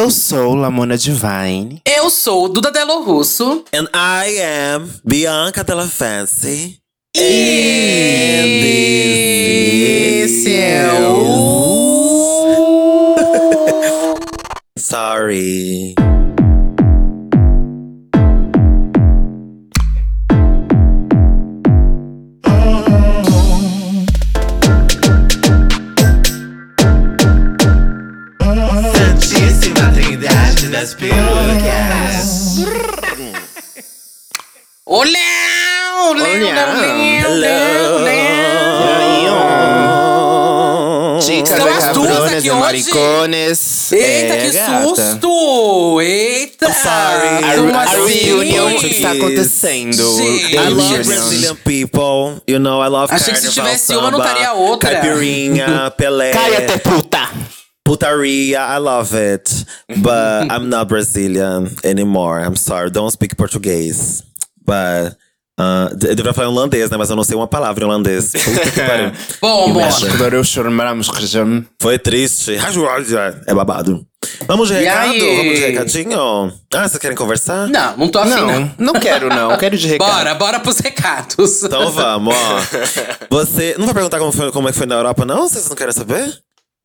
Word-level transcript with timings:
Eu 0.00 0.08
sou 0.10 0.54
Lamona 0.54 0.96
Divine. 0.96 1.82
Eu 1.84 2.08
sou 2.08 2.48
Duda 2.48 2.70
Delo 2.70 3.02
Russo. 3.02 3.66
And 3.70 3.86
I 3.94 4.40
am 4.78 4.88
Bianca 5.04 5.62
Della 5.62 5.86
Fancy. 5.86 6.78
Esse 7.14 7.34
é 10.54 10.90
o. 11.06 12.16
Sorry. 14.78 15.94
Das 30.90 30.94
Perucas. 30.98 32.56
Olé! 34.84 35.18
Olé! 36.08 37.26
Olé! 37.26 38.00
Dicas 41.20 41.48
São 41.58 41.68
as 41.68 41.92
duas 41.92 42.32
aqui 42.32 42.50
hoje. 42.50 42.60
maricones. 42.60 43.92
Eita, 43.92 44.34
É, 44.34 44.36
que 44.38 44.50
gata. 44.56 44.82
susto! 44.82 46.00
Eita! 46.00 46.66
I'm 46.66 46.72
sorry. 46.74 47.44
A, 47.44 47.54
Como 47.56 47.74
a 47.78 47.82
assim? 47.82 48.18
reunião 48.24 48.74
que 48.78 48.86
está 48.88 49.12
acontecendo. 49.12 50.16
The 50.16 50.56
I 50.56 50.68
love. 50.70 51.04
Brazilian 51.04 51.56
people. 51.56 52.42
You 52.48 52.58
know, 52.58 52.82
I 52.82 52.88
love 52.88 53.12
Achei 53.14 53.32
que 53.34 53.40
se 53.40 53.46
carnaval, 53.46 53.64
tivesse 53.74 53.92
uma, 53.96 54.10
não 54.10 54.18
samba, 54.18 54.28
estaria 54.30 54.52
outra. 54.54 54.90
Caipirinha, 55.00 55.92
Pelé. 55.96 56.30
Cai 56.32 56.56
até 56.56 56.78
puta. 56.78 57.28
Putaria, 57.90 58.60
I 58.60 58.78
love 58.78 59.12
it. 59.16 59.64
But 60.00 60.48
I'm 60.48 60.68
not 60.68 60.86
Brazilian 60.88 61.74
anymore. 61.82 62.40
I'm 62.40 62.54
sorry. 62.54 62.88
Don't 62.88 63.10
speak 63.10 63.34
Português. 63.34 64.22
But. 64.64 65.16
Uh, 65.58 65.90
eu 65.90 66.14
deveria 66.14 66.32
falar 66.32 66.48
holandês, 66.48 66.88
né? 66.88 66.96
Mas 66.96 67.10
eu 67.10 67.16
não 67.16 67.24
sei 67.24 67.36
uma 67.36 67.48
palavra 67.48 67.84
em 67.84 67.86
holandês. 67.86 68.32
Bom, 69.42 69.74
rejam. 71.10 71.66
Foi 71.82 71.98
triste. 71.98 72.56
É 73.46 73.52
babado. 73.52 74.06
Vamos 74.46 74.68
de 74.68 74.74
E 74.74 74.78
recado? 74.78 75.10
aí? 75.10 75.36
Vamos 75.36 75.58
de 75.58 75.66
recadinho? 75.66 76.52
Ah, 76.72 76.88
vocês 76.88 76.98
querem 76.98 77.16
conversar? 77.16 77.68
Não, 77.68 77.96
não 77.96 78.08
tô 78.08 78.20
afim, 78.20 78.30
não. 78.30 78.46
Não, 78.46 78.74
não 78.78 78.92
quero 78.94 79.28
não. 79.28 79.56
Quero 79.58 79.76
de 79.76 79.88
recado. 79.88 80.08
Bora, 80.08 80.34
bora 80.34 80.60
pros 80.60 80.78
recados. 80.78 81.62
Então 81.62 81.90
vamos, 81.90 82.34
ó. 82.34 82.60
Você. 83.28 83.74
Não 83.76 83.84
vai 83.86 83.94
perguntar 83.94 84.18
como, 84.18 84.32
foi, 84.32 84.52
como 84.52 84.68
é 84.68 84.72
que 84.72 84.78
foi 84.78 84.86
na 84.86 84.94
Europa, 84.94 85.26
não? 85.26 85.48
Vocês 85.48 85.68
não 85.68 85.76
querem 85.76 85.92
saber? 85.92 86.40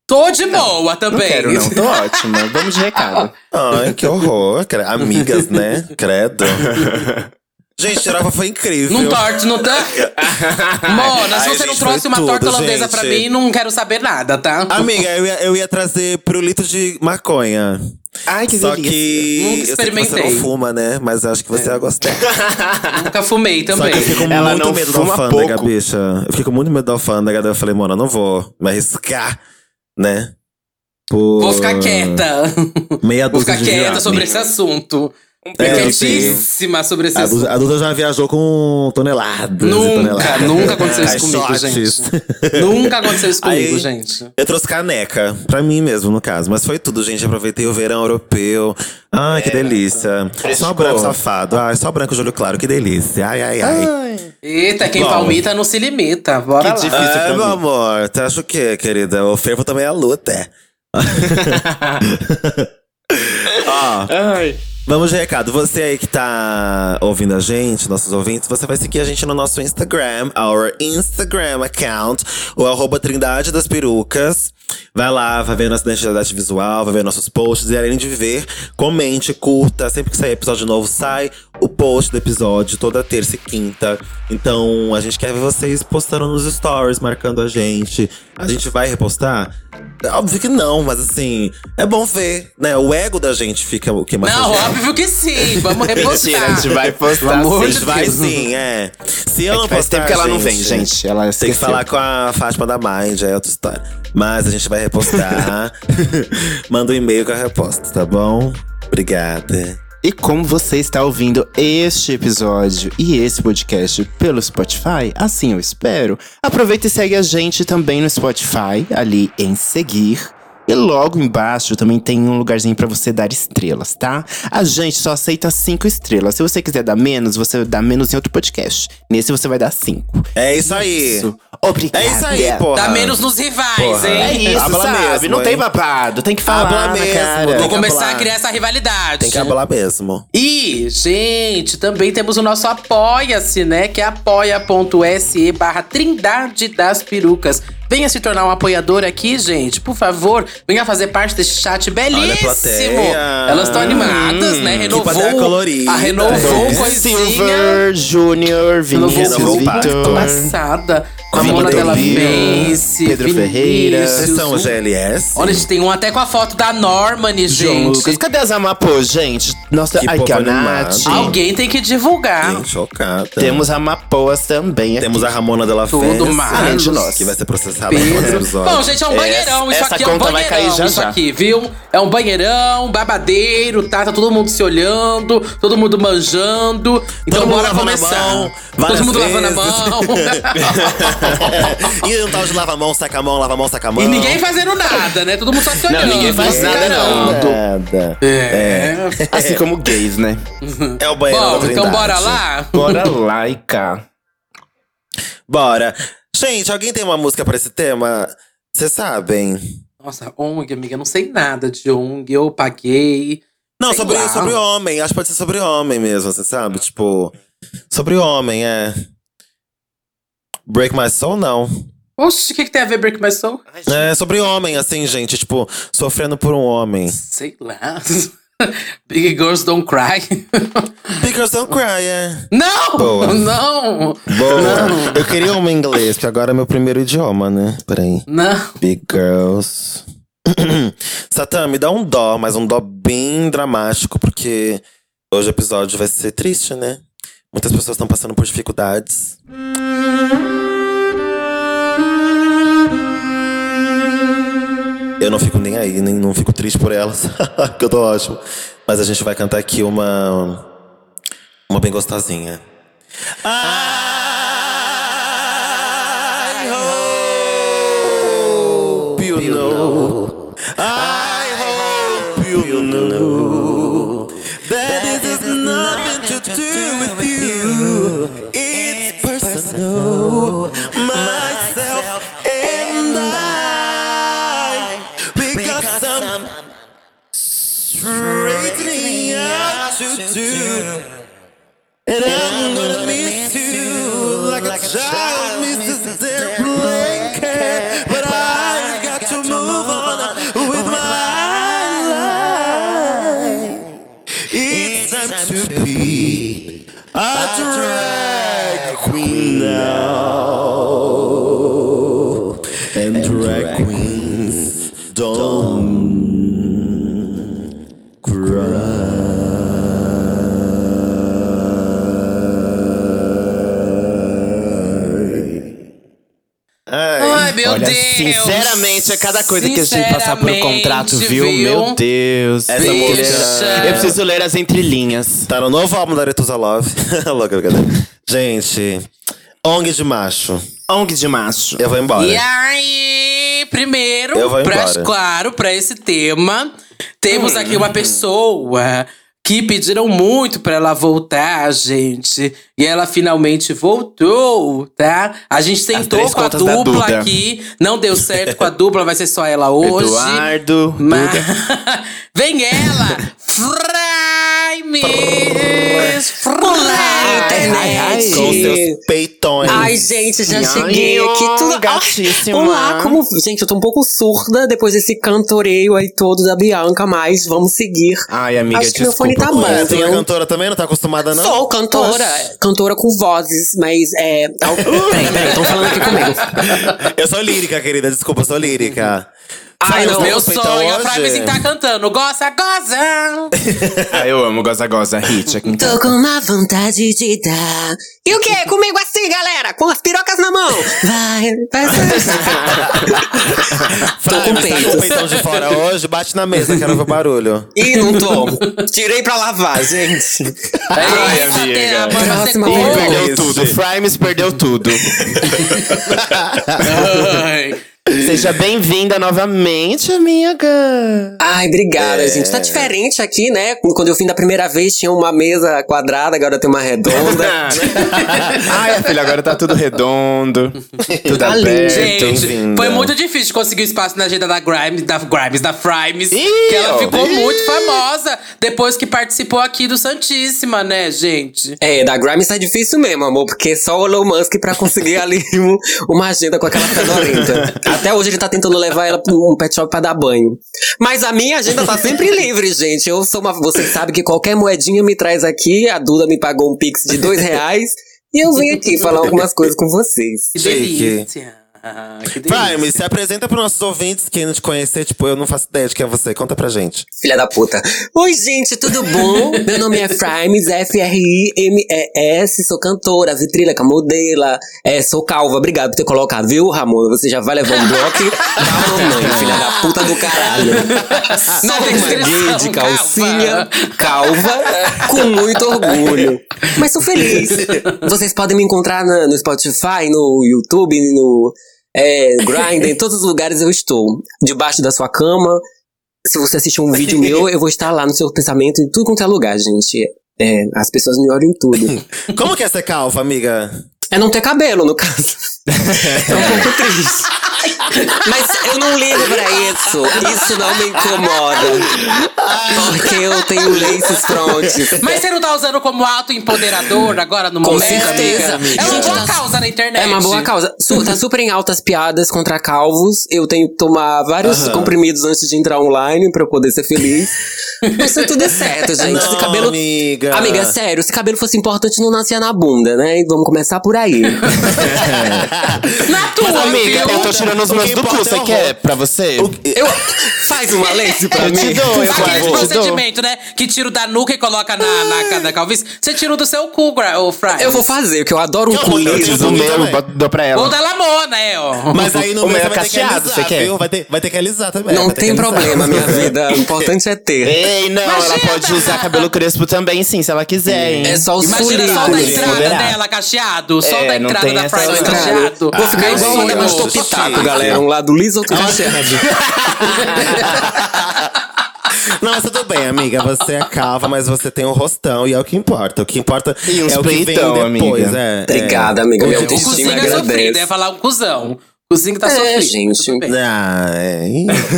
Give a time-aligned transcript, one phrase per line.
[0.06, 1.28] Tô de boa Não também.
[1.28, 1.70] quero não.
[1.70, 2.38] Tô ótima.
[2.52, 3.32] Vamos de recado.
[3.52, 4.64] Ai, que horror.
[4.86, 5.86] Amigas, né?
[5.96, 6.44] Credo.
[7.78, 8.98] Gente, a Europa foi incrível.
[8.98, 9.76] Não torte, não tá?
[10.88, 13.24] Mona, se Ai, você não trouxe uma torta tudo, holandesa pra gente.
[13.24, 14.66] mim, não quero saber nada, tá?
[14.70, 17.78] Amiga, eu ia, eu ia trazer pirulito de maconha.
[18.26, 18.90] Ai, que Só delícia.
[18.90, 19.40] que.
[19.42, 20.22] Nunca eu sei que você experimentei.
[20.34, 20.98] não fuma, né?
[21.02, 22.14] Mas eu acho que você ia gostar.
[23.04, 23.92] Nunca fumei Só também.
[23.92, 25.64] que eu com Ela muito não medo da alfândega, pouco.
[25.66, 25.96] bicha.
[26.24, 27.42] Eu fiquei com muito medo da alfândega.
[27.42, 29.38] Daí eu falei, eu não vou me arriscar,
[29.96, 30.34] né?
[31.08, 32.42] Por Vou ficar quieta.
[33.02, 35.12] Meia Vou ficar quieta sobre esse assunto.
[35.58, 37.38] É, Quietíssima sobre esse A assunto.
[37.40, 39.62] Duda, a Duda já viajou com toneladas.
[39.62, 40.40] e Nunca, toneladas.
[40.42, 42.02] nunca aconteceu isso comigo, gente.
[42.60, 44.26] Nunca aconteceu isso comigo, Aí- gente.
[44.36, 46.50] Eu trouxe caneca, pra mim mesmo, no caso.
[46.50, 47.24] Mas foi tudo, gente.
[47.24, 48.74] Aproveitei o verão europeu.
[49.12, 49.42] Ai, É.
[49.42, 50.30] que delícia.
[50.34, 50.74] Só Frescor.
[50.74, 51.56] branco safado.
[51.58, 53.26] Ai, só branco de olho claro, que delícia.
[53.28, 54.32] Ai, ai, ai.
[54.42, 55.08] Eita, quem Bom.
[55.08, 56.40] palmita não se limita.
[56.40, 56.74] Bora Que lá.
[56.74, 56.98] difícil.
[56.98, 57.52] Ai, pra meu mim.
[57.52, 59.24] amor, tu acha o quê, querida?
[59.24, 60.48] O fervo também é luta.
[63.66, 64.56] Ó, Ai.
[64.88, 65.50] Vamos de recado.
[65.50, 69.34] Você aí que tá ouvindo a gente, nossos ouvintes, você vai seguir a gente no
[69.34, 72.22] nosso Instagram, our Instagram account,
[72.54, 74.54] o arroba Trindade das Perucas.
[74.94, 77.68] Vai lá, vai ver nossa identidade visual, vai ver nossos posts.
[77.68, 78.46] E além de ver,
[78.76, 79.90] comente, curta.
[79.90, 83.98] Sempre que sair episódio novo, sai o post do episódio toda terça e quinta.
[84.30, 88.10] Então, a gente quer ver vocês postando nos stories, marcando a gente.
[88.36, 89.54] A gente vai repostar?
[90.12, 92.76] Óbvio que não, mas assim, é bom ver, né?
[92.76, 95.58] O ego da gente fica o que mais Não, óbvio que sim.
[95.60, 96.56] Vamos Mentira, a repostar.
[96.62, 97.50] gente vai postar sim.
[97.50, 98.92] de Mas vai sim, é.
[99.06, 101.06] Se eu É não que faz postar, tempo que ela não vem, gente.
[101.06, 103.82] Ela Tem que falar com a Fátima da Mind, é outra história.
[104.12, 105.72] Mas a gente vai repostar.
[106.68, 108.52] Manda um e-mail com a reposta, tá bom?
[108.86, 109.85] Obrigada.
[110.06, 116.16] E como você está ouvindo este episódio e esse podcast pelo Spotify, assim eu espero,
[116.40, 120.35] aproveita e segue a gente também no Spotify, ali em seguir.
[120.68, 124.24] E logo embaixo também tem um lugarzinho pra você dar estrelas, tá?
[124.50, 126.34] A gente só aceita cinco estrelas.
[126.34, 128.88] Se você quiser dar menos, você dá menos em outro podcast.
[129.08, 130.22] Nesse você vai dar cinco.
[130.34, 131.18] É isso aí.
[131.18, 131.36] Isso.
[131.62, 132.04] Obrigada.
[132.04, 132.82] É isso aí, porra.
[132.82, 134.08] Dá menos nos rivais, Porra.
[134.08, 134.52] É hein?
[134.52, 134.98] isso, Habla sabe?
[135.08, 135.58] mesmo, não tem hein?
[135.58, 136.22] babado.
[136.22, 137.46] Tem que falar Habla na mesmo, cara.
[137.46, 139.18] tem Vou começar a criar essa rivalidade.
[139.20, 140.26] Tem que falar mesmo.
[140.34, 143.88] E, gente, também temos o nosso Apoia-se, né?
[143.88, 147.62] Que é apoia.se barra Trindade das Perucas.
[147.88, 149.80] Venha se tornar um apoiador aqui, gente.
[149.80, 152.36] Por favor, venha fazer parte desse chat belíssimo.
[152.38, 153.16] plateia.
[153.48, 154.76] Elas estão animadas, né?
[154.76, 155.12] Renovou.
[155.38, 155.90] colorida.
[155.92, 156.74] A renovou É.
[156.74, 157.26] coisinha.
[157.26, 160.14] Silver, Júnior, Renovou Vinícius, Renovou o Vitor.
[160.14, 161.04] Passada.
[161.30, 163.04] Com a Mona dela Lira, Vence.
[163.04, 163.96] Pedro Ferreira.
[163.98, 164.18] Vinícius.
[164.26, 165.32] Vocês são o GLS?
[165.36, 167.96] Olha, a gente tem um até com a foto da Normani, gente.
[167.98, 168.16] Lucas.
[168.16, 169.52] Cadê as Amapôs, gente?
[169.70, 170.40] Nossa, Que ai, que a.
[170.40, 171.06] Nath.
[171.06, 172.52] Alguém tem que divulgar.
[172.56, 173.28] Gente, chocada.
[173.34, 175.04] Temos Amapoas também aqui.
[175.06, 176.82] Temos a Ramona Della Tudo Fence, mais.
[176.82, 178.64] de nós, que vai ser processada próximo Pedro.
[178.64, 179.70] Bom, gente, é um Essa- banheirão.
[179.72, 180.56] Isso essa aqui é um conta vai banheirão.
[180.58, 181.08] cair já isso já.
[181.08, 181.70] aqui, viu?
[181.92, 184.04] É um banheirão, babadeiro, tá?
[184.04, 187.02] Tá todo mundo se olhando, todo mundo manjando.
[187.26, 188.10] Então Todo bora começar.
[188.18, 189.88] mão, todo mundo lavando a vezes.
[189.88, 190.00] mão.
[192.08, 193.92] e um tal de lava a mão, saca a mão, lava a mão, saca a
[193.92, 194.04] mão.
[194.04, 195.36] e ninguém fazendo nada, né?
[195.36, 196.06] Todo mundo só se olhando.
[196.06, 197.26] ninguém faz nada, não.
[197.32, 198.18] Nada.
[198.22, 198.96] É.
[199.32, 200.36] Assim como gays, né?
[201.00, 202.66] É o banheiro Bom, da então bora lá?
[202.72, 204.04] Bora lá e cá.
[205.48, 205.94] Bora.
[206.38, 208.28] Gente, alguém tem uma música pra esse tema?
[208.74, 209.58] Vocês sabem?
[210.02, 212.30] Nossa, ONG, amiga, eu não sei nada de ONG.
[212.30, 213.42] Eu paguei.
[213.80, 214.28] Não, Sei sobre, lá.
[214.28, 215.00] sobre homem.
[215.00, 216.78] Acho que pode ser sobre homem mesmo, você sabe?
[216.78, 217.32] Tipo,
[217.90, 218.94] sobre homem, é.
[220.66, 221.70] Break My Soul, não.
[222.18, 223.62] Oxe, o que, que tem a ver Break My Soul?
[223.90, 225.38] É sobre homem, assim, gente.
[225.38, 227.08] Tipo, sofrendo por um homem.
[227.08, 228.02] Sei lá.
[229.08, 230.20] Big Girls Don't Cry.
[231.22, 232.48] Because don't cry, é.
[232.50, 232.96] Não!
[232.96, 233.34] Boa.
[233.34, 234.14] Não!
[234.38, 234.60] Boa.
[234.62, 235.12] Não.
[235.14, 237.76] Eu queria uma em inglês, porque agora é meu primeiro idioma, né?
[237.86, 238.22] Peraí.
[238.26, 238.58] Não.
[238.80, 240.04] Big Girls.
[241.30, 244.80] Satã, me dá um dó, mas um dó bem dramático, porque
[245.32, 246.98] hoje o episódio vai ser triste, né?
[247.52, 249.38] Muitas pessoas estão passando por dificuldades.
[255.20, 257.26] Eu não fico nem aí, nem não fico triste por elas,
[257.56, 258.38] porque eu tô ótimo.
[258.86, 260.66] Mas a gente vai cantar aqui uma.
[261.68, 262.60] Uma bem gostosinha.
[263.44, 263.48] I
[269.14, 270.54] hope you know.
[270.78, 274.28] I hope you know
[274.68, 278.28] that this has nothing to do with you.
[278.52, 280.70] It's personal.
[289.98, 291.02] To do.
[292.06, 292.45] And I'm
[329.12, 331.44] é cada coisa que a gente passar por um contrato, viu?
[331.44, 332.68] Sinceramente, Meu Deus.
[332.68, 333.08] Essa Bicha.
[333.08, 335.46] música- Eu preciso ler as entrelinhas.
[335.48, 336.90] Tá no novo álbum da Aretusa Love.
[337.26, 337.76] Louca, cadê?
[338.28, 339.00] Gente,
[339.64, 340.60] ONG de macho.
[340.90, 341.76] ONG de macho.
[341.78, 342.26] Eu vou embora.
[342.26, 345.02] E aí, primeiro, Eu vou pra, embora.
[345.02, 346.72] claro, pra esse tema,
[347.20, 349.06] temos aqui uma pessoa
[349.46, 352.52] que pediram muito pra ela voltar, gente.
[352.76, 355.36] E ela finalmente voltou, tá?
[355.48, 359.28] A gente tentou com a dupla aqui, não deu certo com a dupla, vai ser
[359.28, 360.08] só ela hoje.
[360.08, 360.96] Eduardo.
[360.98, 361.30] Mas...
[362.34, 363.16] Vem ela!
[363.38, 365.06] Fraimes!
[367.66, 368.30] Internet.
[368.34, 369.70] Com seus peitões.
[369.70, 371.44] Ai, gente, já cheguei aqui.
[371.58, 371.78] Tudo...
[371.80, 372.58] gatíssima.
[372.58, 373.22] Olá, como.
[373.44, 377.72] Gente, eu tô um pouco surda depois desse cantoreio aí todo da Bianca, mas vamos
[377.72, 378.16] seguir.
[378.28, 380.68] Ai, amiga, Acho que meu fone tá tu não é cantora também?
[380.68, 381.44] Não tá acostumada, não?
[381.44, 382.26] Sou cantora,
[382.60, 384.46] cantora com vozes, mas é.
[384.62, 386.34] al- Peraí, peraí, estão falando aqui comigo.
[387.16, 388.10] Eu sou lírica, querida.
[388.10, 389.26] Desculpa, eu sou lírica.
[389.78, 391.02] Ai, os Meu peitão sonho, a hoje?
[391.08, 392.10] Frames tá cantando.
[392.10, 392.96] Goza, goza!
[394.12, 395.92] Ah, eu amo Goza Goza Hit aqui então.
[395.92, 397.96] Tô com uma vontade de dar.
[398.26, 398.54] E o quê?
[398.68, 399.74] Comigo assim, galera?
[399.74, 400.70] Com as pirocas na mão.
[401.04, 401.86] Vai, vai.
[404.24, 406.08] Tô com Frames, tá com o peitão de fora hoje?
[406.08, 407.68] Bate na mesa, quero ver o barulho.
[407.76, 408.46] Ih, não tô.
[408.86, 410.42] Tirei pra lavar, gente.
[410.90, 412.08] Ai, Eita, amiga.
[412.08, 413.66] Próxima perdeu tudo.
[413.66, 414.90] Frimes perdeu tudo.
[417.44, 417.74] Ai.
[418.08, 421.36] Seja bem-vinda novamente, amiga.
[421.40, 422.48] Ai, obrigada, gente.
[422.48, 423.74] Tá diferente aqui, né?
[423.82, 427.44] Quando eu vim da primeira vez, tinha uma mesa quadrada, agora tem uma redonda.
[428.70, 430.72] Ai, filha, agora tá tudo redondo.
[431.24, 431.68] Tudo Tá lindo.
[431.68, 431.94] aberto.
[431.94, 436.30] Gente, foi muito difícil conseguir espaço na agenda da Grimes, da Grimes, da Frimes.
[436.30, 437.32] Ih, que ela ficou Ih.
[437.34, 441.74] muito famosa depois que participou aqui do Santíssima, né, gente?
[441.80, 445.42] É, da Grimes tá difícil mesmo, amor, porque só o Elon Musk pra conseguir ali
[445.58, 445.76] um-
[446.08, 447.74] uma agenda com aquela fedorenta.
[447.96, 450.58] Até hoje ele tá tentando levar ela pra um pet shop pra dar banho.
[451.00, 453.08] Mas a minha agenda tá sempre livre, gente.
[453.08, 453.52] Eu sou uma.
[453.52, 455.88] Vocês sabem que qualquer moedinha me traz aqui.
[455.88, 457.90] A Duda me pagou um pix de dois reais.
[458.32, 460.50] E eu vim aqui falar algumas coisas com vocês.
[460.52, 461.65] Que delícia.
[461.88, 462.66] Ah, que delícia.
[462.66, 465.88] Frames, se apresenta pros nossos ouvintes, quem não te conhecer, tipo, eu não faço ideia
[465.88, 466.34] de quem é você.
[466.34, 467.04] Conta pra gente.
[467.20, 467.80] Filha da puta.
[468.16, 469.52] Oi, gente, tudo bom?
[469.64, 472.64] Meu nome é Frimes, F-R-I-M-E-S.
[472.64, 474.58] Sou cantora, vitrílica, modela.
[474.84, 475.56] É, sou calva.
[475.56, 477.08] Obrigado por ter colocado, viu, Ramon?
[477.10, 478.24] Você já vai levar um bloco
[478.56, 478.62] da
[478.98, 480.72] mamãe, filha da puta do caralho.
[481.38, 484.64] Sou uma descrição, gay de calcinha, calva,
[485.08, 486.40] com muito orgulho.
[486.78, 487.48] Mas sou feliz.
[488.08, 491.52] Vocês podem me encontrar na- no Spotify, no YouTube, no
[491.96, 494.22] é, Grindr, em todos os lugares eu estou.
[494.42, 495.58] Debaixo da sua cama,
[496.26, 499.06] se você assistir um vídeo meu, eu vou estar lá no seu pensamento em tudo
[499.06, 500.06] quanto é lugar, gente.
[500.38, 502.04] É, as pessoas me olham em tudo.
[502.36, 503.70] Como que é ser calva, amiga?
[504.10, 505.36] É não ter cabelo, no caso.
[505.66, 507.24] É um pouco triste.
[508.26, 510.02] Mas eu não ligo pra isso.
[510.32, 511.56] Isso não me incomoda.
[512.86, 515.00] Porque eu tenho laces frontes.
[515.02, 518.54] Mas você não tá usando como auto-empoderador agora no Com momento, certeza.
[518.54, 518.82] amiga?
[518.82, 520.02] É uma boa tá- causa na internet.
[520.02, 520.74] É uma boa causa.
[520.80, 523.26] Su- tá super em altas piadas contra calvos.
[523.30, 527.28] Eu tenho que tomar vários comprimidos antes de entrar online pra eu poder ser feliz.
[527.98, 529.12] Mas tá tudo certo, gente.
[529.12, 529.68] Não, Esse cabelo.
[529.68, 530.34] amiga.
[530.36, 533.22] Amiga, sério, se cabelo fosse importante, não nascia na bunda, né?
[533.28, 534.22] Vamos começar por aí.
[536.08, 537.16] Na tua, Amiga, viu?
[537.16, 538.16] eu tô tirando os O meus do cu.
[538.16, 539.38] é Você o quer pra você?
[539.38, 539.86] Eu,
[540.48, 541.56] faz uma lace pra Eu mim.
[541.56, 543.36] te dou, eu Aquele procedimento, né?
[543.56, 545.84] Que tira o da nuca e coloca na, na, na calvície.
[546.00, 547.60] Você tira o do seu cu, ô Fry.
[547.62, 549.36] Eu vou fazer, porque eu adoro um cu liso.
[549.38, 550.68] Do meu, dou pra Ou ela.
[550.68, 551.94] da Lamona, é, ó.
[551.94, 553.68] Mas aí no O meu é vai ter que cacheado, você quer?
[553.70, 554.94] Vai ter, vai ter que alisar também.
[554.94, 556.52] Não tem problema, minha vida.
[556.52, 557.46] O importante é ter.
[557.46, 561.06] Ei, não, ela pode usar cabelo crespo também, sim, se ela quiser, hein?
[561.06, 563.82] É só os Imagina só da entrada dela cacheado.
[563.82, 565.70] Só É, da entrada da Fry cacheado.
[565.76, 566.76] Vou ficar igual o negócio
[567.42, 567.78] galera.
[567.80, 568.92] Um lado liso, outro cacheado.
[572.22, 573.22] Não, mas tudo bem, amiga.
[573.22, 576.02] Você é calva, mas você tem um rostão e é o que importa.
[576.02, 577.62] O que importa E é o que vem depois.
[577.64, 578.18] amiga.
[578.18, 579.26] É, Obrigada, amiga.
[579.26, 581.52] Minha O cozinho é sofrido, ia falar um cuzão.
[581.52, 582.62] O cozinho tá É, sofrido.
[582.62, 583.10] gente.
[583.24, 583.42] é.
[583.44, 584.28] Ah, é.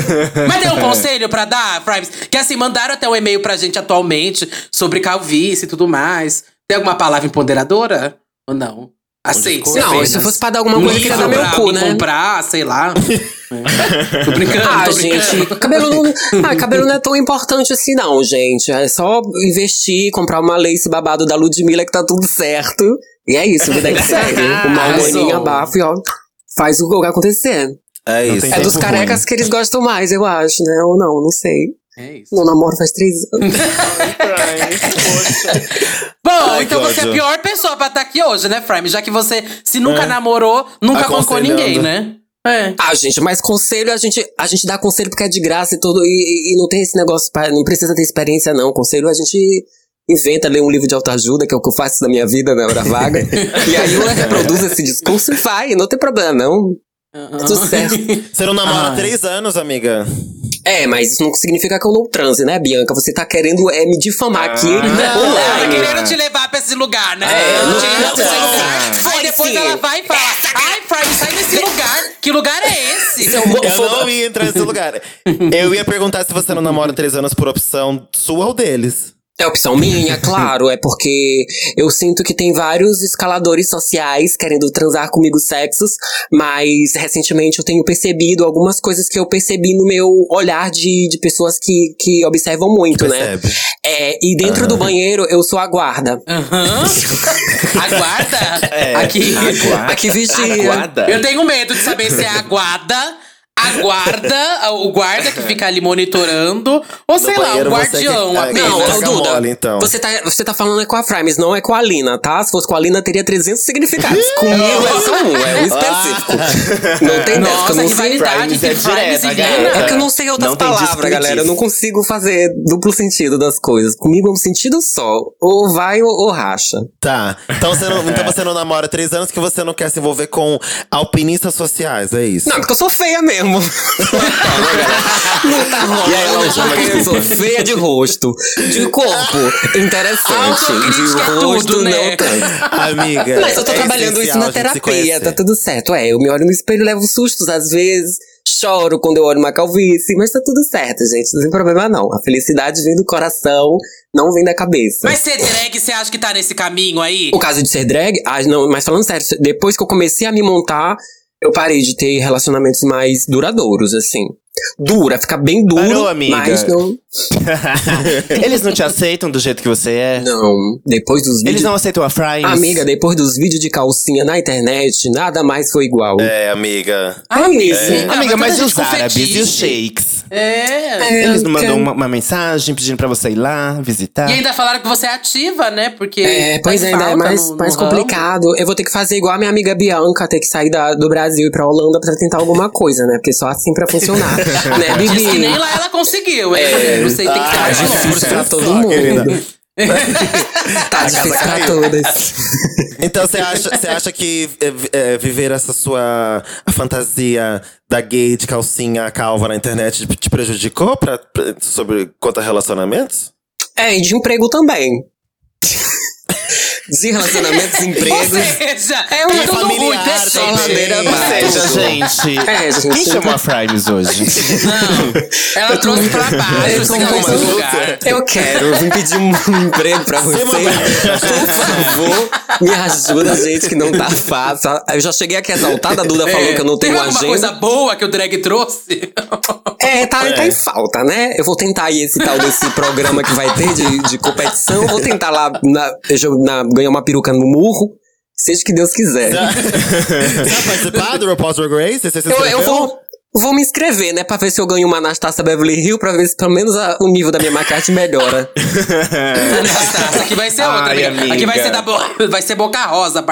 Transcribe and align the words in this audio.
Mas 0.49 0.63
tem 0.63 0.71
um 0.73 0.81
conselho 0.81 1.29
pra 1.29 1.45
dar, 1.45 1.83
Frimes? 1.83 2.11
Que 2.31 2.37
assim, 2.37 2.57
mandaram 2.57 2.95
até 2.95 3.09
um 3.09 3.17
e-mail 3.17 3.41
pra 3.41 3.57
gente 3.57 3.79
atualmente 3.79 4.49
sobre 4.73 5.01
calvície 5.01 5.65
e 5.65 5.69
tudo 5.69 5.87
mais. 5.89 6.45
Tem 6.69 6.77
alguma 6.77 6.95
palavra 6.97 7.27
empoderadora? 7.27 8.17
Ou 8.49 8.55
não? 8.55 8.91
Aceite. 9.31 9.71
Não, 9.75 10.07
se 10.07 10.21
fosse 10.21 10.39
pra 10.39 10.51
dar 10.51 10.61
alguma 10.61 10.77
coisa, 10.77 10.95
eu 10.97 11.01
queria 11.01 11.17
dar 11.17 11.29
meu 11.29 11.45
cu, 11.51 11.67
me 11.67 11.73
né? 11.73 11.91
comprar, 11.93 12.43
sei 12.45 12.65
lá. 12.65 12.95
É. 13.51 14.25
Tô 14.27 14.31
brincando, 14.33 14.69
Ah, 14.69 14.85
tô 14.85 14.93
gente, 14.93 15.37
brincando. 15.37 15.57
cabelo 15.59 15.91
não, 15.91 16.13
ah, 16.45 16.55
cabelo 16.55 16.85
não 16.85 16.95
é 16.97 16.99
tão 16.99 17.17
importante 17.17 17.73
assim, 17.73 17.95
não, 17.95 18.23
gente. 18.23 18.71
É 18.71 18.87
só 18.89 19.23
investir, 19.51 20.11
comprar 20.11 20.41
uma 20.41 20.59
lace 20.59 20.87
babado 20.87 21.25
da 21.25 21.35
Ludmilla 21.35 21.83
que 21.87 21.91
tá 21.91 22.05
tudo 22.05 22.27
certo. 22.27 22.85
E 23.27 23.37
é 23.37 23.47
isso, 23.47 23.73
vida 23.73 23.91
que 23.91 24.03
segue. 24.03 24.43
Uma 24.69 24.83
harmonia 24.83 25.37
abafa 25.39 25.79
e 25.79 25.81
ó, 25.83 25.95
faz 26.59 26.79
o 26.81 27.03
acontecer. 27.05 27.71
É 28.07 28.27
Não 28.29 28.37
isso. 28.37 28.47
É 28.55 28.61
dos 28.61 28.77
carecas 28.77 29.25
que 29.25 29.33
eles 29.33 29.49
gostam 29.49 29.81
mais, 29.81 30.13
eu 30.13 30.27
acho, 30.27 30.63
né? 30.65 30.83
Ou 30.85 30.99
não, 30.99 31.23
não 31.23 31.31
sei. 31.31 31.69
É 31.99 32.19
isso. 32.19 32.33
Não 32.33 32.45
namoro 32.45 32.77
faz 32.77 32.93
três 32.93 33.15
anos. 33.33 33.55
Bom, 36.25 36.31
Ai, 36.31 36.63
então 36.63 36.81
você 36.81 37.01
é 37.01 37.05
a 37.05 37.13
pior 37.13 37.39
pessoa 37.43 37.77
pra 37.77 37.89
estar 37.89 38.01
aqui 38.03 38.23
hoje, 38.23 38.49
né, 38.49 38.63
Frame? 38.63 38.89
Já 38.89 39.03
que 39.03 39.11
você, 39.11 39.43
se 39.65 39.81
nunca 39.81 40.07
namorou, 40.07 40.65
nunca 40.81 41.09
bancou 41.09 41.41
ninguém, 41.41 41.81
né? 41.81 42.15
É. 42.47 42.73
Ah, 42.79 42.95
gente, 42.95 43.21
mas 43.21 43.41
conselho 43.41 43.93
a 43.93 43.97
gente, 43.97 44.25
a 44.39 44.47
gente 44.47 44.65
dá 44.67 44.79
conselho 44.79 45.11
porque 45.11 45.25
é 45.25 45.29
de 45.29 45.41
graça 45.41 45.75
e 45.75 45.81
tudo. 45.81 46.01
E, 46.05 46.55
e- 46.55 46.57
não 46.57 46.69
tem 46.69 46.81
esse 46.83 46.97
negócio, 46.97 47.31
pra, 47.33 47.51
não 47.51 47.65
precisa 47.65 47.95
ter 47.95 48.03
experiência, 48.03 48.55
não. 48.55 48.73
Conselho 48.73 49.09
a 49.09 49.13
gente 49.13 49.65
inventa, 50.09 50.49
lê 50.49 50.61
um 50.61 50.71
livro 50.71 50.87
de 50.87 50.95
autoajuda, 50.95 51.47
que 51.47 51.53
é 51.53 51.57
o 51.57 51.61
que 51.61 51.69
eu 51.69 51.75
faço 51.75 52.01
da 52.01 52.09
minha 52.09 52.27
vida 52.27 52.55
na 52.55 52.65
hora 52.65 52.85
vaga. 52.85 53.21
e 53.69 53.77
aí 53.77 53.93
eu 53.93 54.07
reproduzo 54.07 54.67
esse 54.67 54.83
discurso 54.83 55.33
e 55.33 55.37
vai, 55.37 55.75
não 55.75 55.89
tem 55.89 55.99
problema, 55.99 56.33
não. 56.33 56.75
É 57.13 57.39
tudo 57.39 57.67
certo. 57.67 57.97
Você 58.33 58.47
não 58.47 58.55
namora 58.55 58.93
há 58.93 58.97
três 58.97 59.25
anos, 59.25 59.57
amiga. 59.57 60.07
É, 60.69 60.87
mas 60.87 61.13
isso 61.13 61.23
não 61.23 61.33
significa 61.35 61.79
que 61.79 61.87
eu 61.87 61.93
não 61.93 62.09
transe, 62.11 62.45
né, 62.45 62.59
Bianca? 62.59 62.95
Você 62.95 63.13
tá 63.13 63.25
querendo 63.25 63.71
é, 63.71 63.85
me 63.87 63.99
difamar 63.99 64.51
aqui 64.51 64.67
Não, 64.67 64.83
ela 64.85 65.15
tá 65.15 65.19
online. 65.19 65.75
querendo 65.77 66.07
te 66.07 66.15
levar 66.17 66.49
pra 66.51 66.59
esse 66.59 66.75
lugar, 66.75 67.17
né? 67.17 67.27
É, 67.27 67.63
não- 67.65 67.81
te 67.81 68.23
não. 68.23 69.11
Aí 69.13 69.23
depois 69.23 69.55
ela 69.57 69.77
vai 69.77 70.01
e 70.01 70.03
fala: 70.05 70.21
Ai, 70.55 70.81
Frame, 70.87 71.15
sai 71.15 71.33
desse 71.33 71.57
lugar. 71.57 72.03
Que 72.21 72.33
lugar 72.33 72.61
é 72.63 72.97
esse? 72.97 73.35
Eu 73.35 73.47
não 73.91 74.09
ia 74.09 74.27
entrar 74.27 74.45
nesse 74.45 74.59
lugar. 74.61 75.01
Eu 75.53 75.75
ia 75.75 75.85
perguntar 75.85 76.25
se 76.25 76.33
você 76.33 76.53
não 76.55 76.63
namora 76.63 76.93
há 76.93 76.95
três 76.95 77.15
anos 77.15 77.33
por 77.35 77.49
opção 77.49 78.07
sua 78.15 78.47
ou 78.47 78.55
deles. 78.55 79.15
É 79.41 79.47
opção 79.47 79.77
minha, 79.77 80.19
claro. 80.21 80.69
É 80.69 80.77
porque 80.77 81.47
eu 81.77 81.89
sinto 81.91 82.25
que 82.25 82.35
tem 82.35 82.53
vários 82.53 83.03
escaladores 83.03 83.71
sociais 83.71 84.37
querendo 84.37 84.69
transar 84.73 85.11
comigo 85.11 85.39
sexos, 85.39 85.93
mas 86.33 86.95
recentemente 86.97 87.59
eu 87.59 87.65
tenho 87.65 87.85
percebido 87.85 88.45
algumas 88.45 88.81
coisas 88.81 89.09
que 89.09 89.19
eu 89.19 89.27
percebi 89.27 89.77
no 89.77 89.85
meu 89.85 90.27
olhar 90.29 90.71
de, 90.71 91.09
de 91.09 91.19
pessoas 91.19 91.57
que, 91.59 91.95
que 91.99 92.27
observam 92.27 92.75
muito, 92.75 93.07
né? 93.07 93.39
Percebe? 93.39 93.55
É, 93.87 94.19
e 94.21 94.37
dentro 94.37 94.67
do 94.67 94.77
banheiro 94.77 95.25
eu 95.31 95.43
sou 95.45 95.59
a 95.59 95.67
guarda. 95.69 96.21
Aham. 96.27 96.85
Aguarda. 97.81 98.69
É, 98.73 98.95
Aqui. 98.97 99.37
aguarda. 99.37 99.93
Aqui 99.93 100.11
vigia. 100.11 100.65
Aguarda. 100.65 101.09
Eu 101.09 101.23
tenho 101.23 101.45
medo 101.45 101.75
de 101.75 101.83
saber 101.83 102.11
se 102.11 102.23
é 102.23 102.29
a 102.29 102.43
guarda, 102.43 103.17
a 103.69 103.83
guarda, 103.83 104.73
o 104.73 104.91
guarda 104.93 105.31
que 105.31 105.43
fica 105.43 105.67
ali 105.67 105.81
monitorando, 105.81 106.83
ou 107.07 107.19
sei 107.19 107.37
lá, 107.37 107.55
o 107.57 107.65
você 107.65 107.69
guardião 107.69 108.31
que- 108.33 108.59
é. 108.59 108.63
Não, 108.63 108.79
Duda, 109.01 109.35
mole, 109.35 109.51
então. 109.51 109.79
você, 109.81 109.99
tá, 109.99 110.09
você 110.25 110.45
tá 110.45 110.53
falando 110.55 110.81
é 110.81 110.87
com 110.87 110.97
a 110.97 111.03
Frames, 111.03 111.37
não 111.37 111.55
é 111.55 111.61
com 111.61 111.75
a 111.75 111.81
Lina, 111.83 112.19
tá? 112.19 112.43
Se 112.43 112.51
fosse 112.51 112.67
com 112.67 112.75
a 112.75 112.81
Lina, 112.81 113.01
teria 113.03 113.25
300 113.25 113.63
significados. 113.63 114.25
Comigo 114.39 114.63
é 114.63 115.01
só 115.01 115.13
um, 115.25 115.37
é 115.37 115.55
um 115.63 115.67
específico. 115.67 116.33
Não 117.05 117.25
tem 117.25 117.41
dessa, 117.41 117.57
Nossa, 117.57 117.75
não 117.75 117.89
sei. 117.89 117.89
rivalidade 117.89 118.59
Frames 118.59 118.63
é 118.63 118.67
entre 118.69 118.81
Frames 118.81 119.25
e 119.25 119.29
direta, 119.29 119.57
Lina. 119.57 119.69
É 119.69 119.83
que 119.87 119.93
eu 119.93 119.99
não 119.99 120.11
sei 120.11 120.31
outras 120.31 120.51
Não 120.51 120.57
palavras, 120.57 121.11
galera. 121.11 121.41
Eu 121.41 121.45
não 121.45 121.57
consigo 121.57 122.03
fazer 122.05 122.53
duplo 122.67 122.93
sentido 122.93 123.39
das 123.39 123.59
coisas. 123.59 123.95
Comigo 123.95 124.29
é 124.29 124.33
um 124.33 124.37
sentido 124.37 124.81
só. 124.83 125.09
Ou 125.41 125.73
vai 125.73 126.03
ou, 126.03 126.09
ou 126.11 126.31
racha. 126.31 126.77
Tá. 127.01 127.37
Então 127.49 127.75
você, 127.75 127.89
não, 127.89 128.09
então 128.09 128.25
você 128.25 128.45
não 128.45 128.55
namora 128.55 128.87
há 128.87 128.89
três 128.89 129.13
anos 129.13 129.31
que 129.31 129.39
você 129.41 129.63
não 129.65 129.75
quer 129.75 129.91
se 129.91 129.99
envolver 129.99 130.27
com 130.29 130.59
alpinistas 130.91 131.55
sociais, 131.55 132.13
é 132.13 132.25
isso? 132.25 132.49
Não, 132.49 132.57
porque 132.57 132.73
eu 132.73 132.77
sou 132.77 132.91
feia 132.91 133.23
mesmo. 133.23 133.58
Não 135.45 135.71
tá 135.71 135.81
rolando. 135.85 136.11
E 136.11 136.15
aí, 136.15 136.35
ela 136.35 136.51
chama 136.51 136.69
porque 136.75 136.91
de- 136.91 136.99
eu 136.99 137.05
sou 137.05 137.23
feia 137.23 137.63
de 137.63 137.73
rosto. 137.73 138.35
De 138.71 138.87
corpo, 138.89 139.39
interessante. 139.79 140.67
De 140.67 141.21
é 141.21 141.25
rosto, 141.41 141.73
tudo, 141.73 141.83
né? 141.85 141.91
não 141.91 142.17
tanto. 142.17 142.75
Amiga. 142.75 143.41
Mas 143.41 143.57
eu 143.57 143.65
tô 143.65 143.73
é 143.73 143.75
trabalhando 143.75 144.23
isso 144.23 144.39
na 144.39 144.53
terapia, 144.53 145.21
tá 145.21 145.33
tudo 145.33 145.55
certo. 145.57 145.95
É, 145.95 146.09
eu 146.09 146.19
me 146.19 146.29
olho 146.31 146.45
no 146.45 146.51
espelho, 146.51 146.85
levo 146.85 147.03
sustos 147.07 147.49
às 147.49 147.69
vezes, 147.69 148.17
choro 148.61 148.99
quando 149.01 149.19
eu 149.19 149.25
olho 149.25 149.39
uma 149.39 149.53
calvície, 149.53 150.17
mas 150.17 150.31
tá 150.31 150.41
tudo 150.45 150.63
certo, 150.65 151.05
gente. 151.07 151.33
Não 151.35 151.43
tem 151.43 151.51
problema 151.51 151.89
não. 151.89 152.13
A 152.13 152.21
felicidade 152.23 152.83
vem 152.83 152.97
do 152.97 153.05
coração, 153.05 153.77
não 154.15 154.33
vem 154.33 154.45
da 154.45 154.55
cabeça. 154.55 155.01
Mas 155.05 155.19
ser 155.19 155.37
drag, 155.37 155.79
você 155.79 155.93
acha 155.93 156.11
que 156.11 156.19
tá 156.19 156.33
nesse 156.33 156.55
caminho 156.55 157.01
aí? 157.01 157.31
O 157.33 157.39
caso 157.39 157.63
de 157.63 157.69
ser 157.69 157.85
drag, 157.85 158.21
ah, 158.27 158.43
não, 158.43 158.69
mas 158.69 158.85
falando 158.85 159.05
sério, 159.05 159.25
depois 159.41 159.77
que 159.77 159.83
eu 159.83 159.87
comecei 159.87 160.27
a 160.27 160.33
me 160.33 160.43
montar, 160.43 160.97
eu 161.41 161.53
parei 161.53 161.81
de 161.81 161.97
ter 161.97 162.19
relacionamentos 162.19 162.83
mais 162.83 163.25
duradouros, 163.27 163.95
assim. 163.95 164.27
Dura, 164.79 165.19
fica 165.19 165.37
bem 165.37 165.65
duro, 165.65 165.83
Parou, 165.89 166.09
amiga. 166.09 166.37
mas 166.37 166.67
não. 166.67 166.97
Eles 168.45 168.63
não 168.63 168.73
te 168.73 168.83
aceitam 168.83 169.31
do 169.31 169.39
jeito 169.39 169.63
que 169.63 169.69
você 169.69 169.91
é? 169.93 170.21
Não, 170.25 170.79
depois 170.87 171.23
dos 171.23 171.37
Eles 171.37 171.43
vídeos. 171.45 171.63
não 171.63 171.75
aceitam 171.75 172.03
a 172.03 172.11
Frames? 172.11 172.45
Amiga, 172.45 172.85
depois 172.85 173.17
dos 173.17 173.37
vídeos 173.37 173.61
de 173.61 173.71
calcinha 173.71 174.25
na 174.25 174.39
internet, 174.39 175.11
nada 175.11 175.43
mais 175.43 175.71
foi 175.71 175.85
igual. 175.85 176.21
É, 176.21 176.51
amiga. 176.51 177.17
Isso. 177.51 177.93
amiga, 177.93 178.13
Amiga, 178.13 178.37
mas 178.37 178.55
e 178.55 178.59
tanta 178.59 178.67
os 178.67 178.79
árabes 178.79 179.17
e 179.37 179.39
os 179.41 179.49
shakes? 179.51 180.19
É. 180.31 181.25
Eles 181.25 181.43
não 181.43 181.51
mandam 181.51 181.77
uma, 181.79 181.93
uma 181.93 182.09
mensagem 182.09 182.75
pedindo 182.75 182.99
pra 182.99 183.09
você 183.09 183.31
ir 183.31 183.35
lá 183.37 183.81
visitar? 183.81 184.29
E 184.29 184.35
ainda 184.35 184.53
falaram 184.53 184.81
que 184.81 184.87
você 184.89 185.07
é 185.07 185.15
ativa, 185.15 185.71
né? 185.71 185.89
Porque. 185.91 186.21
É, 186.21 186.61
pois 186.63 186.81
tá 186.83 186.87
é, 186.89 186.93
ainda 186.93 187.05
é 187.13 187.17
mais, 187.17 187.41
no- 187.47 187.51
no 187.53 187.57
mais 187.57 187.75
ramo. 187.75 187.89
complicado. 187.89 188.55
Eu 188.59 188.67
vou 188.67 188.75
ter 188.75 188.85
que 188.85 188.93
fazer 188.93 189.17
igual 189.17 189.33
a 189.35 189.39
minha 189.39 189.49
amiga 189.49 189.75
Bianca, 189.75 190.29
ter 190.29 190.39
que 190.39 190.47
sair 190.47 190.69
da- 190.71 190.93
do 190.95 191.09
Brasil 191.09 191.47
e 191.47 191.49
ir 191.49 191.51
pra 191.51 191.67
Holanda 191.67 191.99
pra 192.01 192.15
tentar 192.17 192.39
alguma 192.39 192.69
coisa, 192.69 193.07
né? 193.07 193.15
Porque 193.15 193.33
só 193.33 193.49
assim 193.49 193.73
pra 193.73 193.87
funcionar. 193.91 194.37
né, 194.79 194.97
Diz 194.99 195.11
Bibi? 195.13 195.31
que 195.31 195.39
nem 195.39 195.59
lá 195.59 195.73
ela 195.73 195.89
conseguiu, 195.91 196.57
hein? 196.57 196.65
É. 196.65 197.01
Não 197.01 197.11
sei, 197.11 197.27
tem 197.29 197.43
que 197.43 197.49
ser 197.51 197.55
Tá 197.57 197.61
mais 197.63 197.79
difícil 197.79 198.29
pra 198.29 198.45
todo 198.45 198.65
só, 198.65 198.75
mundo. 198.75 198.89
querida. 198.89 199.25
tá 200.91 201.05
difícil 201.05 201.39
pra 201.39 201.67
todas. 201.67 202.35
Então 202.99 203.27
você 203.27 203.39
acha, 203.39 203.71
você 203.77 203.89
acha 203.89 204.11
que 204.13 204.51
é, 204.61 204.71
vi- 204.73 205.19
viver 205.21 205.53
essa 205.53 205.73
sua 205.73 206.43
fantasia 206.71 207.63
da 207.89 208.01
gay 208.01 208.37
de 208.37 208.47
calcinha 208.47 209.09
calva 209.11 209.47
na 209.49 209.55
internet 209.55 210.05
te, 210.07 210.17
te 210.17 210.29
prejudicou 210.31 210.97
pra, 210.97 211.17
pra- 211.19 211.55
sobre 211.61 212.11
quanto 212.19 212.41
a 212.41 212.43
relacionamentos? 212.43 213.33
É, 213.77 213.97
e 213.97 214.01
de 214.03 214.17
emprego 214.17 214.49
também. 214.49 214.91
De 216.89 217.11
relacionamentos, 217.11 217.79
Ou 217.81 217.85
empregos. 217.87 218.29
seja, 218.29 219.07
É 219.11 219.27
uma 219.27 219.43
é 219.43 219.47
tudo 219.47 219.61
familiar 219.61 219.87
ruim, 219.87 219.99
também. 219.99 220.21
pessoal. 220.23 220.53
ladeira 220.55 220.97
Ou 220.99 221.51
seja, 221.51 221.69
gente. 221.69 222.39
É, 222.49 222.73
gente, 222.73 222.89
Quem 222.95 223.05
chamou 223.05 223.35
a 223.35 223.39
Frimes 223.39 223.87
hoje? 223.89 224.25
Não, 224.65 225.63
ela 225.63 225.77
trouxe 225.79 226.09
pra 226.09 226.25
baixo, 226.31 226.77
Eu 226.77 226.83
assim, 226.83 227.45
lugar. 227.53 227.99
Eu 228.07 228.25
quero, 228.25 228.67
eu 228.67 228.75
vim 228.77 228.91
pedir 228.91 229.17
um 229.19 229.31
emprego 229.67 230.05
pra 230.05 230.21
você. 230.21 230.39
Por 230.39 230.49
favor, 231.47 232.31
me 232.61 232.71
ajuda, 232.75 233.37
gente, 233.37 233.69
que 233.69 233.75
não 233.75 233.93
tá 233.93 234.11
fácil. 234.11 234.71
Eu 234.93 235.01
já 235.01 235.13
cheguei 235.13 235.37
aqui 235.37 235.53
exaltada, 235.53 236.03
a 236.03 236.05
Duda 236.05 236.27
falou 236.29 236.55
que 236.55 236.61
eu 236.61 236.65
não 236.65 236.79
Tem 236.79 236.91
tenho 236.91 237.01
alguma 237.03 237.19
agenda. 237.19 237.27
coisa 237.29 237.53
boa 237.53 237.97
que 237.97 238.05
o 238.05 238.09
drag 238.09 238.39
trouxe? 238.39 239.13
É, 239.81 240.07
tá, 240.07 240.25
tá 240.33 240.47
em 240.47 240.51
falta, 240.51 241.05
né? 241.05 241.35
Eu 241.37 241.45
vou 241.45 241.57
tentar 241.57 241.85
aí 241.85 242.03
esse 242.03 242.19
tal 242.19 242.39
desse 242.39 242.69
programa 242.71 243.23
que 243.23 243.33
vai 243.33 243.53
ter 243.55 243.73
de, 243.75 243.99
de 244.01 244.19
competição. 244.19 244.87
Vou 244.87 245.01
tentar 245.01 245.31
lá 245.31 245.53
na, 245.63 245.91
eu- 246.23 246.39
na- 246.39 246.65
ganhar 246.79 246.91
uma 246.91 247.05
peruca 247.05 247.33
no 247.33 247.47
murro. 247.47 247.93
Seja 248.35 248.61
o 248.61 248.65
que 248.65 248.73
Deus 248.73 248.93
quiser. 248.93 249.31
Você 249.35 250.45
vai 250.45 250.63
participar 250.63 251.17
do 251.19 251.27
RuPaul's 251.29 251.57
Drag 251.57 251.73
Race? 251.73 252.09
Você 252.11 252.23
se 252.23 252.31
Eu, 252.31 252.45
eu 252.47 252.63
vou, 252.63 252.97
vou 253.35 253.53
me 253.53 253.61
inscrever, 253.63 254.15
né? 254.15 254.23
Pra 254.23 254.37
ver 254.37 254.51
se 254.53 254.61
eu 254.61 254.67
ganho 254.67 254.87
uma 254.87 254.99
Anastasia 254.99 255.43
Beverly 255.43 255.75
Hill, 255.85 255.99
pra 255.99 256.13
ver 256.13 256.27
se 256.29 256.37
pelo 256.37 256.53
menos 256.53 256.77
a- 256.77 256.97
o 257.01 257.09
nível 257.09 257.33
da 257.33 257.39
minha 257.41 257.51
maquiagem 257.51 257.93
melhora. 257.95 258.49
Anastasia, 259.59 260.23
aqui 260.23 260.35
vai 260.35 260.51
ser 260.51 260.63
outra, 260.63 260.85
Ai, 260.93 261.05
amiga. 261.05 261.35
Aqui 261.35 261.47
vai 261.47 261.61
ser, 261.63 261.71
da 261.71 261.83
Bo- 261.83 262.29
vai 262.31 262.43
ser 262.43 262.55
Boca 262.55 262.85
Rosa 262.87 263.25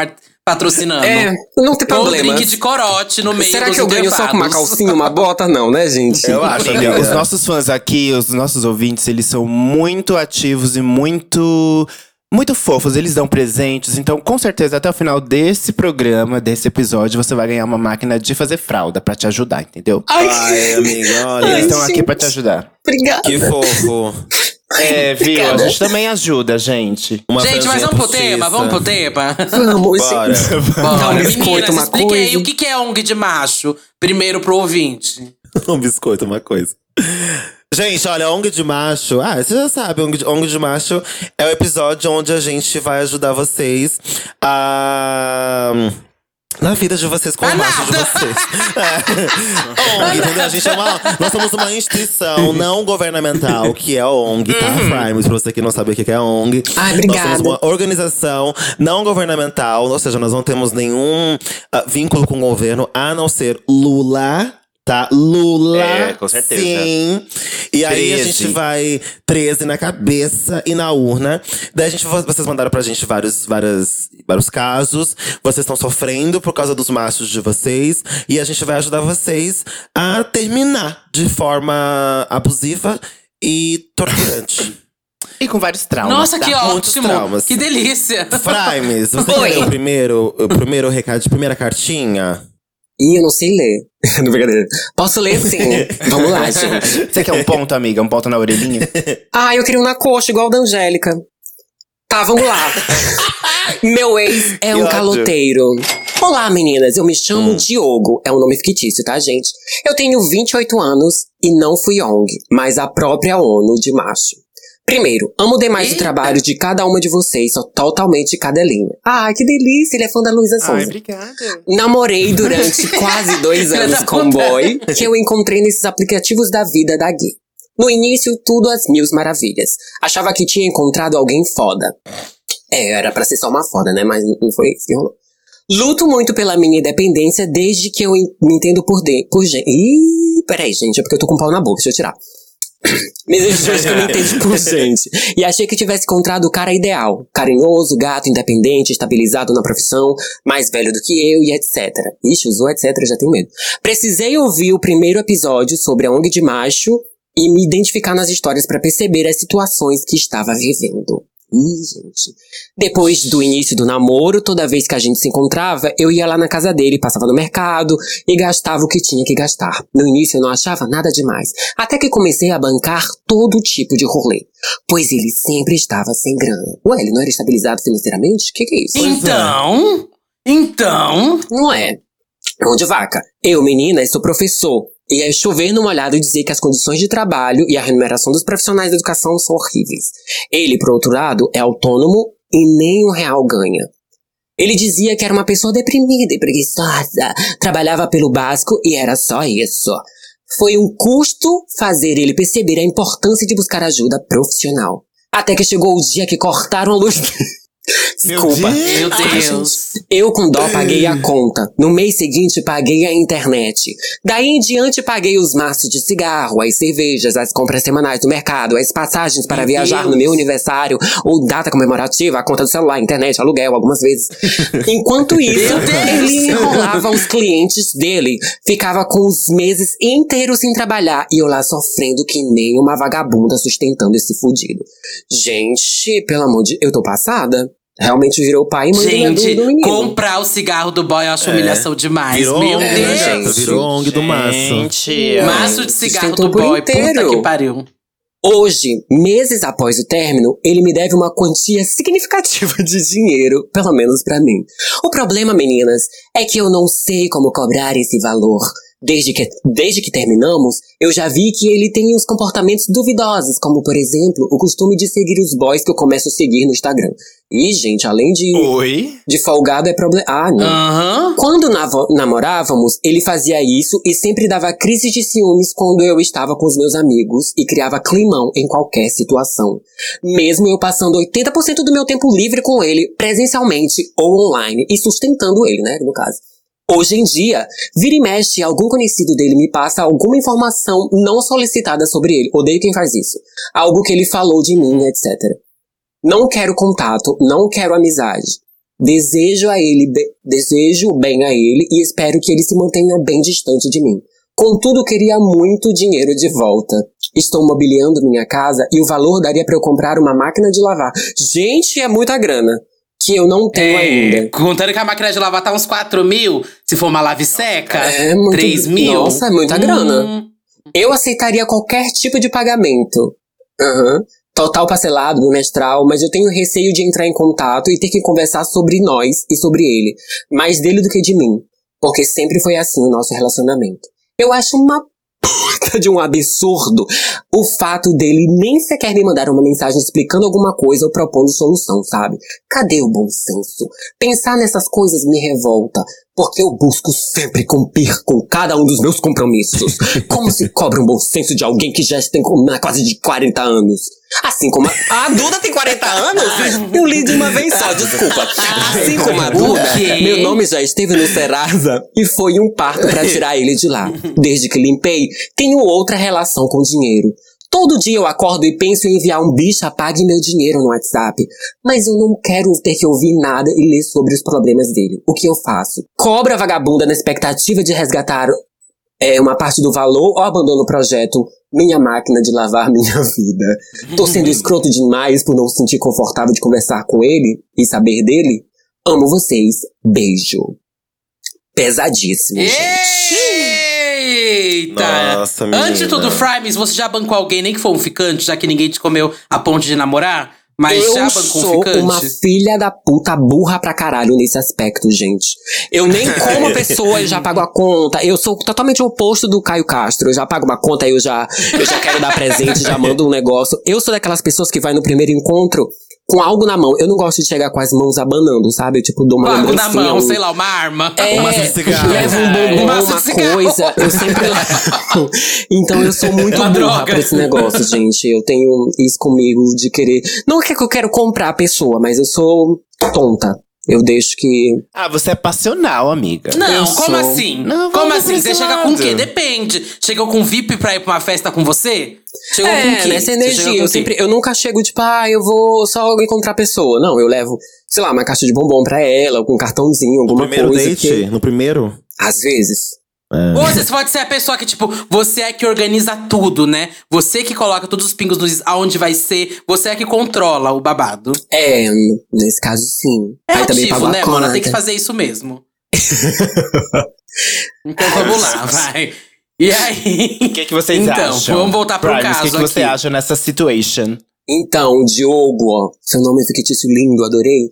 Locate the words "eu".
3.81-3.87, 6.29-6.43, 93.19-93.23, 99.55-99.63, 106.97-107.05, 109.87-109.95, 125.05-125.17, 138.05-138.13, 141.17-141.19, 141.91-141.95, 143.43-144.39, 151.33-151.43, 165.99-166.11, 170.39-170.43, 183.43-183.63, 210.11-210.33, 231.43-231.47, 236.81-236.93, 241.27-241.31, 256.59-256.71, 260.99-261.13, 265.91-265.95, 276.03-276.19, 280.69-280.79, 309.77-309.81, 313.37-313.47, 320.95-321.13, 326.23-326.31, 334.39-334.53, 346.63-346.71, 356.93-357.07, 368.17-368.27, 372.07-372.15, 375.49-375.55, 401.03-401.15, 405.91-406.07, 407.23-407.27, 408.23-408.37, 410.29-410.35, 411.09-411.19, 411.73-411.87, 413.87-414.01, 416.99-417.07, 418.99-419.03, 423.97-424.11, 426.03-426.13, 428.29-428.43, 430.83-430.89, 432.19-432.25, 433.89-434.03, 436.73-436.85, 443.79-443.89, 444.19-444.27, 445.31-445.41, 447.21-447.27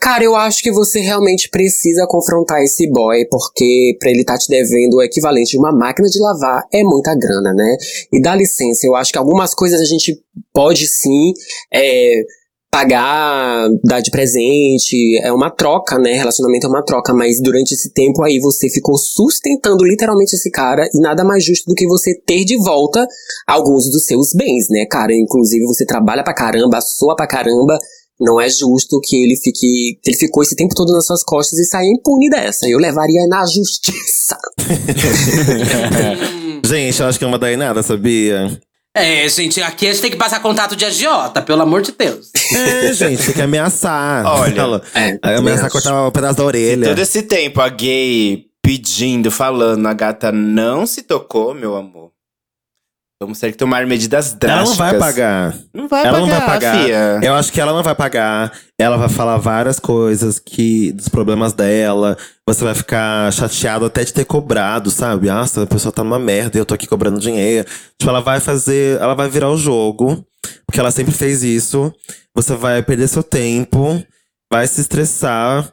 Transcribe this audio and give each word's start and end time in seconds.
Cara, 0.00 0.24
eu 0.24 0.34
acho 0.34 0.62
que 0.62 0.72
você 0.72 0.98
realmente 0.98 1.48
precisa 1.48 2.06
confrontar 2.08 2.60
esse 2.60 2.90
boy, 2.90 3.24
porque 3.30 3.96
pra 4.00 4.10
ele 4.10 4.24
tá 4.24 4.36
te 4.36 4.48
devendo 4.48 4.94
o 4.94 5.02
equivalente 5.02 5.52
de 5.52 5.58
uma 5.58 5.70
máquina 5.70 6.08
de 6.08 6.20
lavar 6.20 6.64
é 6.72 6.82
muita 6.82 7.14
grana, 7.14 7.54
né? 7.54 7.76
E 8.12 8.20
dá 8.20 8.34
licença, 8.34 8.84
eu 8.84 8.96
acho 8.96 9.12
que 9.12 9.18
algumas 9.18 9.54
coisas 9.54 9.80
a 9.80 9.84
gente 9.84 10.20
pode 10.52 10.88
sim 10.88 11.32
é, 11.72 12.24
pagar, 12.68 13.68
dar 13.84 14.00
de 14.00 14.10
presente, 14.10 15.18
é 15.22 15.32
uma 15.32 15.50
troca, 15.50 15.98
né? 16.00 16.14
Relacionamento 16.14 16.66
é 16.66 16.68
uma 16.68 16.84
troca, 16.84 17.14
mas 17.14 17.40
durante 17.40 17.72
esse 17.72 17.90
tempo 17.92 18.24
aí 18.24 18.40
você 18.40 18.68
ficou 18.68 18.98
sustentando 18.98 19.84
literalmente 19.84 20.34
esse 20.34 20.50
cara 20.50 20.86
e 20.92 21.00
nada 21.00 21.24
mais 21.24 21.44
justo 21.44 21.66
do 21.68 21.74
que 21.74 21.86
você 21.86 22.12
ter 22.26 22.44
de 22.44 22.56
volta 22.58 23.06
alguns 23.46 23.88
dos 23.88 24.04
seus 24.04 24.34
bens, 24.34 24.68
né, 24.68 24.84
cara? 24.84 25.14
Inclusive 25.14 25.64
você 25.64 25.86
trabalha 25.86 26.24
pra 26.24 26.34
caramba, 26.34 26.80
soa 26.80 27.14
pra 27.14 27.26
caramba. 27.26 27.78
Não 28.18 28.40
é 28.40 28.48
justo 28.48 29.00
que 29.02 29.16
ele 29.16 29.36
fique. 29.36 29.98
que 30.02 30.10
ele 30.10 30.16
ficou 30.16 30.42
esse 30.42 30.56
tempo 30.56 30.74
todo 30.74 30.92
nas 30.92 31.06
suas 31.06 31.22
costas 31.22 31.58
e 31.58 31.64
saia 31.64 31.86
impune 31.86 32.30
dessa. 32.30 32.68
Eu 32.68 32.78
levaria 32.78 33.26
na 33.28 33.44
justiça. 33.46 34.36
Gente, 36.64 37.00
eu 37.00 37.06
acho 37.06 37.18
que 37.18 37.24
é 37.24 37.28
uma 37.28 37.38
daí 37.38 37.56
nada, 37.56 37.82
sabia? 37.82 38.58
É, 38.96 39.28
gente, 39.28 39.60
aqui 39.60 39.86
a 39.86 39.92
gente 39.92 40.00
tem 40.00 40.10
que 40.10 40.16
passar 40.16 40.40
contato 40.40 40.74
de 40.74 40.86
agiota, 40.86 41.42
pelo 41.42 41.60
amor 41.60 41.82
de 41.82 41.92
Deus. 41.92 42.30
É, 42.50 42.94
gente, 42.94 43.26
tem 43.26 43.34
que 43.34 43.42
ameaçar. 43.42 44.24
Olha. 44.40 44.80
É, 44.94 45.18
Aí 45.22 45.36
ameaçar 45.36 45.66
acho. 45.66 45.72
cortar 45.72 46.08
um 46.08 46.10
pedaço 46.10 46.38
da 46.38 46.44
orelha. 46.44 46.88
Todo 46.88 46.98
esse 46.98 47.22
tempo, 47.22 47.60
a 47.60 47.68
gay 47.68 48.46
pedindo, 48.62 49.30
falando, 49.30 49.86
a 49.86 49.92
gata 49.92 50.32
não 50.32 50.86
se 50.86 51.02
tocou, 51.02 51.54
meu 51.54 51.76
amor. 51.76 52.10
Vamos 53.20 53.40
ter 53.40 53.50
que 53.50 53.56
tomar 53.56 53.86
medidas 53.86 54.32
Ela 54.32 54.38
drásticas. 54.38 54.68
não 54.68 54.76
vai 54.76 54.98
pagar. 54.98 55.54
Não 55.72 55.88
vai 55.88 56.04
ela 56.04 56.20
pagar, 56.20 56.20
não 56.20 56.28
vai 56.38 56.46
pagar. 56.46 56.84
fia. 56.84 57.20
Eu 57.22 57.34
acho 57.34 57.50
que 57.50 57.58
ela 57.60 57.72
não 57.72 57.82
vai 57.82 57.94
pagar. 57.94 58.52
Ela 58.78 58.98
vai 58.98 59.08
falar 59.08 59.38
várias 59.38 59.78
coisas 59.80 60.38
que 60.38 60.92
dos 60.92 61.08
problemas 61.08 61.54
dela. 61.54 62.14
Você 62.46 62.62
vai 62.62 62.74
ficar 62.74 63.32
chateado 63.32 63.86
até 63.86 64.04
de 64.04 64.12
ter 64.12 64.26
cobrado, 64.26 64.90
sabe? 64.90 65.28
Nossa, 65.28 65.62
a 65.62 65.66
pessoa 65.66 65.90
tá 65.90 66.04
numa 66.04 66.18
merda 66.18 66.58
e 66.58 66.60
eu 66.60 66.66
tô 66.66 66.74
aqui 66.74 66.86
cobrando 66.86 67.18
dinheiro. 67.18 67.66
Tipo, 67.98 68.10
ela 68.10 68.20
vai 68.20 68.38
fazer. 68.38 69.00
Ela 69.00 69.14
vai 69.14 69.30
virar 69.30 69.50
o 69.50 69.56
jogo. 69.56 70.22
Porque 70.66 70.78
ela 70.78 70.90
sempre 70.90 71.12
fez 71.12 71.42
isso. 71.42 71.90
Você 72.34 72.54
vai 72.54 72.82
perder 72.82 73.08
seu 73.08 73.22
tempo. 73.22 73.98
Vai 74.52 74.66
se 74.66 74.80
estressar 74.82 75.66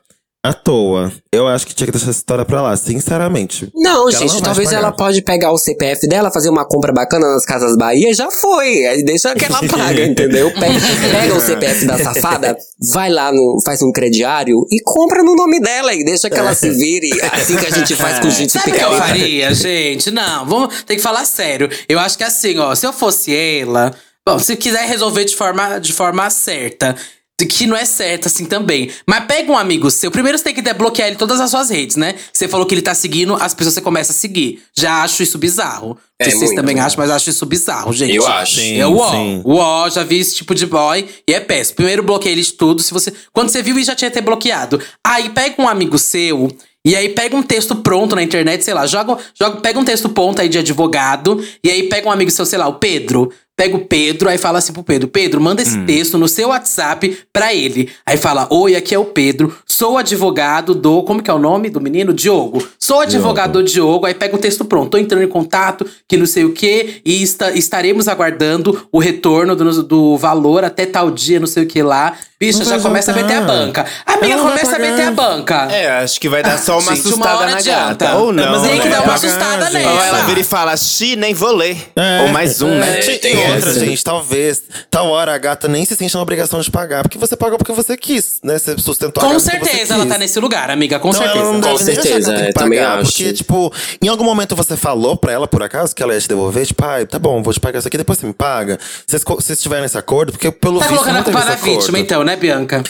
à 0.43 0.53
toa. 0.53 1.09
Eu 1.31 1.47
acho 1.47 1.65
que 1.65 1.73
tinha 1.73 1.87
que 1.87 1.93
deixar 1.93 2.09
essa 2.09 2.19
história 2.19 2.43
pra 2.43 2.61
lá, 2.61 2.75
sinceramente. 2.75 3.71
Não, 3.73 4.03
Porque 4.03 4.17
ela 4.17 4.27
gente, 4.27 4.33
não 4.33 4.41
talvez 4.41 4.69
pagar. 4.69 4.81
ela 4.81 4.91
pode 4.91 5.21
pegar 5.21 5.51
o 5.53 5.57
CPF 5.57 6.05
dela, 6.05 6.29
fazer 6.29 6.49
uma 6.49 6.65
compra 6.65 6.91
bacana 6.91 7.31
nas 7.31 7.45
Casas 7.45 7.77
Bahia, 7.77 8.13
já 8.13 8.29
foi. 8.29 8.85
Aí 8.85 9.05
deixa 9.05 9.33
que 9.33 9.45
ela 9.45 9.61
paga, 9.65 10.03
entendeu? 10.05 10.51
Pega, 10.51 10.79
pega 11.11 11.35
o 11.35 11.39
CPF 11.39 11.85
da 11.85 11.97
safada, 11.97 12.57
vai 12.91 13.09
lá, 13.09 13.31
no, 13.31 13.61
faz 13.65 13.81
um 13.81 13.91
crediário 13.91 14.65
e 14.69 14.81
compra 14.83 15.23
no 15.23 15.33
nome 15.33 15.61
dela 15.61 15.93
e 15.93 16.03
deixa 16.03 16.29
que 16.29 16.37
ela 16.37 16.53
se 16.53 16.69
vire. 16.71 17.09
Assim 17.31 17.55
que 17.55 17.65
a 17.65 17.71
gente 17.71 17.95
faz 17.95 18.19
com 18.19 18.29
gente 18.29 18.51
Sabe 18.51 18.73
que 18.73 18.83
eu 18.83 18.97
faria, 18.97 19.53
gente? 19.53 20.11
Não, 20.11 20.45
vamos 20.45 20.83
ter 20.83 20.97
que 20.97 21.01
falar 21.01 21.23
sério. 21.23 21.69
Eu 21.87 21.99
acho 21.99 22.17
que 22.17 22.23
assim, 22.23 22.59
ó, 22.59 22.75
se 22.75 22.85
eu 22.85 22.91
fosse 22.91 23.33
ela. 23.33 23.93
Bom, 24.25 24.39
se 24.39 24.55
quiser 24.55 24.87
resolver 24.87 25.25
de 25.25 25.35
forma, 25.35 25.79
de 25.79 25.91
forma 25.93 26.29
certa. 26.29 26.95
Que 27.45 27.65
não 27.65 27.75
é 27.75 27.85
certa 27.85 28.27
assim 28.27 28.45
também. 28.45 28.89
Mas 29.07 29.25
pega 29.25 29.51
um 29.51 29.57
amigo 29.57 29.89
seu. 29.91 30.11
Primeiro 30.11 30.37
você 30.37 30.43
tem 30.43 30.53
que 30.53 30.61
desbloquear 30.61 31.07
ele 31.07 31.15
em 31.15 31.19
todas 31.19 31.39
as 31.39 31.49
suas 31.49 31.69
redes, 31.69 31.95
né? 31.95 32.15
Você 32.31 32.47
falou 32.47 32.65
que 32.65 32.73
ele 32.73 32.81
tá 32.81 32.93
seguindo, 32.93 33.35
as 33.35 33.53
pessoas 33.53 33.75
você 33.75 33.81
começa 33.81 34.11
a 34.11 34.15
seguir. 34.15 34.61
Já 34.77 35.03
acho 35.03 35.23
isso 35.23 35.37
bizarro. 35.37 35.97
É 36.19 36.25
vocês 36.25 36.41
muito, 36.41 36.55
também 36.55 36.75
né? 36.75 36.81
acham, 36.81 36.99
mas 36.99 37.09
acho 37.09 37.29
isso 37.29 37.45
bizarro, 37.45 37.91
gente. 37.91 38.15
Eu 38.15 38.25
acho. 38.25 38.55
Sim, 38.55 38.79
É 38.79 38.87
o 38.87 38.97
ó. 38.97 39.11
sim. 39.11 39.41
O 39.43 39.55
ó, 39.55 39.89
já 39.89 40.03
vi 40.03 40.19
esse 40.19 40.35
tipo 40.35 40.55
de 40.55 40.65
boy 40.65 41.05
e 41.27 41.33
é 41.33 41.39
péssimo. 41.39 41.77
Primeiro 41.77 42.03
bloqueia 42.03 42.31
ele 42.31 42.41
de 42.41 42.53
tudo. 42.53 42.81
Se 42.81 42.93
você, 42.93 43.11
quando 43.31 43.49
você 43.49 43.61
viu, 43.61 43.75
ele 43.75 43.83
já 43.83 43.95
tinha 43.95 44.11
ter 44.11 44.21
bloqueado. 44.21 44.79
Aí 45.05 45.29
pega 45.29 45.61
um 45.61 45.67
amigo 45.67 45.97
seu 45.97 46.49
e 46.85 46.95
aí 46.95 47.09
pega 47.09 47.35
um 47.35 47.41
texto 47.41 47.77
pronto 47.77 48.13
na 48.15 48.21
internet, 48.21 48.63
sei 48.63 48.73
lá, 48.73 48.85
joga, 48.85 49.17
joga, 49.39 49.61
pega 49.61 49.79
um 49.79 49.85
texto 49.85 50.09
pronto 50.09 50.41
aí 50.41 50.49
de 50.49 50.57
advogado 50.57 51.41
e 51.63 51.69
aí 51.69 51.83
pega 51.83 52.09
um 52.09 52.11
amigo 52.11 52.29
seu, 52.29 52.45
sei 52.45 52.59
lá, 52.59 52.67
o 52.67 52.73
Pedro. 52.73 53.31
Pega 53.55 53.75
o 53.75 53.85
Pedro, 53.85 54.29
aí 54.29 54.37
fala 54.39 54.57
assim 54.57 54.73
pro 54.73 54.83
Pedro: 54.83 55.07
Pedro, 55.07 55.39
manda 55.39 55.61
esse 55.61 55.77
texto 55.85 56.17
no 56.17 56.27
seu 56.27 56.49
WhatsApp 56.49 57.19
pra 57.31 57.53
ele. 57.53 57.87
Aí 58.03 58.17
fala: 58.17 58.47
Oi, 58.49 58.75
aqui 58.75 58.95
é 58.95 58.99
o 58.99 59.05
Pedro, 59.05 59.55
sou 59.65 59.95
advogado 59.97 60.73
do. 60.73 61.03
Como 61.03 61.21
que 61.21 61.29
é 61.29 61.33
o 61.33 61.37
nome 61.39 61.69
do 61.69 61.79
menino? 61.79 62.13
Diogo. 62.13 62.67
Sou 62.79 63.01
advogado 63.01 63.53
do 63.53 63.63
Diogo. 63.63 64.07
Aí 64.07 64.13
pega 64.15 64.35
o 64.35 64.39
texto 64.39 64.65
pronto. 64.65 64.89
Tô 64.91 64.97
entrando 64.97 65.23
em 65.23 65.27
contato, 65.27 65.85
que 66.07 66.17
não 66.17 66.25
sei 66.25 66.45
o 66.45 66.51
quê, 66.53 67.01
e 67.05 67.21
esta- 67.23 67.51
estaremos 67.51 68.07
aguardando 68.07 68.87
o 68.91 68.97
retorno 68.99 69.55
do, 69.55 69.83
do 69.83 70.17
valor 70.17 70.63
até 70.63 70.85
tal 70.87 71.11
dia, 71.11 71.39
não 71.39 71.47
sei 71.47 71.63
o 71.63 71.67
que 71.67 71.81
lá. 71.83 72.13
Bicha, 72.39 72.59
Não 72.59 72.65
já 72.65 72.79
começa 72.79 73.11
a 73.11 73.13
voltar. 73.13 73.29
meter 73.29 73.41
a 73.41 73.45
banca. 73.47 73.85
Amiga, 74.05 74.35
não 74.35 74.43
vai 74.43 74.57
começa 74.57 74.75
a 74.75 74.79
meter 74.79 75.07
a 75.07 75.11
banca. 75.11 75.67
É, 75.71 75.89
acho 75.99 76.19
que 76.19 76.27
vai 76.27 76.43
dar 76.43 76.57
só 76.59 76.73
uma 76.77 76.93
Gente, 76.93 77.05
uma 77.05 77.09
assustada 77.13 77.37
hora 77.37 77.51
na 77.51 77.57
adianta. 77.57 78.05
gata. 78.05 78.17
Ou 78.17 78.33
não. 78.33 78.51
mas 78.51 78.61
Tem 78.63 78.71
que 78.71 78.77
vai 78.79 78.89
dar 78.89 78.95
uma 78.97 79.03
pagar, 79.03 79.15
assustada 79.15 79.65
gente. 79.71 79.73
nessa. 79.75 79.89
Ou 79.93 80.01
ela 80.03 80.21
vira 80.23 80.39
e 80.41 80.43
fala, 80.43 80.75
xi, 80.75 81.15
nem 81.15 81.33
vou 81.33 81.55
ler. 81.55 81.77
É. 81.95 82.21
Ou 82.23 82.27
mais 82.29 82.61
um, 82.61 82.67
né? 82.67 82.99
É, 82.99 83.17
tem 83.17 83.37
outra, 83.51 83.73
gente, 83.73 84.03
talvez, 84.03 84.63
tal 84.89 85.07
hora 85.09 85.33
a 85.33 85.37
gata 85.37 85.67
nem 85.67 85.85
se 85.85 85.95
sente 85.95 86.13
na 86.15 86.21
obrigação 86.21 86.59
de 86.61 86.69
pagar. 86.71 87.03
Porque 87.03 87.17
você 87.17 87.35
pagou 87.35 87.57
porque 87.57 87.71
você 87.73 87.95
quis, 87.97 88.39
né? 88.43 88.57
Você 88.57 88.77
sustentou 88.77 89.21
a 89.21 89.25
Com 89.27 89.33
gata 89.33 89.43
porque 89.43 89.59
você 89.65 89.71
certeza 89.71 89.93
ela 89.95 90.05
tá 90.05 90.17
nesse 90.17 90.39
lugar, 90.39 90.69
amiga. 90.69 90.99
Com 90.99 91.09
Então 91.09 91.21
certeza. 91.21 91.43
ela 91.43 91.53
não 91.53 91.61
Com 91.61 91.67
achar 91.75 91.77
que 91.77 91.83
certeza, 91.95 92.33
é, 92.35 92.51
também 92.53 92.79
acho. 92.79 93.03
Porque, 93.11 93.33
tipo, 93.33 93.73
em 94.01 94.07
algum 94.07 94.23
momento 94.23 94.55
você 94.55 94.75
falou 94.77 95.15
pra 95.17 95.31
ela, 95.31 95.47
por 95.47 95.61
acaso, 95.63 95.95
que 95.95 96.01
ela 96.03 96.13
ia 96.13 96.19
te 96.21 96.27
devolver, 96.27 96.65
tipo, 96.65 96.83
ai, 96.85 97.05
tá 97.05 97.19
bom, 97.19 97.41
vou 97.43 97.53
te 97.53 97.59
pagar 97.59 97.79
isso 97.79 97.87
aqui, 97.87 97.97
depois 97.97 98.19
você 98.19 98.25
me 98.27 98.33
paga. 98.33 98.79
Vocês, 99.05 99.23
co- 99.23 99.35
vocês 99.35 99.61
tiverem 99.61 99.85
esse 99.85 99.97
acordo, 99.97 100.31
porque 100.31 100.51
pelo 100.51 100.79
Tá 100.79 100.87
visto 100.87 100.99
colocando 101.03 101.13
não 101.13 101.21
a 101.21 101.23
culpa 101.23 101.45
na 101.45 101.55
vítima, 101.55 101.99
então, 101.99 102.23
né, 102.23 102.35
Bianca? 102.35 102.83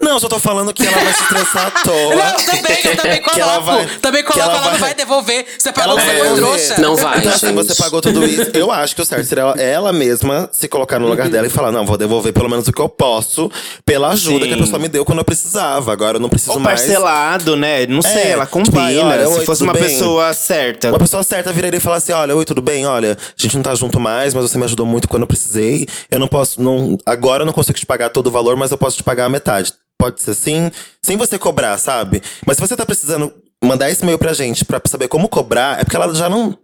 Não, 0.00 0.12
eu 0.12 0.20
só 0.20 0.28
tô 0.28 0.38
falando 0.38 0.72
que 0.72 0.86
ela 0.86 0.96
vai 0.98 1.12
se 1.12 1.22
estressar 1.22 1.66
à 1.66 1.70
toa. 1.70 2.10
Não, 2.30 2.36
também, 2.36 2.78
eu 2.84 2.96
também 2.96 3.22
Que 3.30 3.40
ela 3.40 3.60
coloco. 3.60 3.64
vai- 3.78 3.86
também 4.00 4.22
que 4.24 4.32
coloco, 4.32 4.50
ela 4.50 4.58
ela, 4.60 4.62
não 4.64 4.70
vai- 4.70 4.78
vai 4.80 4.94
devolver. 4.94 5.46
Você 5.58 5.72
pagou 5.72 5.96
vai 5.96 6.06
você 6.06 6.18
foi 6.24 6.34
trouxa. 6.36 6.80
Não 6.80 6.96
vai, 6.96 7.18
Então, 7.18 7.32
assim, 7.32 7.52
você 7.54 7.74
pagou 7.74 8.00
tudo 8.00 8.24
isso. 8.26 8.50
Eu 8.54 8.70
acho 8.70 8.94
que 8.96 9.02
o 9.02 9.04
certo 9.04 9.26
seria 9.26 9.42
ela, 9.42 9.60
ela 9.60 9.92
mesma 10.00 10.48
se 10.52 10.66
colocar 10.68 10.98
no 10.98 11.06
lugar 11.08 11.28
dela 11.28 11.46
e 11.46 11.50
falar: 11.50 11.70
não, 11.70 11.84
vou 11.84 11.96
devolver 11.98 12.32
pelo 12.32 12.48
menos 12.48 12.66
o 12.66 12.72
que 12.72 12.80
eu 12.80 12.88
posso 12.88 13.50
pela 13.84 14.08
ajuda 14.08 14.44
Sim. 14.44 14.48
que 14.48 14.54
a 14.54 14.58
pessoa 14.58 14.78
me 14.78 14.88
deu 14.88 15.04
quando 15.04 15.18
eu 15.18 15.24
precisava. 15.24 15.92
Agora 15.92 16.16
eu 16.16 16.20
não 16.20 16.28
preciso 16.28 16.52
Ou 16.54 16.60
mais. 16.60 16.80
parcelado, 16.80 17.56
né? 17.56 17.86
Não 17.86 18.02
sei, 18.02 18.12
É, 18.22 18.28
ela 18.30 18.46
tipo, 18.46 18.58
combina. 18.58 18.82
ai, 18.84 18.98
olha, 18.98 19.26
Se 19.28 19.38
oi, 19.38 19.44
fosse 19.44 19.58
tudo 19.60 19.68
uma 19.68 19.74
bem? 19.74 19.82
pessoa 19.82 20.32
certa. 20.34 20.88
Uma 20.88 20.98
pessoa 20.98 21.22
certa 21.22 21.52
viraria 21.52 21.76
e 21.78 21.80
falar 21.80 21.96
assim: 21.96 22.12
olha, 22.12 22.34
oi, 22.34 22.44
tudo 22.44 22.62
bem? 22.62 22.86
Olha, 22.86 23.16
a 23.16 23.40
gente 23.42 23.54
não 23.56 23.62
tá 23.62 23.74
junto 23.74 24.00
mais, 24.00 24.32
mas 24.34 24.50
você 24.50 24.58
me 24.58 24.64
ajudou 24.64 24.86
muito 24.86 25.08
quando 25.08 25.22
eu 25.22 25.28
precisei. 25.28 25.86
Eu 26.10 26.18
não 26.18 26.26
posso. 26.28 26.60
Não, 26.62 26.96
agora 27.04 27.42
eu 27.42 27.46
não 27.46 27.52
consigo 27.52 27.78
te 27.78 27.86
pagar 27.86 28.08
todo 28.10 28.28
o 28.28 28.30
valor, 28.30 28.56
mas 28.56 28.70
eu 28.70 28.78
posso 28.78 28.96
te 28.96 29.02
pagar 29.02 29.26
a 29.26 29.28
metade. 29.28 29.72
Pode 29.98 30.22
ser 30.22 30.34
sim, 30.34 30.70
sem 31.04 31.16
você 31.18 31.38
cobrar, 31.38 31.76
sabe? 31.76 32.22
Mas 32.46 32.56
se 32.56 32.62
você 32.66 32.74
tá 32.74 32.86
precisando 32.86 33.30
mandar 33.62 33.90
esse 33.90 34.02
e-mail 34.02 34.18
pra 34.18 34.32
gente 34.32 34.64
pra 34.64 34.80
saber 34.86 35.08
como 35.08 35.28
cobrar, 35.28 35.78
é 35.78 35.84
porque 35.84 35.94
ela 35.96 36.14
já 36.14 36.26
não 36.30 36.56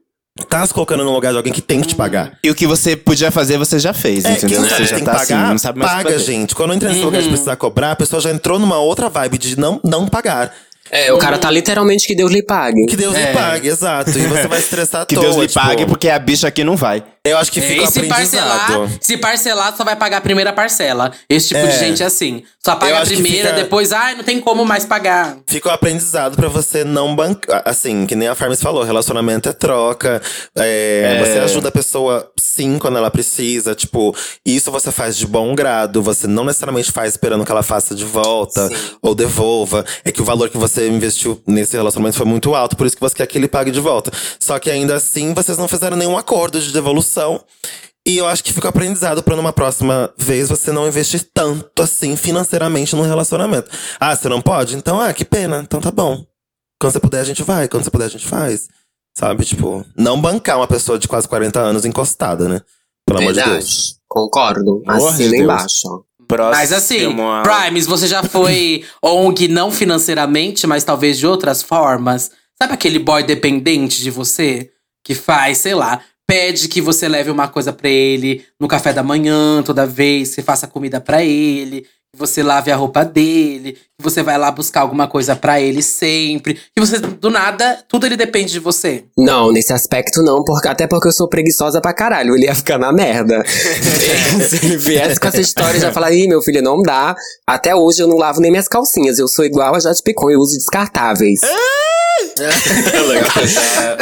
tá 0.44 0.66
se 0.66 0.72
colocando 0.74 1.04
no 1.04 1.12
lugar 1.12 1.32
de 1.32 1.36
alguém 1.38 1.52
que 1.52 1.62
tem 1.62 1.80
que 1.80 1.88
te 1.88 1.94
pagar. 1.94 2.32
E 2.42 2.50
o 2.50 2.54
que 2.54 2.66
você 2.66 2.96
podia 2.96 3.30
fazer, 3.30 3.56
você 3.58 3.78
já 3.78 3.92
fez, 3.92 4.24
É, 4.24 4.32
entendeu? 4.32 4.60
quem 4.60 4.68
Você 4.68 4.68
sabe 4.74 4.84
já 4.86 4.96
tem 4.96 5.04
tá 5.04 5.10
que 5.12 5.16
assim, 5.22 5.34
pagar, 5.34 5.48
não 5.50 5.58
sabe 5.58 5.78
mais 5.78 5.90
o 5.92 5.96
que 5.96 6.02
paga, 6.04 6.18
fazer. 6.18 6.24
gente. 6.32 6.54
Quando 6.54 6.74
entra 6.74 6.88
nesse 6.88 7.00
lugar 7.02 7.22
de 7.22 7.28
precisar 7.28 7.56
cobrar, 7.56 7.92
a 7.92 7.96
pessoa 7.96 8.20
já 8.20 8.30
entrou 8.30 8.58
numa 8.58 8.78
outra 8.78 9.08
vibe 9.08 9.38
de 9.38 9.58
não, 9.58 9.80
não 9.84 10.06
pagar. 10.06 10.52
É, 10.88 11.12
o 11.12 11.18
cara 11.18 11.36
tá 11.36 11.50
literalmente 11.50 12.06
que 12.06 12.14
Deus 12.14 12.30
lhe 12.30 12.44
pague. 12.44 12.86
Que 12.86 12.96
Deus 12.96 13.12
É. 13.16 13.26
lhe 13.26 13.32
pague, 13.36 13.66
exato. 13.68 14.10
E 14.10 14.22
você 14.26 14.46
vai 14.46 14.60
estressar 14.60 15.02
à 15.02 15.06
Que 15.06 15.16
toa, 15.16 15.24
Deus 15.24 15.36
lhe 15.36 15.48
tipo, 15.48 15.60
pague, 15.60 15.84
porque 15.84 16.08
a 16.08 16.16
bicha 16.18 16.46
aqui 16.46 16.62
não 16.62 16.76
vai. 16.76 17.02
Eu 17.30 17.38
acho 17.38 17.50
que 17.52 17.60
fica 17.60 17.82
e 17.84 17.86
se 17.86 18.02
parcelar, 18.04 18.64
aprendizado. 18.70 18.98
se 19.00 19.16
parcelar, 19.16 19.76
só 19.76 19.84
vai 19.84 19.96
pagar 19.96 20.18
a 20.18 20.20
primeira 20.20 20.52
parcela. 20.52 21.12
Esse 21.28 21.48
tipo 21.48 21.60
de 21.62 21.74
É. 21.74 21.78
gente 21.78 22.02
é 22.02 22.06
assim. 22.06 22.42
Só 22.64 22.74
paga 22.76 22.98
a 22.98 23.04
primeira, 23.06 23.48
fica- 23.50 23.52
depois, 23.62 23.92
ai, 23.92 24.14
não 24.16 24.24
tem 24.24 24.40
como 24.40 24.64
mais 24.64 24.84
pagar. 24.84 25.36
Fica 25.46 25.68
um 25.68 25.72
aprendizado 25.72 26.36
pra 26.36 26.48
você 26.48 26.82
não 26.84 27.14
bancar. 27.14 27.62
Assim, 27.64 28.06
que 28.06 28.16
nem 28.16 28.28
a 28.28 28.34
Farms 28.34 28.60
falou, 28.60 28.82
relacionamento 28.82 29.48
é 29.48 29.52
troca. 29.52 30.20
é, 30.56 31.16
É. 31.16 31.24
Você 31.24 31.38
ajuda 31.38 31.68
a 31.68 31.72
pessoa, 31.72 32.30
sim, 32.38 32.78
quando 32.78 32.96
ela 32.98 33.10
precisa. 33.10 33.74
Tipo, 33.74 34.14
isso 34.44 34.70
você 34.70 34.90
faz 34.90 35.16
de 35.16 35.26
bom 35.26 35.54
grado. 35.54 36.02
Você 36.02 36.26
não 36.26 36.44
necessariamente 36.44 36.90
faz 36.92 37.12
esperando 37.12 37.44
que 37.44 37.50
ela 37.52 37.62
faça 37.62 37.94
de 37.94 38.04
volta 38.04 38.68
ou 39.02 39.14
devolva. 39.14 39.84
É 40.04 40.10
que 40.12 40.20
o 40.20 40.24
valor 40.24 40.48
que 40.50 40.56
você 40.58 40.88
investiu 40.88 41.40
nesse 41.46 41.76
relacionamento 41.76 42.16
foi 42.16 42.26
muito 42.26 42.54
alto, 42.54 42.76
por 42.76 42.86
isso 42.86 42.96
que 42.96 43.00
você 43.02 43.14
quer 43.14 43.26
que 43.26 43.38
ele 43.38 43.48
pague 43.48 43.70
de 43.70 43.80
volta. 43.80 44.10
Só 44.40 44.58
que 44.58 44.70
ainda 44.70 44.94
assim, 44.96 45.32
vocês 45.34 45.56
não 45.58 45.68
fizeram 45.68 45.96
nenhum 45.96 46.16
acordo 46.16 46.60
de 46.60 46.72
devolução. 46.72 47.15
E 48.06 48.18
eu 48.18 48.26
acho 48.26 48.44
que 48.44 48.52
fica 48.52 48.68
aprendizado 48.68 49.22
pra 49.22 49.34
numa 49.34 49.52
próxima 49.52 50.12
vez 50.16 50.48
você 50.48 50.70
não 50.70 50.86
investir 50.86 51.28
tanto 51.34 51.82
assim 51.82 52.14
financeiramente 52.14 52.94
num 52.94 53.02
relacionamento. 53.02 53.68
Ah, 53.98 54.14
você 54.14 54.28
não 54.28 54.40
pode? 54.40 54.76
Então, 54.76 55.00
ah, 55.00 55.12
que 55.12 55.24
pena. 55.24 55.60
Então 55.60 55.80
tá 55.80 55.90
bom. 55.90 56.24
Quando 56.80 56.92
você 56.92 57.00
puder, 57.00 57.20
a 57.20 57.24
gente 57.24 57.42
vai. 57.42 57.66
Quando 57.68 57.82
você 57.82 57.90
puder, 57.90 58.04
a 58.04 58.10
gente 58.10 58.26
faz. 58.26 58.68
Sabe? 59.18 59.44
Tipo, 59.44 59.84
não 59.96 60.20
bancar 60.20 60.58
uma 60.58 60.68
pessoa 60.68 60.98
de 60.98 61.08
quase 61.08 61.26
40 61.26 61.58
anos 61.58 61.84
encostada, 61.84 62.48
né? 62.48 62.60
Pelo 63.06 63.18
amor 63.20 63.32
de 63.32 63.40
Deus. 63.42 63.50
Verdade. 63.50 63.94
Concordo. 64.08 64.82
Amor 64.86 65.14
de 65.14 65.36
embaixo. 65.36 66.04
Próximo. 66.28 66.56
Mas 66.56 66.72
assim, 66.72 67.20
a- 67.20 67.42
Primes, 67.42 67.86
você 67.86 68.06
já 68.06 68.22
foi 68.22 68.84
ONG 69.02 69.48
não 69.48 69.70
financeiramente, 69.70 70.66
mas 70.66 70.84
talvez 70.84 71.18
de 71.18 71.26
outras 71.26 71.62
formas? 71.62 72.30
Sabe 72.60 72.72
aquele 72.74 72.98
boy 72.98 73.22
dependente 73.22 74.00
de 74.02 74.10
você? 74.10 74.70
Que 75.04 75.14
faz, 75.14 75.58
sei 75.58 75.74
lá, 75.74 76.00
pede 76.26 76.68
que 76.68 76.80
você 76.80 77.08
leve 77.08 77.30
uma 77.30 77.48
coisa 77.48 77.72
pra 77.72 77.88
ele 77.88 78.44
no 78.58 78.66
café 78.66 78.92
da 78.92 79.02
manhã 79.02 79.62
toda 79.62 79.86
vez, 79.86 80.34
que 80.34 80.42
faça 80.42 80.66
comida 80.66 81.00
pra 81.00 81.22
ele, 81.22 81.82
que 81.82 82.18
você 82.18 82.42
lave 82.42 82.70
a 82.70 82.76
roupa 82.76 83.04
dele, 83.04 83.78
você 83.98 84.22
vai 84.22 84.36
lá 84.36 84.50
buscar 84.50 84.82
alguma 84.82 85.08
coisa 85.08 85.34
pra 85.34 85.60
ele 85.60 85.82
sempre, 85.82 86.54
que 86.54 86.80
você 86.80 86.98
do 86.98 87.30
nada, 87.30 87.78
tudo 87.88 88.04
ele 88.04 88.16
depende 88.16 88.52
de 88.52 88.60
você. 88.60 89.04
Não, 89.16 89.50
nesse 89.50 89.72
aspecto 89.72 90.22
não, 90.22 90.44
porque, 90.44 90.68
até 90.68 90.86
porque 90.86 91.08
eu 91.08 91.12
sou 91.12 91.28
preguiçosa 91.28 91.80
pra 91.80 91.94
caralho. 91.94 92.34
Ele 92.34 92.44
ia 92.44 92.54
ficar 92.54 92.78
na 92.78 92.92
merda. 92.92 93.42
Se 93.48 94.64
ele 94.64 94.76
viesse 94.76 95.18
com 95.18 95.28
essa 95.28 95.40
história, 95.40 95.80
já 95.80 95.92
falar, 95.92 96.12
ih, 96.12 96.28
meu 96.28 96.42
filho, 96.42 96.62
não 96.62 96.82
dá. 96.82 97.16
Até 97.46 97.74
hoje 97.74 98.02
eu 98.02 98.06
não 98.06 98.16
lavo 98.16 98.40
nem 98.40 98.50
minhas 98.50 98.68
calcinhas. 98.68 99.18
Eu 99.18 99.28
sou 99.28 99.44
igual 99.44 99.74
a 99.74 99.80
Jade 99.80 100.02
Picon, 100.02 100.30
eu 100.30 100.40
uso 100.40 100.56
descartáveis. 100.56 101.40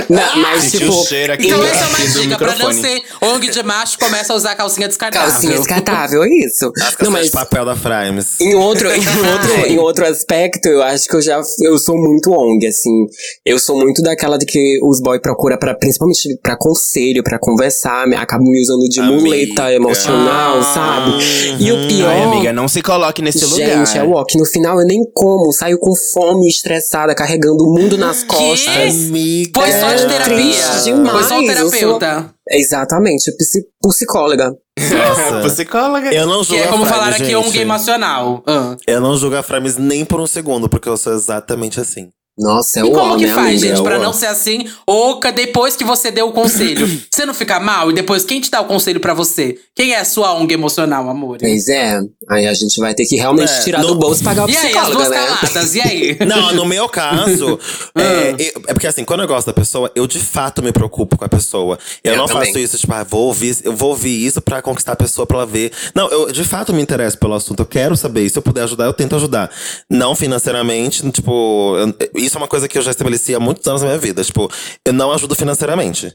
Não, 0.09 0.37
mas, 0.39 0.65
Senti 0.65 0.79
tipo, 0.79 0.93
o 0.93 1.05
cheiro 1.05 1.33
aqui 1.33 1.47
Então 1.47 1.65
essa 1.65 1.85
é 1.85 1.89
uma 1.89 1.99
dica, 1.99 2.39
pra 2.39 2.55
não 2.57 2.73
ser 2.73 3.03
ONG 3.21 3.49
de 3.49 3.63
macho, 3.63 3.99
começa 3.99 4.33
a 4.33 4.37
usar 4.37 4.55
calcinha 4.55 4.89
descartável. 4.89 5.31
calcinha 5.31 5.57
descartável, 5.57 6.25
é 6.25 6.29
isso. 6.47 6.73
As 6.81 6.97
Não, 6.99 7.11
mas 7.11 7.27
de 7.27 7.33
papel 7.33 7.65
da 7.65 7.77
Frames. 7.77 8.41
Em 8.41 8.55
outro, 8.55 8.91
em, 8.91 8.99
outro, 9.33 9.67
em 9.67 9.79
outro 9.85 10.05
aspecto, 10.07 10.67
eu 10.69 10.83
acho 10.83 11.09
que 11.09 11.17
eu 11.17 11.23
já 11.23 11.41
eu 11.63 11.79
sou 11.79 11.97
muito 11.97 12.31
ONG, 12.33 12.67
assim. 12.67 13.07
Eu 13.45 13.59
sou 13.59 13.77
muito 13.79 14.03
daquela 14.03 14.37
de 14.39 14.47
que 14.47 14.79
os 14.83 15.01
boys 15.01 15.21
procuram 15.21 15.57
para 15.59 15.75
principalmente 15.75 16.37
pra 16.43 16.57
conselho, 16.57 17.23
pra 17.23 17.39
conversar, 17.39 18.07
me- 18.07 18.17
acabam 18.17 18.49
me 18.49 18.61
usando 18.61 18.89
de 18.89 19.01
Amiga. 19.01 19.21
muleta 19.21 19.73
emocional, 19.73 20.59
Ah. 20.59 20.63
sabe? 20.63 21.63
E 21.65 21.73
o 21.73 21.87
pior. 21.89 22.09
Ai, 22.09 22.23
amiga, 22.23 22.53
não 22.53 22.67
se 22.69 22.83
coloque 22.83 23.23
nesse 23.23 23.39
Gente, 23.47 23.53
lugar. 23.53 23.97
é 23.97 24.03
o 24.03 24.13
ó, 24.13 24.25
que 24.25 24.39
no 24.39 24.45
final 24.45 24.81
eu 24.81 24.87
nem 24.87 25.03
como, 25.15 25.53
saio 25.53 25.79
com 25.79 25.95
fome, 26.13 26.49
estressada, 26.49 27.15
carregando 27.15 27.65
o 27.65 27.75
mundo 27.75 27.97
nas 27.99 28.23
costas. 28.23 28.95
Amiga. 29.09 29.61
Foi 29.61 29.71
só 29.73 29.93
de 29.95 30.03
É 30.03 30.07
terapia. 30.09 30.83
demais, 30.85 31.11
Foi 31.13 31.23
só 31.25 31.39
o 31.39 31.43
eu 31.43 31.71
sou- 31.71 31.71
terapeuta. 31.99 32.34
Exatamente, 32.51 33.31
psi- 33.37 33.65
psicóloga. 33.83 34.53
Nossa. 34.79 35.41
Psicóloga. 35.49 36.13
Eu 36.13 36.27
não 36.27 36.41
Que 36.41 36.47
julgo 36.49 36.63
é 36.63 36.67
a 36.67 36.71
como 36.71 36.85
Frames, 36.85 36.99
falar 37.05 37.15
aqui 37.17 37.25
gente. 37.27 37.37
um 37.37 37.43
game 37.51 37.61
emocional. 37.61 38.43
Ah. 38.47 38.77
Eu 38.87 39.01
não 39.01 39.17
julgo 39.17 39.37
a 39.37 39.43
Frames 39.43 39.77
nem 39.77 40.05
por 40.05 40.21
um 40.21 40.27
segundo, 40.27 40.69
porque 40.69 40.89
eu 40.89 40.97
sou 40.97 41.13
exatamente 41.15 41.81
assim. 41.81 42.11
Nossa, 42.37 42.81
é 42.81 42.83
E 42.83 42.87
o 42.87 42.91
como 42.91 43.15
ó, 43.15 43.17
que 43.17 43.27
né, 43.27 43.33
faz, 43.35 43.47
amiga? 43.63 43.77
gente, 43.77 43.83
pra 43.85 43.95
Eu 43.95 44.03
não 44.03 44.13
ser 44.13 44.27
assim? 44.27 44.67
Oca, 44.87 45.31
depois 45.31 45.77
que 45.77 45.85
você 45.85 46.11
deu 46.11 46.29
o 46.29 46.33
conselho, 46.33 46.85
você 47.09 47.25
não 47.25 47.33
fica 47.33 47.61
mal? 47.61 47.91
E 47.91 47.95
depois, 47.95 48.25
quem 48.25 48.41
te 48.41 48.51
dá 48.51 48.61
o 48.61 48.65
conselho 48.65 48.99
pra 48.99 49.15
você? 49.15 49.57
Quem 49.75 49.93
é 49.93 50.01
a 50.01 50.05
sua 50.05 50.33
ONG 50.35 50.53
emocional, 50.53 51.09
amor? 51.09 51.39
Pois 51.39 51.69
é, 51.69 52.01
aí 52.29 52.47
a 52.49 52.55
gente 52.55 52.77
vai 52.81 52.93
ter 52.93 53.05
que 53.07 53.15
realmente 53.17 53.53
É, 53.53 53.61
tirar 53.61 53.83
no- 53.83 53.89
do 53.89 53.95
bolso 53.95 54.21
e 54.23 54.25
pagar 54.25 54.47
o 54.47 54.51
E 54.51 54.57
aí, 54.57 54.57
as 54.57 54.63
psicóloga, 54.65 54.95
duas 54.97 55.09
né? 55.11 55.27
caladas, 55.27 55.75
e 55.77 55.81
aí? 55.81 56.19
Não, 56.27 56.53
no 56.55 56.65
meu 56.65 56.89
caso, 56.89 57.59
é, 57.97 58.31
eu- 58.33 58.63
é 58.69 58.73
porque 58.75 58.89
assim, 58.89 59.05
quando 59.05 59.21
eu 59.21 59.29
gosto 59.29 59.47
da 59.47 59.53
pessoa, 59.53 59.91
eu 59.95 60.05
de 60.07 60.19
fato 60.19 60.61
me 60.61 60.73
preocupo 60.73 61.17
com 61.17 61.25
a 61.25 61.29
pessoa. 61.29 61.79
Eu, 62.03 62.13
Eu 62.15 62.19
não 62.19 62.27
também. 62.27 62.47
faço 62.47 62.59
isso, 62.59 62.77
tipo, 62.79 62.93
ah, 62.93 63.05
vou 63.05 63.27
ouvir, 63.29 63.57
eu 63.63 63.75
vou 63.77 63.91
ouvir 63.91 64.27
isso 64.27 64.41
pra 64.41 64.61
conquistar 64.61 64.93
a 64.93 64.97
pessoa 64.97 65.25
pra 65.27 65.37
ela 65.39 65.47
ver. 65.47 65.71
Não, 65.95 66.09
eu 66.11 66.33
de 66.33 66.43
fato 66.45 66.73
me 66.73 66.83
interesso 66.83 67.17
pelo 67.19 67.35
assunto, 67.35 67.61
eu 67.61 67.67
quero 67.67 67.97
saber. 67.97 68.25
E 68.25 68.31
se 68.31 68.37
eu 68.37 68.43
puder 68.43 68.63
ajudar, 68.65 68.87
eu 68.87 68.93
tento 68.93 69.15
ajudar. 69.15 69.51
Não 69.89 70.17
financeiramente, 70.17 71.09
tipo, 71.13 71.77
eu- 71.79 71.95
isso 72.25 72.37
é 72.37 72.41
uma 72.41 72.49
coisa 72.49 72.69
que 72.69 72.77
eu 72.79 72.83
já 72.83 72.91
estabeleci 72.91 73.35
há 73.35 73.41
muitos 73.41 73.67
anos 73.67 73.83
na 73.83 73.89
minha 73.89 73.99
vida. 73.99 74.23
Tipo, 74.25 74.51
eu 74.87 74.93
não 74.93 75.13
ajudo 75.13 75.35
financeiramente. 75.35 76.13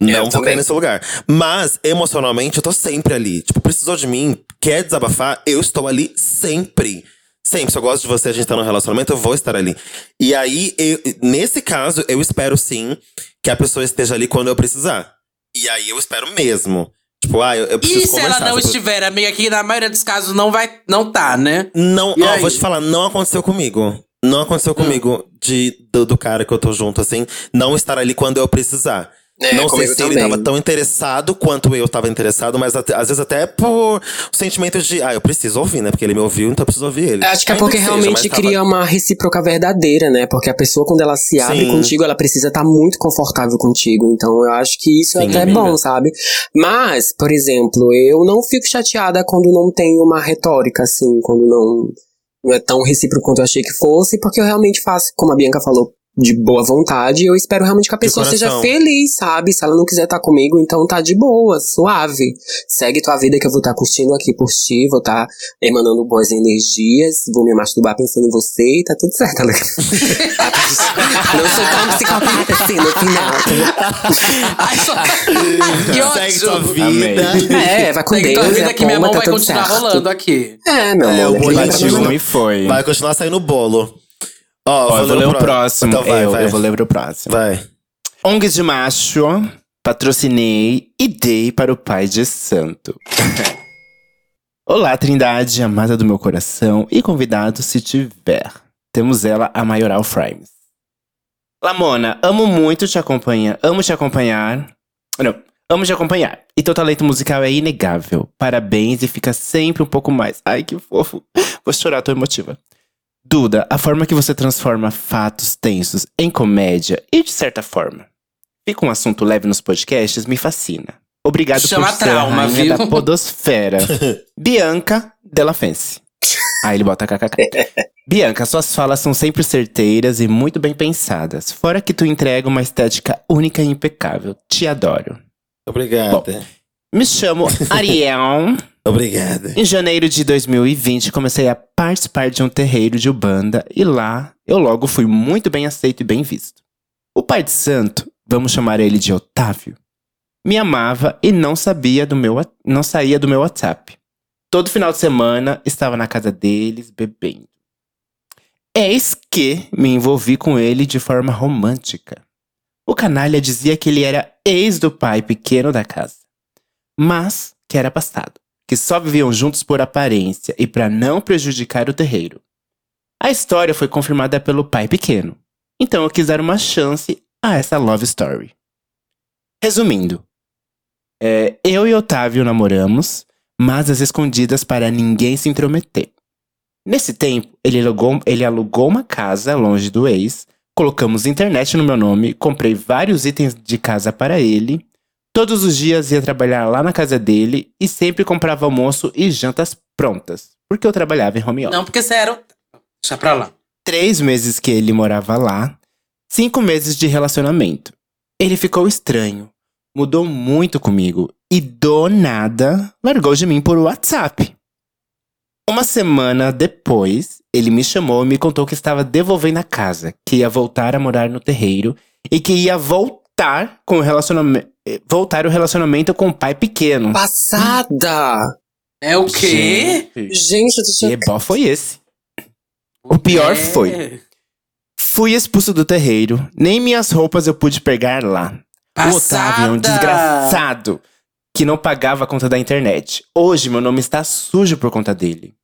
Não 0.00 0.22
vou 0.22 0.28
também. 0.30 0.44
cair 0.46 0.56
nesse 0.56 0.72
lugar. 0.72 1.00
Mas, 1.28 1.78
emocionalmente, 1.84 2.56
eu 2.58 2.62
tô 2.62 2.72
sempre 2.72 3.14
ali. 3.14 3.42
Tipo, 3.42 3.60
precisou 3.60 3.96
de 3.96 4.06
mim, 4.06 4.36
quer 4.60 4.82
desabafar, 4.82 5.40
eu 5.46 5.60
estou 5.60 5.86
ali 5.86 6.12
sempre. 6.16 7.04
Sempre. 7.46 7.70
Se 7.72 7.78
eu 7.78 7.82
gosto 7.82 8.02
de 8.02 8.08
você, 8.08 8.28
a 8.28 8.32
gente 8.32 8.46
tá 8.46 8.56
num 8.56 8.62
relacionamento, 8.64 9.12
eu 9.12 9.16
vou 9.16 9.34
estar 9.34 9.54
ali. 9.54 9.76
E 10.20 10.34
aí, 10.34 10.74
eu- 10.78 11.00
nesse 11.22 11.60
caso, 11.62 12.04
eu 12.08 12.20
espero 12.20 12.56
sim 12.56 12.96
que 13.42 13.50
a 13.50 13.56
pessoa 13.56 13.84
esteja 13.84 14.14
ali 14.14 14.26
quando 14.26 14.48
eu 14.48 14.56
precisar. 14.56 15.12
E 15.54 15.68
aí 15.68 15.90
eu 15.90 15.98
espero 15.98 16.30
mesmo. 16.32 16.90
Tipo, 17.22 17.40
ah, 17.40 17.56
eu, 17.56 17.66
eu 17.66 17.78
preciso 17.78 18.00
E 18.04 18.06
se 18.08 18.18
ela 18.18 18.40
não 18.40 18.56
Tipo, 18.56 18.66
estiver, 18.66 19.04
amiga, 19.04 19.30
que 19.30 19.48
na 19.48 19.62
maioria 19.62 19.88
dos 19.90 20.02
casos 20.02 20.34
não 20.34 20.50
vai, 20.50 20.80
não 20.88 21.12
tá, 21.12 21.36
né? 21.36 21.70
Não, 21.74 22.16
ó, 22.20 22.38
vou 22.38 22.50
te 22.50 22.58
falar, 22.58 22.80
não 22.80 23.06
aconteceu 23.06 23.42
comigo. 23.42 24.02
Não 24.24 24.42
aconteceu 24.42 24.74
comigo 24.74 25.24
de, 25.40 25.74
do, 25.92 26.06
do 26.06 26.16
cara 26.16 26.44
que 26.44 26.52
eu 26.52 26.58
tô 26.58 26.72
junto, 26.72 27.00
assim, 27.00 27.26
não 27.52 27.74
estar 27.74 27.98
ali 27.98 28.14
quando 28.14 28.38
eu 28.38 28.46
precisar. 28.46 29.10
É, 29.40 29.54
não 29.56 29.68
sei 29.68 29.88
se 29.88 30.00
ele 30.00 30.14
também. 30.14 30.30
tava 30.30 30.38
tão 30.38 30.56
interessado 30.56 31.34
quanto 31.34 31.74
eu 31.74 31.88
tava 31.88 32.06
interessado, 32.06 32.56
mas 32.58 32.76
até- 32.76 32.94
às 32.94 33.08
vezes 33.08 33.18
até 33.18 33.44
por 33.44 33.96
o 34.32 34.36
sentimento 34.36 34.78
de, 34.80 35.02
ah, 35.02 35.14
eu 35.14 35.20
preciso 35.20 35.58
ouvir, 35.58 35.82
né? 35.82 35.90
Porque 35.90 36.04
ele 36.04 36.14
me 36.14 36.20
ouviu, 36.20 36.50
então 36.52 36.62
eu 36.62 36.66
preciso 36.66 36.84
ouvir 36.86 37.08
ele. 37.08 37.24
Acho 37.24 37.44
que 37.44 37.50
é 37.50 37.56
porque 37.56 37.78
seja, 37.78 37.90
realmente 37.90 38.28
tava- 38.28 38.40
cria 38.42 38.62
uma 38.62 38.84
recíproca 38.84 39.42
verdadeira, 39.42 40.08
né? 40.10 40.26
Porque 40.26 40.48
a 40.50 40.54
pessoa, 40.54 40.86
quando 40.86 41.00
ela 41.00 41.16
se 41.16 41.40
abre 41.40 41.64
Sim. 41.64 41.70
contigo, 41.72 42.04
ela 42.04 42.14
precisa 42.14 42.48
estar 42.48 42.62
muito 42.62 42.96
confortável 42.98 43.58
contigo. 43.58 44.12
Então 44.12 44.44
eu 44.44 44.52
acho 44.52 44.78
que 44.78 45.00
isso 45.00 45.18
é 45.18 45.22
Sim, 45.22 45.30
até 45.30 45.42
amiga. 45.42 45.58
bom, 45.60 45.76
sabe? 45.76 46.12
Mas, 46.54 47.12
por 47.12 47.32
exemplo, 47.32 47.92
eu 47.94 48.24
não 48.24 48.40
fico 48.44 48.68
chateada 48.68 49.24
quando 49.26 49.50
não 49.50 49.72
tem 49.72 49.98
uma 50.00 50.20
retórica, 50.20 50.84
assim, 50.84 51.20
quando 51.20 51.44
não, 51.48 51.88
não 52.42 52.52
é 52.52 52.60
tão 52.60 52.82
recíproco 52.82 53.24
quanto 53.24 53.38
eu 53.38 53.44
achei 53.44 53.62
que 53.62 53.72
fosse, 53.74 54.18
porque 54.18 54.40
eu 54.40 54.44
realmente 54.44 54.82
faço, 54.82 55.12
como 55.16 55.32
a 55.32 55.36
Bianca 55.36 55.60
falou, 55.60 55.94
de 56.16 56.36
boa 56.42 56.62
vontade, 56.62 57.22
e 57.22 57.26
eu 57.26 57.34
espero 57.34 57.64
realmente 57.64 57.88
que 57.88 57.94
a 57.94 57.98
pessoa 57.98 58.26
seja 58.26 58.60
feliz, 58.60 59.16
sabe? 59.16 59.50
Se 59.52 59.64
ela 59.64 59.74
não 59.74 59.84
quiser 59.86 60.04
estar 60.04 60.20
comigo, 60.20 60.58
então 60.60 60.86
tá 60.86 61.00
de 61.00 61.14
boa, 61.16 61.58
suave. 61.58 62.34
Segue 62.68 63.00
tua 63.00 63.16
vida 63.16 63.38
que 63.38 63.46
eu 63.46 63.50
vou 63.50 63.60
estar 63.60 63.72
curtindo 63.74 64.12
aqui 64.14 64.34
por 64.34 64.48
ti, 64.48 64.86
vou 64.90 64.98
estar 64.98 65.26
emanando 65.60 66.04
boas 66.04 66.30
energias, 66.30 67.24
vou 67.34 67.44
me 67.44 67.54
masturbar 67.54 67.96
pensando 67.96 68.26
em 68.26 68.30
você 68.30 68.62
e 68.62 68.84
tá 68.84 68.94
tudo 68.98 69.12
certo, 69.14 69.40
Alex. 69.40 69.76
não 71.32 71.48
sou 71.48 71.64
tão 71.70 71.88
psicopata 71.96 72.62
assim 72.62 72.74
no 72.76 72.86
final. 72.92 73.32
Ai, 74.58 74.76
só... 74.76 74.94
que 75.92 76.12
Segue 76.20 76.32
sua 76.32 76.56
ódio! 76.56 76.74
vida. 76.74 77.56
É, 77.56 77.92
vai 77.92 78.04
com 78.04 78.14
Segue 78.14 78.28
Deus. 78.34 78.44
tua 78.46 78.54
vida 78.54 78.70
a 78.70 78.74
que 78.74 78.84
minha 78.84 79.00
mão 79.00 79.10
tá 79.10 79.18
vai 79.18 79.28
continuar 79.28 79.66
certo. 79.66 79.80
rolando 79.80 80.08
aqui. 80.10 80.58
É, 80.66 80.94
meu 80.94 81.08
É, 81.08 81.22
amor. 81.22 81.32
o 81.32 81.36
aqui 81.36 81.44
bolinho 81.46 81.92
vai 81.92 82.08
um 82.08 82.12
e 82.12 82.18
foi. 82.18 82.66
Vai 82.66 82.84
continuar 82.84 83.14
saindo 83.14 83.40
bolo. 83.40 84.01
Ó, 84.66 84.92
Ó, 84.92 84.98
eu 85.00 85.06
vou 85.06 85.16
ler 85.16 85.28
o 85.28 85.34
próximo. 85.38 85.90
Então 85.92 86.04
vai, 86.04 86.24
eu, 86.24 86.30
vai. 86.30 86.44
eu 86.44 86.48
vou 86.48 86.60
ler 86.60 86.80
o 86.80 86.86
próximo. 86.86 87.34
Vai. 87.34 87.68
ONGs 88.24 88.54
de 88.54 88.62
macho, 88.62 89.26
patrocinei 89.82 90.92
e 91.00 91.08
dei 91.08 91.50
para 91.50 91.72
o 91.72 91.76
pai 91.76 92.06
de 92.06 92.24
santo. 92.24 92.96
Olá, 94.64 94.96
Trindade, 94.96 95.60
amada 95.62 95.96
do 95.96 96.04
meu 96.04 96.18
coração 96.18 96.86
e 96.90 97.02
convidado 97.02 97.60
se 97.62 97.80
tiver. 97.80 98.52
Temos 98.92 99.24
ela, 99.24 99.50
a 99.52 99.64
Maioral 99.64 100.04
Frames. 100.04 100.50
Lamona, 101.62 102.18
amo 102.22 102.46
muito 102.46 102.86
te 102.86 102.98
acompanhar. 102.98 103.58
Amo 103.62 103.82
te 103.82 103.92
acompanhar. 103.92 104.72
Não, 105.18 105.34
amo 105.68 105.84
te 105.84 105.92
acompanhar. 105.92 106.38
E 106.56 106.62
teu 106.62 106.74
talento 106.74 107.02
musical 107.02 107.42
é 107.42 107.50
inegável. 107.50 108.28
Parabéns 108.38 109.02
e 109.02 109.08
fica 109.08 109.32
sempre 109.32 109.82
um 109.82 109.86
pouco 109.86 110.12
mais. 110.12 110.40
Ai, 110.44 110.62
que 110.62 110.78
fofo. 110.78 111.24
Vou 111.64 111.72
chorar, 111.72 112.02
tô 112.02 112.12
emotiva. 112.12 112.56
Duda, 113.32 113.66
a 113.70 113.78
forma 113.78 114.04
que 114.04 114.14
você 114.14 114.34
transforma 114.34 114.90
fatos 114.90 115.56
tensos 115.56 116.06
em 116.18 116.28
comédia 116.28 117.02
e, 117.10 117.22
de 117.22 117.32
certa 117.32 117.62
forma, 117.62 118.04
fica 118.68 118.84
um 118.84 118.90
assunto 118.90 119.24
leve 119.24 119.48
nos 119.48 119.58
podcasts 119.58 120.26
me 120.26 120.36
fascina. 120.36 121.00
Obrigado 121.26 121.66
Chama 121.66 121.86
por 121.86 121.96
ser 121.96 122.04
trauma, 122.04 122.42
a 122.42 122.44
rainha 122.44 122.76
viu? 122.76 122.76
da 122.76 122.86
podosfera. 122.86 123.78
Bianca 124.38 125.14
Della 125.24 125.54
Fence. 125.54 125.98
Aí 126.62 126.76
ele 126.76 126.84
bota 126.84 127.06
kkk. 127.06 127.48
Bianca, 128.06 128.44
suas 128.44 128.74
falas 128.74 129.00
são 129.00 129.14
sempre 129.14 129.42
certeiras 129.42 130.20
e 130.20 130.28
muito 130.28 130.60
bem 130.60 130.74
pensadas. 130.74 131.50
Fora 131.50 131.80
que 131.80 131.94
tu 131.94 132.04
entrega 132.04 132.46
uma 132.46 132.60
estética 132.60 133.18
única 133.30 133.62
e 133.62 133.66
impecável. 133.66 134.36
Te 134.46 134.66
adoro. 134.66 135.18
Obrigada. 135.66 136.44
Me 136.94 137.06
chamo 137.06 137.46
Ariel. 137.70 138.56
Obrigada. 138.86 139.54
Em 139.56 139.64
janeiro 139.64 140.08
de 140.08 140.24
2020, 140.24 141.10
comecei 141.10 141.48
a 141.48 141.54
participar 141.54 142.30
de 142.30 142.42
um 142.42 142.48
terreiro 142.50 142.98
de 142.98 143.08
Ubanda 143.08 143.64
e 143.74 143.82
lá 143.82 144.34
eu 144.46 144.58
logo 144.58 144.86
fui 144.86 145.06
muito 145.06 145.48
bem 145.48 145.64
aceito 145.64 146.00
e 146.00 146.04
bem 146.04 146.22
visto. 146.22 146.62
O 147.16 147.22
pai 147.22 147.42
de 147.42 147.50
santo, 147.50 148.12
vamos 148.26 148.52
chamar 148.52 148.78
ele 148.78 148.98
de 148.98 149.12
Otávio, 149.12 149.74
me 150.46 150.58
amava 150.58 151.18
e 151.22 151.32
não 151.32 151.56
sabia 151.56 152.04
do 152.04 152.14
meu, 152.14 152.36
não 152.66 152.82
saía 152.82 153.18
do 153.18 153.28
meu 153.28 153.40
WhatsApp. 153.40 153.96
Todo 154.50 154.68
final 154.68 154.92
de 154.92 154.98
semana 154.98 155.62
estava 155.64 155.96
na 155.96 156.06
casa 156.06 156.30
deles 156.30 156.90
bebendo. 156.90 157.48
Eis 158.76 159.16
que 159.30 159.66
me 159.72 159.88
envolvi 159.90 160.36
com 160.36 160.58
ele 160.58 160.84
de 160.84 160.98
forma 160.98 161.32
romântica. 161.32 162.22
O 162.86 162.94
canalha 162.94 163.40
dizia 163.40 163.76
que 163.76 163.88
ele 163.88 164.02
era 164.02 164.30
ex 164.44 164.78
do 164.78 164.90
pai 164.90 165.22
pequeno 165.22 165.72
da 165.72 165.84
casa, 165.84 166.16
mas 166.98 167.54
que 167.68 167.78
era 167.78 167.88
afastado 167.88 168.42
que 168.72 168.76
só 168.76 168.98
viviam 168.98 169.30
juntos 169.30 169.62
por 169.62 169.82
aparência 169.82 170.54
e 170.58 170.66
para 170.66 170.88
não 170.88 171.20
prejudicar 171.20 171.90
o 171.90 171.92
terreiro. 171.92 172.40
A 173.22 173.30
história 173.30 173.74
foi 173.74 173.86
confirmada 173.86 174.40
pelo 174.40 174.64
pai 174.64 174.88
pequeno, 174.88 175.36
então 175.78 176.02
eu 176.02 176.08
quis 176.08 176.28
dar 176.28 176.40
uma 176.40 176.56
chance 176.56 177.22
a 177.44 177.56
essa 177.56 177.76
love 177.76 178.04
story. 178.04 178.54
Resumindo, 179.62 180.24
é, 181.22 181.58
eu 181.62 181.86
e 181.86 181.92
Otávio 181.92 182.42
namoramos, 182.44 183.26
mas 183.60 183.90
às 183.90 184.00
escondidas 184.00 184.64
para 184.64 184.90
ninguém 184.90 185.36
se 185.36 185.50
intrometer. 185.50 186.10
Nesse 186.86 187.12
tempo, 187.12 187.54
ele 187.62 187.78
alugou, 187.78 188.20
ele 188.24 188.42
alugou 188.42 188.88
uma 188.88 189.04
casa 189.04 189.54
longe 189.54 189.90
do 189.90 190.08
ex, 190.08 190.46
colocamos 190.74 191.26
internet 191.26 191.76
no 191.76 191.84
meu 191.84 191.98
nome, 191.98 192.32
comprei 192.32 192.74
vários 192.74 193.26
itens 193.26 193.54
de 193.54 193.76
casa 193.76 194.10
para 194.14 194.40
ele 194.40 194.82
Todos 195.34 195.64
os 195.64 195.76
dias 195.76 196.12
ia 196.12 196.20
trabalhar 196.20 196.66
lá 196.66 196.82
na 196.82 196.92
casa 196.92 197.18
dele 197.18 197.72
e 197.80 197.88
sempre 197.88 198.24
comprava 198.24 198.66
almoço 198.66 199.10
e 199.14 199.30
jantas 199.30 199.74
prontas, 199.96 200.50
porque 200.68 200.86
eu 200.86 200.92
trabalhava 200.92 201.38
em 201.38 201.42
home 201.42 201.66
office. 201.66 201.76
Não, 201.76 201.84
porque 201.84 202.02
sério. 202.02 202.38
Deixa 203.02 203.16
pra 203.16 203.32
lá. 203.32 203.50
Três 203.84 204.20
meses 204.20 204.60
que 204.60 204.70
ele 204.70 204.92
morava 204.92 205.36
lá, 205.38 205.78
cinco 206.30 206.60
meses 206.60 206.96
de 206.96 207.06
relacionamento. 207.06 207.92
Ele 208.38 208.58
ficou 208.58 208.86
estranho, 208.86 209.48
mudou 209.96 210.24
muito 210.26 210.78
comigo 210.78 211.32
e 211.50 211.60
do 211.60 212.10
nada 212.10 212.92
largou 213.02 213.34
de 213.34 213.46
mim 213.46 213.60
por 213.60 213.78
WhatsApp. 213.78 214.54
Uma 215.68 215.84
semana 215.84 216.52
depois, 216.52 217.40
ele 217.54 217.70
me 217.70 217.82
chamou 217.82 218.24
e 218.24 218.28
me 218.28 218.36
contou 218.36 218.66
que 218.66 218.74
estava 218.74 219.02
devolvendo 219.02 219.58
a 219.58 219.64
casa, 219.64 220.12
que 220.28 220.36
ia 220.36 220.48
voltar 220.48 220.94
a 220.94 220.98
morar 220.98 221.30
no 221.30 221.40
terreiro 221.40 221.96
e 222.30 222.38
que 222.38 222.52
ia 222.52 222.76
voltar 222.76 223.21
com 223.84 223.98
o 223.98 224.00
relacionamento, 224.00 224.68
voltar 225.08 225.46
o 225.46 225.50
relacionamento 225.50 226.14
com 226.14 226.28
o 226.28 226.34
pai 226.34 226.54
pequeno. 226.54 227.12
Passada! 227.12 228.58
É 229.02 229.16
o 229.16 229.26
quê? 229.26 230.10
Gente, 230.14 230.34
Gente, 230.34 231.12
eu 231.12 231.20
tô 231.26 231.38
que 231.38 231.44
foi 231.44 231.62
esse? 231.62 231.98
O 233.04 233.18
pior 233.18 233.52
É. 233.52 233.56
foi. 233.56 234.20
Fui 235.00 235.32
expulso 235.34 235.74
do 235.74 235.84
terreiro, 235.84 236.48
nem 236.56 236.80
minhas 236.80 237.10
roupas 237.10 237.46
eu 237.46 237.54
pude 237.54 237.80
pegar 237.80 238.22
lá. 238.24 238.58
O 238.96 239.16
Otávio 239.16 239.66
é 239.66 239.70
um 239.70 239.80
Passada. 239.80 239.80
desgraçado 239.80 241.00
que 241.54 241.64
não 241.64 241.76
pagava 241.76 242.24
a 242.24 242.26
conta 242.26 242.48
da 242.48 242.58
internet. 242.58 243.24
Hoje 243.36 243.68
meu 243.68 243.80
nome 243.80 244.00
está 244.00 244.22
sujo 244.22 244.76
por 244.76 244.90
conta 244.90 245.14
dele. 245.14 245.54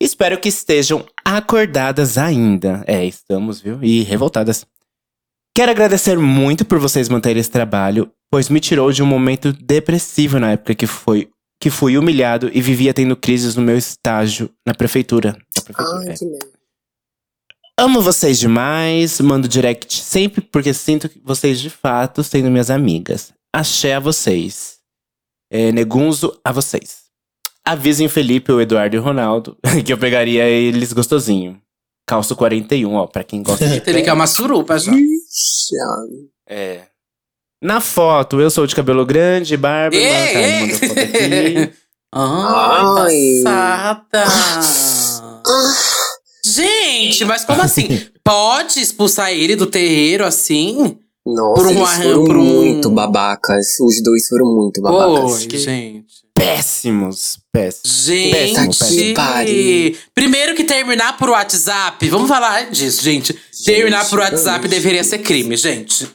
Espero 0.00 0.38
que 0.38 0.48
estejam 0.48 1.04
acordadas 1.24 2.18
ainda. 2.18 2.84
É, 2.86 3.04
estamos, 3.04 3.60
viu? 3.60 3.82
E 3.82 4.02
revoltadas. 4.02 4.64
Quero 5.58 5.72
agradecer 5.72 6.16
muito 6.16 6.64
por 6.64 6.78
vocês 6.78 7.08
manterem 7.08 7.40
esse 7.40 7.50
trabalho 7.50 8.08
pois 8.30 8.48
me 8.48 8.60
tirou 8.60 8.92
de 8.92 9.02
um 9.02 9.06
momento 9.06 9.52
depressivo 9.52 10.38
na 10.38 10.52
época 10.52 10.72
que 10.72 10.86
foi 10.86 11.28
que 11.60 11.68
fui 11.68 11.98
humilhado 11.98 12.48
e 12.54 12.62
vivia 12.62 12.94
tendo 12.94 13.16
crises 13.16 13.56
no 13.56 13.62
meu 13.62 13.76
estágio 13.76 14.48
na 14.64 14.72
prefeitura. 14.72 15.36
Na 15.56 15.62
prefeitura, 15.62 15.98
Ai, 15.98 16.10
é. 16.10 16.14
que. 16.14 16.38
Amo 17.76 18.00
vocês 18.00 18.38
demais, 18.38 19.20
mando 19.20 19.48
direct 19.48 20.00
sempre 20.00 20.40
porque 20.40 20.72
sinto 20.72 21.08
que 21.08 21.20
vocês 21.24 21.58
de 21.58 21.70
fato 21.70 22.22
sendo 22.22 22.52
minhas 22.52 22.70
amigas. 22.70 23.32
Axé 23.52 23.94
a 23.94 23.98
vocês. 23.98 24.78
É, 25.50 25.72
negunzo 25.72 26.38
a 26.44 26.52
vocês. 26.52 27.08
Avisem 27.64 28.06
o 28.06 28.10
Felipe, 28.10 28.52
o 28.52 28.60
Eduardo 28.60 28.94
e 28.94 29.00
o 29.00 29.02
Ronaldo 29.02 29.58
que 29.84 29.92
eu 29.92 29.98
pegaria 29.98 30.44
eles 30.44 30.92
gostosinho. 30.92 31.60
Calço 32.08 32.34
41, 32.34 32.94
ó, 32.94 33.06
pra 33.06 33.22
quem 33.22 33.42
gosta 33.42 33.68
de 33.68 33.82
Ele 33.90 34.02
quer 34.02 34.14
uma 34.14 34.26
surupa 34.26 34.78
já. 34.78 34.92
Ah, 35.82 36.04
É. 36.48 36.82
Na 37.62 37.80
foto, 37.80 38.40
eu 38.40 38.50
sou 38.50 38.66
de 38.66 38.74
cabelo 38.76 39.04
grande, 39.04 39.56
barba. 39.56 39.96
Ei, 39.96 40.06
mano, 40.06 40.32
tá, 40.34 40.40
ei. 40.40 40.60
manda 40.60 40.78
foto 40.78 41.00
aqui. 41.00 41.72
Ai, 42.14 43.42
Ai. 43.42 43.42
passada. 43.44 44.24
Gente, 46.44 47.24
mas 47.24 47.44
como 47.44 47.60
assim? 47.62 48.00
Pode 48.24 48.80
expulsar 48.80 49.32
ele 49.32 49.54
do 49.56 49.66
terreiro 49.66 50.24
assim? 50.24 50.98
Nossa, 51.26 51.54
Por 51.62 51.66
um 51.66 51.70
eles 51.72 51.90
foram 51.96 52.24
por 52.24 52.36
um- 52.36 52.44
muito 52.44 52.90
babacas. 52.90 53.78
Os 53.80 54.02
dois 54.02 54.26
foram 54.28 54.46
muito 54.54 54.80
babacas. 54.80 55.42
Oi, 55.44 55.58
gente. 55.58 56.06
Péssimos, 56.34 57.38
péssimos. 57.58 58.04
Gente, 58.04 58.30
Péssimo, 58.32 58.66
péssimo. 58.66 59.14
Pare. 59.14 59.98
primeiro 60.14 60.54
que 60.54 60.64
terminar 60.64 61.16
por 61.16 61.30
WhatsApp, 61.30 62.08
vamos 62.08 62.28
falar 62.28 62.70
disso, 62.70 63.02
gente. 63.02 63.34
terminar 63.64 64.08
por 64.08 64.20
WhatsApp 64.20 64.62
gente. 64.62 64.70
deveria 64.70 65.02
ser 65.04 65.18
crime, 65.18 65.56
gente. 65.56 66.08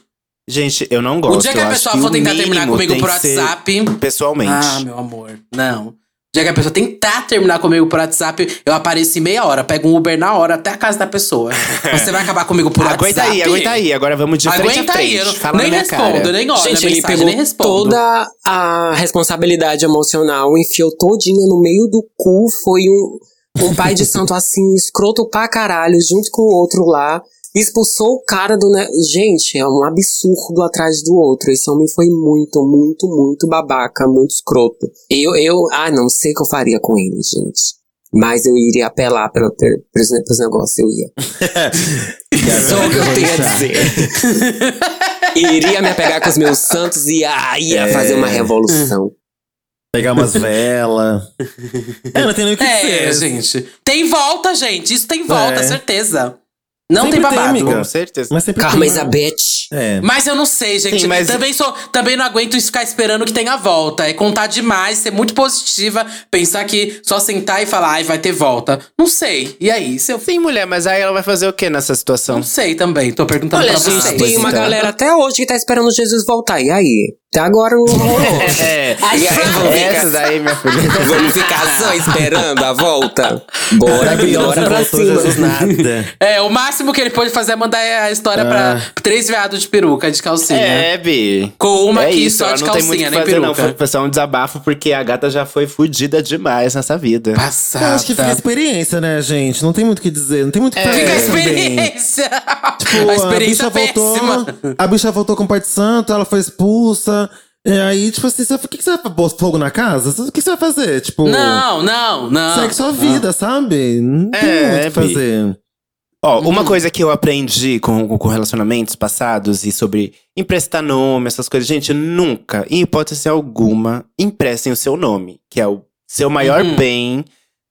Gente, 0.48 0.86
eu 0.90 1.00
não 1.00 1.20
gosto. 1.20 1.38
o 1.38 1.42
dia 1.42 1.52
que 1.52 1.58
eu 1.58 1.66
a 1.66 1.70
pessoa 1.70 1.96
for 1.96 2.10
tentar 2.10 2.34
terminar 2.34 2.66
comigo 2.66 2.98
por 2.98 3.08
WhatsApp. 3.08 3.84
Pessoalmente. 3.98 4.52
Ah, 4.52 4.80
meu 4.80 4.98
amor. 4.98 5.38
Não. 5.54 5.94
Dia 6.34 6.42
que 6.42 6.48
a 6.48 6.52
pessoa 6.52 6.72
tentar 6.72 7.28
terminar 7.28 7.60
comigo 7.60 7.86
por 7.86 8.00
WhatsApp, 8.00 8.60
eu 8.66 8.74
apareço 8.74 9.16
em 9.18 9.20
meia 9.22 9.44
hora, 9.44 9.62
pego 9.62 9.88
um 9.88 9.94
Uber 9.96 10.18
na 10.18 10.34
hora 10.34 10.56
até 10.56 10.70
a 10.70 10.76
casa 10.76 10.98
da 10.98 11.06
pessoa. 11.06 11.52
Você 11.96 12.10
vai 12.10 12.22
acabar 12.22 12.44
comigo 12.44 12.72
por 12.72 12.84
aguenta 12.84 13.20
WhatsApp? 13.20 13.30
aí, 13.30 13.42
aguenta 13.44 13.70
aí. 13.70 13.92
Agora 13.92 14.16
vamos 14.16 14.38
de 14.38 14.48
frente 14.50 14.60
Aguenta 14.62 14.92
a 14.92 14.94
frente. 14.96 15.10
aí, 15.12 15.16
eu 15.16 15.24
não- 15.26 15.34
Fala 15.34 15.58
nem 15.58 15.66
na 15.66 15.70
minha 15.70 15.80
respondo, 15.82 16.12
cara. 16.22 16.32
nem 16.32 16.50
olho 16.50 16.60
Gente, 16.60 16.66
a 16.66 16.88
ele 16.88 16.94
mensagem, 16.96 17.02
pegou 17.02 17.24
nem 17.26 17.36
respondo. 17.36 17.70
toda 17.84 18.28
a 18.44 18.94
responsabilidade 18.96 19.84
emocional, 19.84 20.58
enfiou 20.58 20.90
todinha 20.96 21.46
no 21.46 21.60
meio 21.60 21.86
do 21.88 22.04
cu, 22.16 22.46
foi 22.64 22.80
um, 22.82 23.66
um 23.66 23.74
pai 23.76 23.94
de 23.94 24.04
santo 24.04 24.34
assim, 24.34 24.74
escroto 24.74 25.28
pra 25.30 25.46
caralho, 25.46 25.96
junto 26.00 26.28
com 26.32 26.42
o 26.42 26.52
outro 26.52 26.84
lá, 26.84 27.22
expulsou 27.54 28.14
o 28.16 28.24
cara 28.24 28.56
do... 28.56 28.70
Ne 28.70 28.86
Gente, 29.12 29.56
é 29.58 29.66
um 29.66 29.84
absurdo 29.84 30.62
atrás 30.62 31.02
do 31.02 31.14
outro, 31.14 31.50
esse 31.50 31.70
homem 31.70 31.86
foi 31.88 32.06
muito, 32.06 32.64
muito, 32.66 33.06
muito 33.08 33.46
babaca, 33.46 34.06
muito 34.08 34.30
escroto. 34.30 34.90
Eu, 35.10 35.34
eu, 35.36 35.66
ah, 35.72 35.90
não 35.90 36.08
sei 36.08 36.32
o 36.32 36.34
que 36.34 36.42
eu 36.42 36.46
faria 36.48 36.80
com 36.80 36.98
ele, 36.98 37.20
gente. 37.22 37.74
Mas 38.16 38.46
eu 38.46 38.56
iria 38.56 38.86
apelar 38.86 39.28
pros 39.32 40.38
negócios, 40.38 40.78
eu 40.78 40.88
ia. 40.88 41.10
Só 42.68 42.86
o 42.86 42.90
que 42.90 42.96
eu 42.96 43.14
tenho 43.14 43.26
a 43.26 43.36
dizer. 43.54 43.74
Iria 45.36 45.82
me 45.82 45.88
apegar 45.88 46.20
com 46.22 46.28
os 46.28 46.38
meus 46.38 46.58
santos 46.58 47.08
e 47.08 47.24
ah, 47.24 47.58
ia 47.58 47.88
É. 47.88 47.92
fazer 47.92 48.14
uma 48.14 48.28
revolução. 48.28 49.10
Pegar 49.92 50.12
umas 50.12 50.32
velas. 50.32 51.22
É, 52.12 52.24
não 52.24 52.34
tem 52.34 52.44
nem 52.44 52.54
o 52.54 52.56
que 52.56 52.62
É, 52.64 53.08
dizer. 53.08 53.30
gente. 53.30 53.68
Tem 53.84 54.08
volta, 54.08 54.54
gente. 54.54 54.94
Isso 54.94 55.08
tem 55.08 55.26
volta, 55.26 55.60
É. 55.60 55.62
certeza. 55.64 56.38
Não 56.92 57.04
Sempre 57.04 57.20
tem 57.20 57.28
tem, 57.30 57.36
babado. 57.38 57.48
amiga. 57.58 57.76
Com 57.78 57.84
certeza. 57.84 58.28
Mas 58.30 58.44
sempre 58.44 58.60
Karma 58.62 58.80
tem. 58.80 58.88
is 58.90 58.98
a 58.98 59.04
bitch. 59.04 59.68
É. 59.72 60.00
Mas 60.02 60.26
eu 60.26 60.34
não 60.34 60.44
sei, 60.44 60.78
gente. 60.78 61.00
Sim, 61.00 61.06
mas- 61.06 61.26
também, 61.26 61.50
sou, 61.54 61.72
também 61.90 62.14
não 62.14 62.24
aguento 62.26 62.58
isso 62.58 62.66
ficar 62.66 62.82
esperando 62.82 63.24
que 63.24 63.32
tenha 63.32 63.56
volta. 63.56 64.06
É 64.06 64.12
contar 64.12 64.46
demais, 64.48 64.98
ser 64.98 65.10
muito 65.10 65.32
positiva, 65.32 66.06
pensar 66.30 66.62
que 66.64 67.00
só 67.02 67.18
sentar 67.18 67.62
e 67.62 67.66
falar, 67.66 67.92
ai, 67.92 68.04
vai 68.04 68.18
ter 68.18 68.32
volta. 68.32 68.78
Não 68.98 69.06
sei. 69.06 69.56
E 69.58 69.70
aí? 69.70 69.98
Se 69.98 70.12
eu 70.12 70.18
Sim, 70.20 70.38
mulher, 70.40 70.66
mas 70.66 70.86
aí 70.86 71.00
ela 71.00 71.12
vai 71.12 71.22
fazer 71.22 71.48
o 71.48 71.52
que 71.54 71.70
nessa 71.70 71.94
situação? 71.94 72.36
não 72.36 72.42
sei 72.42 72.74
também. 72.74 73.12
Tô 73.12 73.24
perguntando 73.24 73.62
Olha, 73.62 73.72
pra 73.72 73.80
gente, 73.80 74.02
vocês. 74.02 74.20
tem 74.22 74.36
uma 74.36 74.50
então. 74.50 74.60
galera 74.62 74.90
até 74.90 75.14
hoje 75.14 75.36
que 75.36 75.46
tá 75.46 75.56
esperando 75.56 75.90
Jesus 75.90 76.22
voltar. 76.26 76.60
E 76.60 76.70
aí? 76.70 77.14
Até 77.34 77.40
agora 77.40 77.74
não 77.74 77.84
rolou. 77.96 78.20
É, 78.60 78.96
Aí, 79.02 79.26
aí, 79.26 79.38
vamos 79.52 79.74
essa 79.74 80.06
ficar, 80.06 80.10
daí, 80.10 80.38
minha 80.40 80.54
filha. 80.54 80.74
vamos 81.08 81.32
ficar 81.32 81.78
só 81.80 81.92
esperando 81.94 82.62
a 82.64 82.72
volta? 82.72 83.42
Bora, 83.72 84.16
bora 84.16 84.62
pra 84.62 84.82
voltou, 84.82 85.32
cima. 85.32 85.48
Nada. 85.48 86.04
É, 86.20 86.40
o 86.40 86.48
máximo 86.48 86.92
que 86.92 87.00
ele 87.00 87.10
pode 87.10 87.30
fazer 87.30 87.52
é 87.52 87.56
mandar 87.56 87.78
a 87.78 88.12
história 88.12 88.44
pra 88.44 88.80
três 89.02 89.26
viados 89.26 89.60
de 89.62 89.68
peruca, 89.68 90.10
de 90.12 90.22
calcinha. 90.22 90.60
É, 90.60 90.96
Bi. 90.96 91.52
Com 91.58 91.86
uma 91.86 92.04
é 92.04 92.08
aqui 92.08 92.26
isso, 92.26 92.38
só 92.38 92.52
de 92.54 92.62
não 92.62 92.72
tem 92.72 92.82
muito 92.84 93.00
calcinha, 93.00 93.08
o 93.08 93.10
nem 93.10 93.20
fazer, 93.20 93.32
não. 93.40 93.40
peruca. 93.54 93.62
Foi, 93.62 93.74
foi 93.78 93.86
só 93.88 94.04
um 94.04 94.08
desabafo, 94.08 94.60
porque 94.60 94.92
a 94.92 95.02
gata 95.02 95.28
já 95.28 95.44
foi 95.44 95.66
fudida 95.66 96.22
demais 96.22 96.74
nessa 96.74 96.96
vida. 96.96 97.30
Eu 97.30 97.34
Passada. 97.36 97.94
acho 97.96 98.06
que 98.06 98.14
fica 98.14 98.28
a 98.28 98.32
experiência, 98.32 99.00
né, 99.00 99.20
gente? 99.20 99.60
Não 99.62 99.72
tem 99.72 99.84
muito 99.84 99.98
o 99.98 100.02
que 100.02 100.10
dizer. 100.10 100.44
Não 100.44 100.52
tem 100.52 100.62
muito 100.62 100.74
o 100.74 100.76
que 100.76 100.82
fazer. 100.84 101.00
Fica 101.00 101.12
a 101.12 101.16
experiência. 101.16 102.30
Tipo, 102.78 103.10
a 103.10 103.14
experiência 103.16 103.66
a 103.66 103.70
bicha 103.70 103.92
péssima. 103.94 104.34
voltou. 104.36 104.74
A 104.78 104.86
bicha 104.86 105.10
voltou 105.10 105.34
com 105.36 105.46
pai 105.46 105.60
de 105.60 105.66
santo, 105.66 106.12
ela 106.12 106.24
foi 106.24 106.38
expulsa. 106.38 107.23
E 107.66 107.72
aí, 107.72 108.10
tipo 108.10 108.26
assim, 108.26 108.44
você- 108.44 108.54
o 108.54 108.58
que, 108.58 108.76
que 108.78 108.84
você 108.84 108.96
vai 108.96 109.12
pôr 109.12 109.30
fogo 109.30 109.56
na 109.56 109.70
casa? 109.70 110.10
O 110.22 110.30
que 110.32 110.42
você 110.42 110.50
vai 110.50 110.58
fazer? 110.58 111.00
Tipo, 111.00 111.28
Não, 111.28 111.82
não, 111.82 112.30
não. 112.30 112.54
segue 112.60 112.74
sua 112.74 112.92
vida, 112.92 113.32
sabe? 113.32 114.00
Não 114.02 114.30
tem 114.30 114.40
É, 114.40 114.70
muito 114.82 114.98
o 114.98 115.00
que 115.02 115.08
Bi. 115.08 115.14
fazer. 115.14 115.58
Ó, 116.22 116.40
uma 116.40 116.60
Uhum. 116.60 116.66
coisa 116.66 116.90
que 116.90 117.02
eu 117.02 117.10
aprendi 117.10 117.78
com, 117.80 118.16
com 118.18 118.28
relacionamentos 118.28 118.94
passados 118.96 119.64
e 119.64 119.72
sobre 119.72 120.14
emprestar 120.36 120.82
nome, 120.82 121.26
essas 121.26 121.48
coisas. 121.48 121.66
Gente, 121.66 121.92
nunca, 121.92 122.66
em 122.70 122.80
hipótese 122.82 123.28
alguma, 123.28 124.04
emprestem 124.18 124.72
o 124.72 124.76
seu 124.76 124.96
nome, 124.96 125.38
que 125.50 125.60
é 125.60 125.66
o 125.66 125.82
seu 126.08 126.28
maior 126.30 126.62
Uhum. 126.64 126.76
bem. 126.76 127.24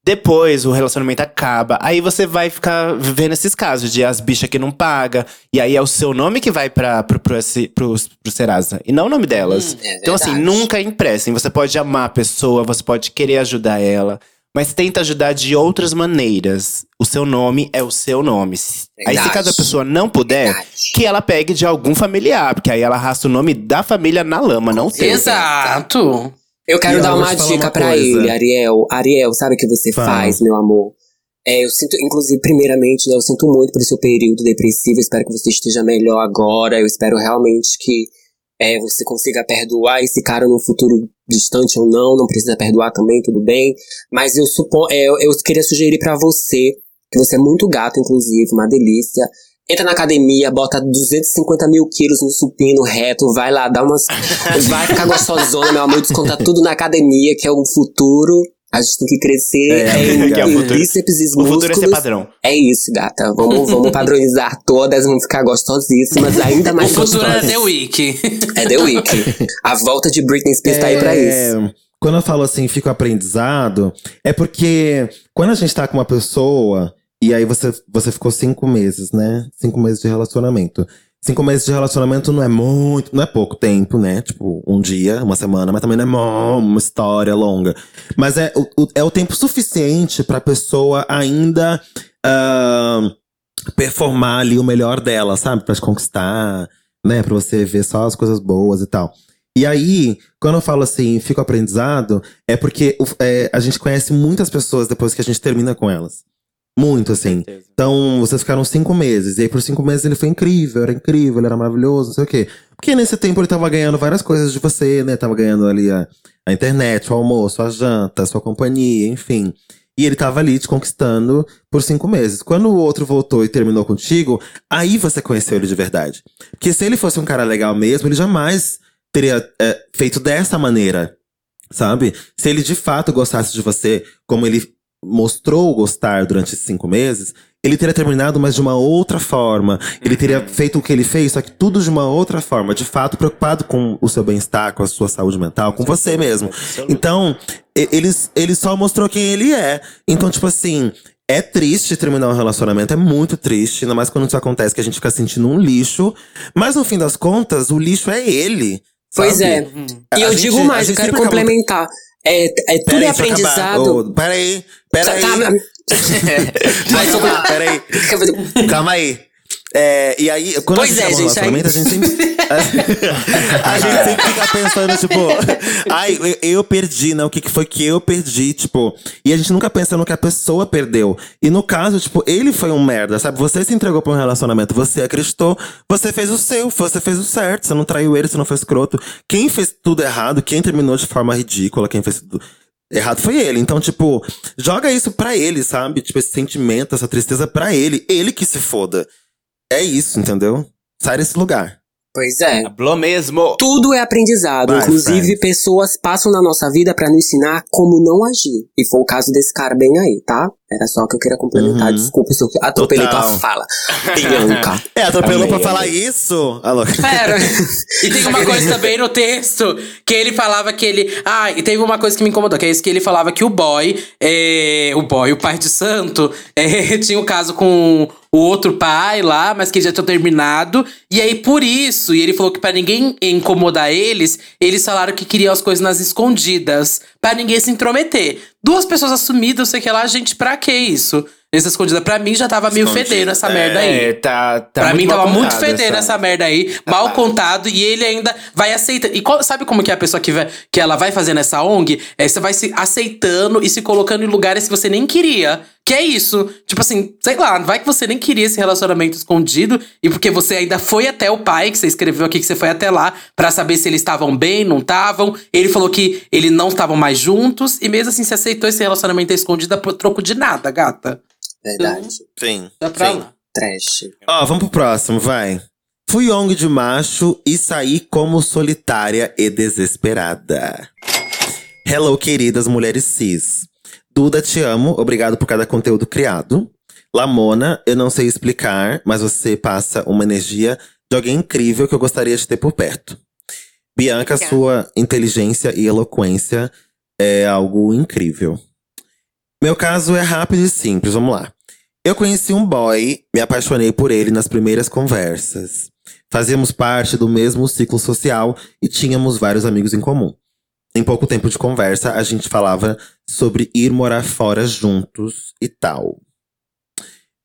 Depois 0.06 0.66
o 0.66 0.72
relacionamento 0.72 1.22
acaba. 1.22 1.80
Aí 1.82 2.02
você 2.02 2.28
vai 2.28 2.50
ficar 2.50 2.94
vivendo 2.96 3.32
esses 3.32 3.56
casos 3.56 3.92
de 3.94 4.04
as 4.04 4.20
bichas 4.20 4.50
que 4.50 4.60
não 4.60 4.70
paga. 4.70 5.26
E 5.54 5.62
aí 5.62 5.78
é 5.78 5.82
o 5.82 5.88
seu 5.88 6.14
nome 6.14 6.42
que 6.42 6.52
vai 6.52 6.70
pra, 6.70 7.02
pro, 7.04 7.20
pro, 7.20 7.38
pro, 7.74 7.96
pro 8.22 8.32
Serasa. 8.32 8.82
E 8.86 8.92
não 8.92 9.06
o 9.06 9.10
nome 9.10 9.26
delas. 9.26 9.76
Hum, 9.76 9.78
é 9.82 9.98
então, 9.98 10.14
assim, 10.16 10.34
verdade. 10.34 10.46
nunca 10.46 10.82
emprestem. 10.82 11.34
Você 11.34 11.50
pode 11.50 11.78
amar 11.78 12.06
a 12.06 12.10
pessoa, 12.10 12.64
você 12.66 12.84
pode 12.84 13.12
querer 13.12 13.38
ajudar 13.38 13.80
ela. 13.80 14.20
Mas 14.56 14.74
tenta 14.74 15.00
ajudar 15.00 15.34
de 15.34 15.56
outras 15.56 15.94
maneiras. 15.94 16.86
O 17.00 17.06
seu 17.06 17.26
nome 17.26 17.70
é 17.74 17.82
o 17.82 17.90
seu 17.90 18.22
nome. 18.22 18.52
Aí, 18.54 18.58
se 18.58 18.92
Verdade. 19.06 19.30
caso 19.32 19.50
a 19.50 19.54
pessoa 19.54 19.84
não 19.86 20.08
puder, 20.10 20.48
Verdade. 20.54 20.68
que 20.94 21.06
ela 21.06 21.22
pegue 21.22 21.54
de 21.54 21.66
algum 21.66 21.96
familiar. 21.96 22.54
Porque 22.54 22.70
aí 22.70 22.82
ela 22.82 22.96
arrasta 22.96 23.28
o 23.28 23.32
nome 23.32 23.54
da 23.54 23.82
família 23.82 24.24
na 24.24 24.40
lama, 24.42 24.74
não 24.74 24.90
seu. 24.90 25.08
Exato. 25.10 26.32
Eu 26.68 26.80
quero 26.80 27.02
dar 27.02 27.16
uma 27.16 27.34
dica 27.34 27.66
uma 27.66 27.72
pra 27.72 27.90
coisa. 27.90 28.04
ele, 28.20 28.30
Ariel. 28.30 28.86
Ariel, 28.90 29.34
sabe 29.34 29.56
o 29.56 29.58
que 29.58 29.68
você 29.68 29.92
Fala. 29.92 30.08
faz, 30.08 30.40
meu 30.40 30.56
amor? 30.56 30.94
É, 31.46 31.64
eu 31.64 31.70
sinto, 31.70 31.98
inclusive, 32.02 32.40
primeiramente, 32.40 33.10
né, 33.10 33.16
eu 33.16 33.22
sinto 33.22 33.46
muito 33.48 33.74
pelo 33.74 33.84
seu 33.84 33.98
período 33.98 34.44
depressivo. 34.44 34.98
Eu 34.98 35.02
espero 35.02 35.26
que 35.26 35.32
você 35.34 35.50
esteja 35.50 35.84
melhor 35.84 36.20
agora. 36.20 36.80
Eu 36.80 36.86
espero 36.86 37.18
realmente 37.18 37.78
que 37.80 38.08
é, 38.62 38.80
você 38.80 39.04
consiga 39.04 39.44
perdoar 39.46 40.02
esse 40.02 40.24
cara 40.24 40.48
no 40.48 40.58
futuro 40.60 41.10
distante 41.28 41.78
ou 41.78 41.86
não. 41.86 42.16
Não 42.16 42.28
precisa 42.28 42.56
perdoar 42.56 42.92
também, 42.92 43.22
tudo 43.22 43.42
bem. 43.42 43.76
Mas 44.10 44.38
eu 44.38 44.46
suponho, 44.46 44.88
é, 44.90 45.04
eu, 45.04 45.20
eu 45.20 45.32
queria 45.44 45.64
sugerir 45.64 46.00
pra 46.00 46.16
você, 46.16 46.72
que 47.12 47.20
você 47.20 47.36
é 47.36 47.40
muito 47.40 47.68
gato, 47.68 48.00
inclusive, 48.00 48.50
uma 48.54 48.68
delícia. 48.68 49.28
Entra 49.70 49.86
na 49.86 49.92
academia, 49.92 50.52
bota 50.52 50.82
250 50.82 51.68
mil 51.70 51.88
quilos 51.90 52.22
no 52.22 52.30
supino 52.30 52.82
reto, 52.84 53.32
vai 53.34 53.52
lá, 53.52 53.70
dá 53.70 53.82
umas. 53.84 54.06
vai 54.70 54.88
ficar 54.88 55.06
gostosona, 55.06 55.72
meu 55.72 55.84
amor, 55.84 56.02
desconta 56.02 56.36
tudo 56.38 56.62
na 56.62 56.72
academia, 56.72 57.34
que 57.38 57.48
é 57.48 57.52
o 57.52 57.64
futuro. 57.66 58.42
A 58.74 58.82
gente 58.82 58.98
tem 58.98 59.08
que 59.08 59.20
crescer 59.20 59.70
É, 59.72 60.14
em, 60.16 60.34
que 60.34 60.42
é 60.42 60.46
o 60.46 60.50
em 60.50 60.64
bíceps 60.68 61.20
e 61.22 61.28
O 61.40 61.46
futuro 61.46 61.66
é 61.72 61.76
ser 61.76 61.82
músculos. 61.82 61.92
padrão. 61.92 62.28
É 62.44 62.56
isso, 62.56 62.92
gata. 62.92 63.32
Vamos, 63.36 63.70
vamos 63.72 63.92
padronizar 63.92 64.58
todas, 64.66 65.06
vamos 65.06 65.22
ficar 65.24 65.44
gostosíssimas, 65.44 66.40
ainda 66.40 66.74
O 66.74 66.76
mais 66.76 66.92
futuro 66.92 67.24
é 67.24 67.34
gostosas. 67.36 67.52
The 67.52 67.58
Week. 67.60 68.20
É 68.56 68.66
The 68.68 68.78
Week. 68.80 69.48
A 69.64 69.76
volta 69.76 70.10
de 70.10 70.26
Britney 70.26 70.56
Spears 70.56 70.80
tá 70.80 70.88
aí 70.88 70.98
pra 70.98 71.16
isso. 71.16 71.58
É, 71.58 71.72
Quando 72.02 72.16
eu 72.18 72.22
falo 72.24 72.42
assim, 72.42 72.68
fica 72.68 72.90
o 72.90 72.92
aprendizado, 72.92 73.94
é 74.24 74.34
porque 74.34 75.08
quando 75.36 75.52
a 75.52 75.56
gente 75.56 75.74
tá 75.76 75.88
com 75.88 75.96
uma 75.98 76.04
pessoa, 76.06 76.96
e 77.28 77.34
aí 77.34 77.46
você, 77.46 77.74
você 77.88 78.12
ficou 78.12 78.32
cinco 78.32 78.68
meses, 78.68 79.12
né? 79.12 79.48
Cinco 79.56 79.80
meses 79.80 80.02
de 80.02 80.08
relacionamento. 80.08 80.88
Cinco 81.22 81.42
meses 81.42 81.66
de 81.66 81.72
relacionamento 81.72 82.34
não 82.34 82.44
é 82.44 82.50
muito, 82.50 83.16
não 83.16 83.24
é 83.24 83.26
pouco 83.26 83.56
tempo, 83.56 83.98
né? 83.98 84.22
Tipo, 84.22 84.62
um 84.68 84.82
dia, 84.82 85.24
uma 85.24 85.38
semana, 85.38 85.72
mas 85.72 85.82
também 85.82 85.96
não 85.96 86.04
é 86.04 86.58
uma 86.58 86.78
história 86.78 87.34
longa. 87.34 87.74
Mas 88.18 88.38
é 88.38 88.52
o, 88.56 88.88
é 88.94 89.04
o 89.04 89.10
tempo 89.10 89.34
suficiente 89.34 90.22
pra 90.22 90.42
pessoa 90.42 91.06
ainda 91.08 91.82
ah, 92.26 93.10
performar 93.78 94.42
ali 94.42 94.60
o 94.60 94.64
melhor 94.64 95.00
dela, 95.00 95.38
sabe? 95.38 95.64
Pra 95.64 95.74
te 95.74 95.80
conquistar, 95.80 96.68
né? 97.06 97.24
Pra 97.24 97.34
você 97.34 97.64
ver 97.64 97.84
só 97.84 98.06
as 98.06 98.16
coisas 98.16 98.40
boas 98.40 98.82
e 98.82 98.86
tal. 98.86 99.14
E 99.56 99.66
aí, 99.66 100.18
quando 100.42 100.56
eu 100.56 100.62
falo 100.62 100.84
assim, 100.84 101.20
fico 101.20 101.40
aprendizado, 101.40 102.22
é 102.46 102.58
porque 102.58 102.98
é, 103.20 103.50
a 103.54 103.60
gente 103.62 103.80
conhece 103.80 104.12
muitas 104.12 104.50
pessoas 104.50 104.88
depois 104.88 105.14
que 105.14 105.22
a 105.22 105.24
gente 105.24 105.40
termina 105.40 105.74
com 105.74 105.90
elas. 105.90 106.26
Muito, 106.78 107.12
assim. 107.12 107.44
Então, 107.74 108.20
vocês 108.20 108.42
ficaram 108.42 108.64
cinco 108.64 108.94
meses. 108.94 109.38
E 109.38 109.44
aí, 109.44 109.50
por 109.50 109.62
cinco 109.62 109.84
meses, 109.84 110.06
ele 110.06 110.16
foi 110.16 110.30
incrível, 110.30 110.84
era 110.84 110.92
incrível, 110.92 111.40
ele 111.40 111.46
era 111.46 111.58
maravilhoso, 111.58 112.10
não 112.10 112.16
sei 112.16 112.24
o 112.24 112.28
quê. 112.28 112.48
Porque 112.76 112.96
nesse 112.96 113.16
tempo 113.16 113.40
ele 113.40 113.48
tava 113.48 113.70
ganhando 113.70 113.98
várias 113.98 114.22
coisas 114.22 114.52
de 114.52 114.60
você, 114.60 115.04
né? 115.04 115.16
Tava 115.16 115.36
ganhando 115.36 115.68
ali 115.68 115.90
a, 115.92 116.08
a 116.48 116.52
internet, 116.52 117.12
o 117.12 117.16
almoço, 117.16 117.62
a 117.62 117.70
janta, 117.70 118.24
a 118.24 118.26
sua 118.26 118.42
companhia, 118.42 119.08
enfim. 119.08 119.54
E 119.98 120.06
ele 120.06 120.16
tava 120.16 120.40
ali 120.40 120.58
te 120.58 120.68
conquistando 120.68 121.46
por 121.70 121.84
cinco 121.84 122.08
meses. 122.08 122.42
Quando 122.42 122.68
o 122.68 122.76
outro 122.76 123.06
voltou 123.06 123.46
e 123.46 123.50
terminou 123.50 123.86
contigo, 123.86 124.42
aí 124.70 124.98
você 124.98 125.22
conheceu 125.22 125.58
ele 125.58 125.68
de 125.68 125.76
verdade. 125.76 126.24
Porque 126.52 126.74
se 126.74 126.84
ele 126.84 126.98
fosse 126.98 127.20
um 127.20 127.26
cara 127.26 127.44
legal 127.44 127.76
mesmo, 127.76 128.08
ele 128.08 128.16
jamais 128.16 128.80
teria 129.12 129.48
é, 129.62 129.80
feito 129.96 130.20
dessa 130.20 130.58
maneira, 130.58 131.16
sabe? 131.72 132.16
Se 132.36 132.50
ele 132.50 132.64
de 132.64 132.74
fato 132.74 133.14
gostasse 133.14 133.54
de 133.54 133.62
você, 133.62 134.04
como 134.26 134.48
ele 134.48 134.74
mostrou 135.06 135.74
gostar 135.76 136.26
durante 136.26 136.54
esses 136.54 136.66
cinco 136.66 136.88
meses, 136.88 137.34
ele 137.64 137.78
teria 137.78 137.94
terminado, 137.94 138.40
mas 138.40 138.56
de 138.56 138.62
uma 138.62 138.76
outra 138.76 139.20
forma. 139.20 139.80
Ele 140.02 140.18
teria 140.18 140.42
feito 140.48 140.80
o 140.80 140.82
que 140.82 140.92
ele 140.92 141.04
fez, 141.04 141.32
só 141.32 141.42
que 141.42 141.52
tudo 141.52 141.82
de 141.82 141.90
uma 141.90 142.06
outra 142.06 142.42
forma. 142.42 142.76
De 142.76 142.84
fato, 142.84 143.16
preocupado 143.18 143.64
com 143.64 143.98
o 144.02 144.10
seu 144.10 144.24
bem-estar, 144.24 144.74
com 144.74 144.84
a 144.84 144.88
sua 144.88 145.08
saúde 145.08 145.40
mental, 145.40 145.72
com 145.74 145.86
você 145.86 146.18
mesmo. 146.18 146.50
Então, 146.90 147.36
ele, 147.74 148.12
ele 148.36 148.54
só 148.56 148.76
mostrou 148.76 149.08
quem 149.08 149.24
ele 149.24 149.54
é. 149.54 149.80
Então, 150.08 150.30
tipo 150.30 150.46
assim, 150.46 150.92
é 151.26 151.42
triste 151.42 151.96
terminar 151.96 152.28
um 152.28 152.34
relacionamento, 152.36 152.92
é 152.92 152.98
muito 152.98 153.38
triste, 153.38 153.86
ainda 153.86 153.96
mais 153.96 154.10
quando 154.10 154.28
isso 154.28 154.36
acontece, 154.36 154.76
que 154.76 154.82
a 154.82 154.84
gente 154.84 154.96
fica 154.96 155.10
sentindo 155.10 155.48
um 155.48 155.58
lixo. 155.58 156.14
Mas 156.54 156.76
no 156.76 156.84
fim 156.84 156.98
das 156.98 157.16
contas, 157.16 157.70
o 157.72 157.80
lixo 157.80 158.12
é 158.12 158.28
ele. 158.30 158.82
Pois 159.16 159.38
sabe? 159.38 159.46
é. 159.46 159.68
A 160.12 160.20
E 160.20 160.22
eu 160.24 160.32
gente- 160.32 160.42
digo 160.42 160.60
a 160.60 160.64
mais, 160.66 160.90
eu 160.90 160.96
quero 160.96 161.16
complementar. 161.16 161.88
É, 162.26 162.46
é, 162.46 162.78
tudo 162.80 162.86
Peraí, 162.86 163.04
é 163.04 163.10
acabar. 163.10 163.22
aprendizado. 163.24 163.98
Ô, 163.98 164.14
peraí, 164.14 164.66
peraí. 164.92 165.22
Tá- 165.22 165.52
Vai 166.92 167.08
socar, 167.08 167.48
peraí. 167.48 167.82
Calma 168.70 168.92
aí. 168.94 169.20
É, 169.76 170.16
e 170.22 170.30
aí, 170.30 170.62
quando 170.62 170.78
Pois 170.78 171.00
a 171.00 171.02
é, 171.02 171.06
gente, 171.06 171.06
um 171.06 171.10
gente, 171.10 171.20
relacionamento, 171.20 171.68
a 171.68 171.72
gente 171.72 171.90
sempre. 171.90 172.38
a 173.64 173.80
gente 173.80 174.04
sempre 174.04 174.26
fica 174.26 174.48
pensando, 174.52 174.98
tipo, 174.98 175.16
ai, 175.90 176.20
eu, 176.22 176.50
eu 176.50 176.64
perdi, 176.64 177.16
né? 177.16 177.24
O 177.24 177.30
que, 177.30 177.42
que 177.42 177.50
foi 177.50 177.66
que 177.66 177.84
eu 177.84 178.00
perdi, 178.00 178.54
tipo. 178.54 178.96
E 179.26 179.34
a 179.34 179.38
gente 179.38 179.52
nunca 179.52 179.72
pensa 179.72 179.98
no 179.98 180.06
que 180.06 180.14
a 180.14 180.18
pessoa 180.18 180.68
perdeu. 180.68 181.18
E 181.42 181.50
no 181.50 181.64
caso, 181.64 182.00
tipo, 182.00 182.24
ele 182.28 182.54
foi 182.54 182.70
um 182.70 182.84
merda, 182.84 183.18
sabe? 183.18 183.40
Você 183.40 183.66
se 183.66 183.74
entregou 183.74 184.00
pra 184.00 184.14
um 184.14 184.16
relacionamento, 184.16 184.76
você 184.76 185.02
acreditou, 185.02 185.58
você 185.90 186.14
fez 186.14 186.30
o 186.30 186.38
seu, 186.38 186.70
você 186.70 187.00
fez 187.00 187.18
o 187.18 187.24
certo, 187.24 187.66
você 187.66 187.74
não 187.74 187.84
traiu 187.84 188.16
ele, 188.16 188.28
você 188.28 188.38
não 188.38 188.46
foi 188.46 188.56
escroto. 188.56 189.00
Quem 189.28 189.50
fez 189.50 189.74
tudo 189.82 190.04
errado, 190.04 190.44
quem 190.44 190.62
terminou 190.62 190.96
de 190.96 191.08
forma 191.08 191.36
ridícula, 191.36 191.90
quem 191.90 192.04
fez 192.04 192.22
tudo. 192.22 192.40
Errado 192.92 193.22
foi 193.22 193.38
ele. 193.38 193.60
Então, 193.60 193.80
tipo, 193.80 194.24
joga 194.56 194.92
isso 194.92 195.12
pra 195.12 195.36
ele, 195.36 195.64
sabe? 195.64 196.00
Tipo, 196.02 196.20
esse 196.20 196.30
sentimento, 196.30 196.94
essa 196.94 197.08
tristeza 197.08 197.48
pra 197.48 197.74
ele. 197.74 198.06
Ele 198.08 198.32
que 198.32 198.46
se 198.46 198.60
foda. 198.60 199.08
É 199.74 199.82
isso, 199.82 200.20
entendeu? 200.20 200.64
Sai 201.02 201.18
desse 201.18 201.36
lugar. 201.36 201.84
Pois 202.14 202.40
é. 202.42 202.64
Hablou 202.64 202.96
mesmo. 202.96 203.58
Tudo 203.58 203.92
é 203.92 204.00
aprendizado. 204.00 204.72
Vai, 204.72 204.84
Inclusive, 204.84 205.36
pessoas 205.40 205.98
passam 206.00 206.32
na 206.32 206.44
nossa 206.44 206.70
vida 206.70 206.94
pra 206.94 207.10
nos 207.10 207.18
ensinar 207.18 207.64
como 207.72 208.04
não 208.04 208.24
agir. 208.24 208.68
E 208.78 208.88
foi 208.88 209.02
o 209.02 209.06
caso 209.06 209.32
desse 209.32 209.52
cara 209.52 209.74
bem 209.74 209.98
aí, 209.98 210.22
tá? 210.24 210.48
Era 210.72 210.86
só 210.86 211.02
o 211.02 211.08
que 211.08 211.16
eu 211.16 211.20
queria 211.20 211.40
complementar. 211.40 211.90
Uhum. 211.90 211.96
Desculpa 211.96 212.32
se 212.32 212.44
eu 212.44 212.50
atropelei 212.62 213.08
Total. 213.08 213.30
tua 213.30 213.40
fala. 213.40 213.66
Bianca. 214.16 214.84
É, 214.96 215.02
atropelou 215.02 215.48
pra 215.48 215.60
falar 215.60 215.88
isso? 215.88 216.62
Alô? 216.62 216.84
Pera. 216.86 217.38
E 218.04 218.10
tem 218.12 218.28
uma 218.28 218.46
coisa 218.46 218.74
também 218.76 218.96
no 218.96 219.10
texto 219.10 219.76
que 220.06 220.14
ele 220.14 220.34
falava 220.34 220.72
que 220.72 220.86
ele. 220.86 221.12
Ah, 221.26 221.52
e 221.52 221.64
teve 221.64 221.82
uma 221.82 221.98
coisa 221.98 222.16
que 222.16 222.24
me 222.24 222.30
incomodou, 222.30 222.60
que 222.60 222.66
é 222.68 222.70
isso 222.70 222.84
que 222.84 222.92
ele 222.92 223.02
falava 223.02 223.32
que 223.32 223.44
o 223.44 223.50
boy, 223.50 224.04
é, 224.22 224.92
o 224.96 225.02
boy, 225.02 225.32
o 225.32 225.38
pai 225.38 225.58
de 225.58 225.68
santo, 225.68 226.32
é, 226.56 226.96
tinha 227.00 227.20
o 227.20 227.26
caso 227.26 227.56
com 227.56 228.08
o 228.34 228.38
outro 228.40 228.74
pai 228.74 229.22
lá, 229.22 229.54
mas 229.56 229.70
que 229.70 229.80
já 229.80 229.92
tinha 229.92 230.04
terminado. 230.04 230.84
E 231.12 231.22
aí, 231.22 231.36
por 231.36 231.64
isso, 231.64 232.16
e 232.16 232.22
ele 232.22 232.34
falou 232.34 232.52
que 232.52 232.60
pra 232.60 232.72
ninguém 232.72 233.16
incomodar 233.22 233.92
eles, 233.92 234.40
eles 234.60 234.84
falaram 234.84 235.14
que 235.14 235.24
queriam 235.24 235.54
as 235.54 235.62
coisas 235.62 235.84
nas 235.84 236.00
escondidas, 236.00 237.00
pra 237.22 237.36
ninguém 237.36 237.60
se 237.60 237.70
intrometer. 237.70 238.40
Duas 238.64 238.86
pessoas 238.86 239.12
assumidas, 239.12 239.70
sei 239.70 239.80
que 239.80 239.92
lá, 239.92 240.06
gente, 240.08 240.36
pra 240.36 240.58
que 240.58 240.72
isso? 240.74 241.24
Nessa 241.54 241.68
escondida, 241.68 242.02
pra 242.02 242.18
mim 242.18 242.34
já 242.34 242.48
tava 242.48 242.72
meio 242.72 242.86
Escondida, 242.86 243.10
fedendo 243.10 243.30
essa 243.32 243.48
é. 243.48 243.54
merda 243.54 243.80
aí. 243.80 244.00
É, 244.06 244.14
tá, 244.14 244.60
tá 244.60 244.82
pra 244.82 244.94
mim 244.96 245.06
mal 245.06 245.18
tava 245.20 245.30
muito 245.30 245.52
contado 245.54 245.60
fedendo 245.60 245.98
essa 245.98 246.18
merda 246.18 246.46
aí, 246.46 246.76
mal 246.84 247.12
contado, 247.12 247.70
e 247.70 247.84
ele 247.84 248.04
ainda 248.04 248.36
vai 248.56 248.74
aceitando. 248.74 249.16
E 249.16 249.22
qual- 249.22 249.44
sabe 249.44 249.64
como 249.64 249.84
que 249.84 249.92
é 249.92 249.94
a 249.94 249.98
pessoa 249.98 250.20
que, 250.20 250.32
vai, 250.32 250.48
que 250.72 250.80
ela 250.82 250.96
vai 250.96 251.12
fazendo 251.12 251.40
essa 251.40 251.62
ONG? 251.62 252.02
É, 252.18 252.28
você 252.28 252.40
vai 252.40 252.56
se 252.56 252.74
aceitando 252.76 253.64
e 253.64 253.70
se 253.70 253.84
colocando 253.84 254.24
em 254.24 254.28
lugares 254.28 254.64
que 254.64 254.72
você 254.72 254.90
nem 254.90 255.06
queria. 255.06 255.62
Que 255.86 255.94
é 255.94 256.02
isso. 256.02 256.50
Tipo 256.66 256.82
assim, 256.82 257.16
sei 257.22 257.36
lá, 257.36 257.60
vai 257.60 257.80
que 257.80 257.86
você 257.86 258.08
nem 258.08 258.18
queria 258.18 258.46
esse 258.46 258.58
relacionamento 258.58 259.18
escondido, 259.18 259.80
e 260.02 260.10
porque 260.10 260.32
você 260.32 260.56
ainda 260.56 260.80
foi 260.80 261.08
até 261.08 261.30
o 261.30 261.40
pai, 261.40 261.72
que 261.72 261.78
você 261.78 261.88
escreveu 261.88 262.26
aqui 262.26 262.40
que 262.40 262.46
você 262.46 262.56
foi 262.56 262.70
até 262.70 262.90
lá, 262.90 263.14
pra 263.36 263.52
saber 263.52 263.76
se 263.78 263.90
eles 263.90 264.02
estavam 264.02 264.36
bem, 264.36 264.64
não 264.64 264.80
estavam. 264.80 265.36
Ele 265.52 265.68
falou 265.68 265.90
que 265.90 266.24
eles 266.32 266.52
não 266.52 266.70
estavam 266.70 266.96
mais 266.96 267.20
juntos, 267.20 267.80
e 267.82 267.90
mesmo 267.90 268.10
assim 268.10 268.24
você 268.24 268.34
aceitou 268.34 268.70
esse 268.70 268.82
relacionamento 268.82 269.34
escondido 269.34 269.78
por 269.80 269.94
troco 269.94 270.22
de 270.22 270.36
nada, 270.36 270.72
gata. 270.72 271.22
Verdade. 271.64 272.08
Sim. 272.40 272.70
Dá 272.80 272.90
pra 272.90 273.12
sim. 273.12 273.20
lá. 273.20 273.34
Trash. 273.54 274.10
Ó, 274.28 274.46
vamos 274.46 274.64
pro 274.64 274.70
próximo, 274.70 275.20
vai. 275.20 275.62
Fui 276.10 276.30
ONG 276.32 276.56
de 276.56 276.68
macho 276.68 277.40
e 277.46 277.58
saí 277.58 278.00
como 278.00 278.42
solitária 278.42 279.34
e 279.38 279.50
desesperada. 279.50 280.90
Hello, 281.86 282.18
queridas 282.18 282.68
mulheres 282.68 283.04
cis. 283.04 283.68
Duda, 284.16 284.42
te 284.42 284.62
amo. 284.62 284.96
Obrigado 285.00 285.38
por 285.38 285.48
cada 285.48 285.66
conteúdo 285.66 286.06
criado. 286.06 286.70
Lamona, 287.16 287.82
eu 287.86 287.96
não 287.96 288.10
sei 288.10 288.28
explicar, 288.28 289.02
mas 289.04 289.22
você 289.22 289.58
passa 289.58 290.08
uma 290.08 290.24
energia 290.24 290.78
de 291.12 291.16
alguém 291.16 291.36
incrível 291.36 291.88
que 291.88 291.96
eu 291.96 292.00
gostaria 292.00 292.38
de 292.38 292.48
ter 292.48 292.58
por 292.58 292.74
perto. 292.74 293.18
Bianca, 293.98 294.38
sua 294.38 294.90
inteligência 294.96 295.74
e 295.76 295.86
eloquência 295.88 296.72
é 297.20 297.46
algo 297.46 297.94
incrível. 297.94 298.60
Meu 299.64 299.76
caso 299.76 300.16
é 300.16 300.22
rápido 300.22 300.64
e 300.64 300.70
simples, 300.70 301.14
vamos 301.14 301.34
lá. 301.34 301.54
Eu 302.06 302.16
conheci 302.16 302.54
um 302.54 302.66
boy, 302.66 303.20
me 303.34 303.42
apaixonei 303.42 303.92
por 303.92 304.12
ele 304.12 304.30
nas 304.30 304.48
primeiras 304.48 304.90
conversas. 304.90 305.90
Fazíamos 306.32 306.72
parte 306.72 307.16
do 307.16 307.30
mesmo 307.30 307.68
ciclo 307.68 307.98
social 307.98 308.58
e 308.82 308.88
tínhamos 308.88 309.38
vários 309.38 309.66
amigos 309.66 309.94
em 309.94 310.02
comum. 310.02 310.34
Em 310.96 311.04
pouco 311.04 311.26
tempo 311.26 311.50
de 311.50 311.58
conversa, 311.58 312.14
a 312.14 312.22
gente 312.22 312.48
falava 312.48 312.98
sobre 313.28 313.72
ir 313.74 313.92
morar 313.92 314.24
fora 314.24 314.68
juntos 314.68 315.54
e 315.60 315.68
tal. 315.68 316.22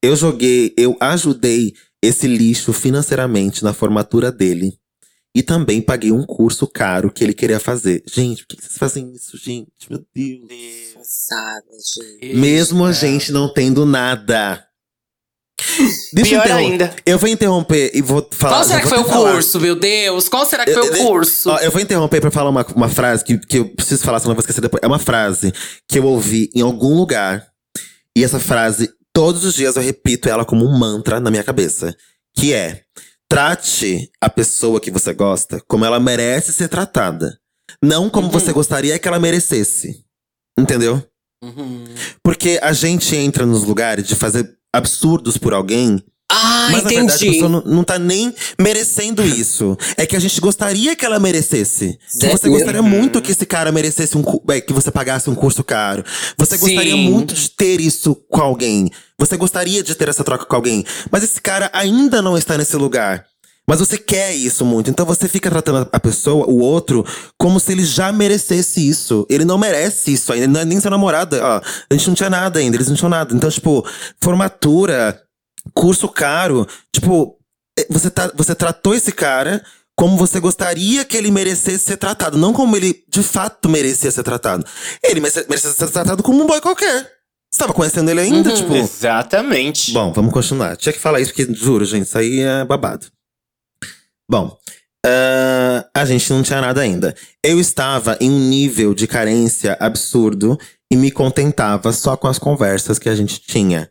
Eu 0.03 0.15
joguei, 0.15 0.75
eu 0.77 0.97
ajudei 1.01 1.73
esse 2.03 2.27
lixo 2.27 2.73
financeiramente 2.73 3.65
na 3.65 3.73
formatura 3.73 4.31
dele. 4.31 4.79
E 5.35 5.43
também 5.43 5.81
paguei 5.81 6.13
um 6.13 6.25
curso 6.25 6.67
caro 6.67 7.11
que 7.11 7.23
ele 7.23 7.33
queria 7.33 7.61
fazer. 7.61 8.03
Gente, 8.07 8.47
por 8.47 8.57
que 8.57 8.63
vocês 8.63 8.77
fazem 8.77 9.13
isso, 9.15 9.37
gente? 9.39 9.71
Meu 9.89 10.05
Deus. 10.15 10.97
Sabe, 11.03 11.67
gente. 12.21 12.35
Mesmo 12.37 12.85
a 12.85 12.93
gente 12.93 13.33
não 13.33 13.53
tendo 13.53 13.87
nada. 13.87 14.68
Deixa 16.13 16.35
eu 16.37 16.43
Pior 16.43 16.45
interrom- 16.45 16.59
ainda. 16.73 16.97
Eu 17.05 17.19
vou 17.19 17.29
interromper 17.29 17.91
e 17.95 18.01
vou 18.01 18.27
falar. 18.33 18.55
Qual 18.57 18.65
será 18.65 18.81
que 18.81 18.89
foi 18.89 18.99
o 18.99 19.05
falar. 19.05 19.33
curso, 19.33 19.61
meu 19.61 19.75
Deus? 19.75 20.29
Qual 20.29 20.47
será 20.47 20.65
que 20.65 20.73
foi 20.73 20.87
Eu- 20.89 20.93
o 20.93 20.97
eu- 20.97 21.07
curso? 21.07 21.51
Ó, 21.51 21.59
eu 21.59 21.71
vou 21.71 21.81
interromper 21.81 22.21
pra 22.21 22.31
falar 22.31 22.51
uma, 22.51 22.65
uma 22.75 22.89
frase 22.89 23.25
que, 23.25 23.39
que 23.39 23.59
eu 23.59 23.69
preciso 23.75 24.05
falar, 24.05 24.21
senão 24.21 24.33
eu 24.33 24.37
vou 24.37 24.41
esquecer 24.41 24.61
depois. 24.61 24.81
É 24.83 24.87
uma 24.87 24.99
frase 24.99 25.53
que 25.89 25.99
eu 25.99 26.05
ouvi 26.05 26.49
em 26.55 26.61
algum 26.61 26.95
lugar. 26.97 27.47
E 28.17 28.25
essa 28.25 28.39
frase, 28.41 28.91
todos 29.13 29.45
os 29.45 29.55
dias 29.55 29.77
eu 29.77 29.83
repito 29.83 30.29
ela 30.29 30.45
como 30.45 30.65
um 30.65 30.79
mantra 30.79 31.21
na 31.21 31.31
minha 31.31 31.45
cabeça. 31.45 31.95
Que 32.37 32.53
é: 32.53 32.83
trate 33.29 34.11
a 34.21 34.29
pessoa 34.31 34.81
que 34.81 34.91
você 34.91 35.13
gosta 35.13 35.61
como 35.69 35.85
ela 35.85 36.01
merece 36.01 36.53
ser 36.53 36.69
tratada. 36.69 37.39
Não 37.83 38.09
como 38.09 38.27
Uhum. 38.27 38.33
você 38.33 38.53
gostaria 38.53 38.99
que 38.99 39.07
ela 39.07 39.19
merecesse. 39.21 40.05
Entendeu? 40.59 41.03
Uhum. 41.45 41.85
Porque 42.23 42.59
a 42.61 42.73
gente 42.73 43.15
entra 43.15 43.47
nos 43.47 43.63
lugares 43.63 44.07
de 44.09 44.17
fazer 44.17 44.58
absurdos 44.79 45.37
por 45.37 45.53
alguém 45.53 46.03
Ah, 46.31 46.69
mas 46.71 46.83
na 46.83 46.91
verdade 46.91 46.99
a 46.99 47.17
entendi. 47.17 47.33
pessoa 47.33 47.49
não, 47.49 47.63
não 47.63 47.85
tá 47.85 47.99
nem 47.99 48.35
merecendo 48.61 49.25
isso. 49.25 49.77
É 49.97 50.05
que 50.05 50.15
a 50.15 50.21
gente 50.21 50.39
gostaria 50.41 50.95
que 50.95 51.05
ela 51.05 51.19
merecesse. 51.19 51.99
Você 52.07 52.49
gostaria 52.51 52.83
muito 52.83 53.23
que 53.23 53.33
esse 53.33 53.47
cara 53.47 53.73
merecesse 53.73 54.17
um 54.19 54.23
é, 54.51 54.61
que 54.61 54.73
você 54.75 54.91
pagasse 54.91 55.31
um 55.31 55.35
curso 55.35 55.65
caro. 55.65 56.05
Você 56.37 56.59
gostaria 56.59 56.93
Sim. 56.93 57.11
muito 57.11 57.35
de 57.35 57.51
ter 57.51 57.81
isso 57.81 58.15
com 58.29 58.43
alguém. 58.43 58.91
Você 59.19 59.37
gostaria 59.37 59.83
de 59.83 59.95
ter 59.95 60.09
essa 60.09 60.23
troca 60.23 60.45
com 60.45 60.55
alguém. 60.57 60.85
Mas 61.11 61.25
esse 61.25 61.41
cara 61.41 61.71
ainda 61.73 62.21
não 62.21 62.37
está 62.37 62.59
nesse 62.59 62.77
lugar. 62.77 63.25
Mas 63.69 63.81
você 63.81 63.99
quer 63.99 64.35
isso 64.35 64.65
muito. 64.65 64.89
Então 64.89 65.05
você 65.05 65.29
fica 65.29 65.51
tratando 65.51 65.87
a 65.93 66.01
pessoa, 66.01 66.47
o 66.47 66.59
outro, 66.61 67.05
como 67.37 67.61
se 67.61 67.71
ele 67.73 67.85
já 67.85 68.11
merecesse 68.11 68.89
isso. 68.89 69.27
Ele 69.29 69.45
não 69.45 69.59
merece 69.59 70.15
isso 70.15 70.33
ainda. 70.33 70.45
Ele 70.47 70.53
não 70.55 70.61
é 70.61 70.65
nem 70.65 70.81
seu 70.81 70.91
namorado. 70.91 71.37
Ó, 71.37 71.61
a 71.91 71.95
gente 71.95 72.09
não 72.09 72.15
tinha 72.15 72.31
nada 72.31 72.59
ainda. 72.59 72.79
Eles 72.79 72.89
não 72.89 72.97
tinham 72.97 73.11
nada. 73.11 73.35
Então, 73.35 73.51
tipo, 73.51 73.87
formatura, 74.23 75.21
curso 75.75 76.09
caro. 76.09 76.67
Tipo, 76.91 77.37
eh, 77.79 77.87
você, 77.91 78.09
tá, 78.09 78.33
você 78.35 78.55
tratou 78.55 78.95
esse 78.95 79.13
cara 79.13 79.63
como 79.95 80.17
você 80.17 80.41
gostaria 80.41 81.05
que 81.05 81.15
ele 81.15 81.31
merecesse 81.31 81.85
ser 81.85 81.99
tratado. 81.99 82.39
Não 82.39 82.55
como 82.55 82.75
ele 82.75 83.05
de 83.07 83.23
fato 83.23 83.69
merecia 83.69 84.11
ser 84.11 84.23
tratado. 84.23 84.65
Ele 85.03 85.21
merecia 85.21 85.73
ser 85.73 85.91
tratado 85.91 86.23
como 86.23 86.43
um 86.43 86.47
boy 86.47 86.61
qualquer. 86.63 87.07
Você 87.51 87.59
tava 87.59 87.75
conhecendo 87.75 88.11
ele 88.11 88.21
ainda, 88.21 88.51
tipo. 88.51 88.75
Exatamente. 88.75 89.93
Bom, 89.93 90.11
vamos 90.11 90.33
continuar. 90.33 90.75
Tinha 90.79 90.93
que 90.93 90.99
falar 90.99 91.21
isso, 91.21 91.35
porque 91.35 91.53
juro, 91.53 91.85
gente, 91.85 92.07
isso 92.07 92.17
aí 92.17 92.41
é 92.41 92.65
babado. 92.65 93.07
Bom, 94.31 94.59
ah, 95.07 95.89
a 95.95 96.05
gente 96.05 96.31
não 96.31 96.43
tinha 96.43 96.61
nada 96.61 96.81
ainda. 96.81 97.15
Eu 97.43 97.59
estava 97.59 98.19
em 98.21 98.31
um 98.31 98.49
nível 98.49 98.95
de 98.95 99.07
carência 99.07 99.77
absurdo 99.81 100.59
e 100.93 100.97
me 100.97 101.11
contentava 101.11 101.93
só 101.93 102.17
com 102.17 102.27
as 102.27 102.39
conversas 102.39 102.99
que 102.99 103.09
a 103.09 103.15
gente 103.15 103.41
tinha. 103.41 103.91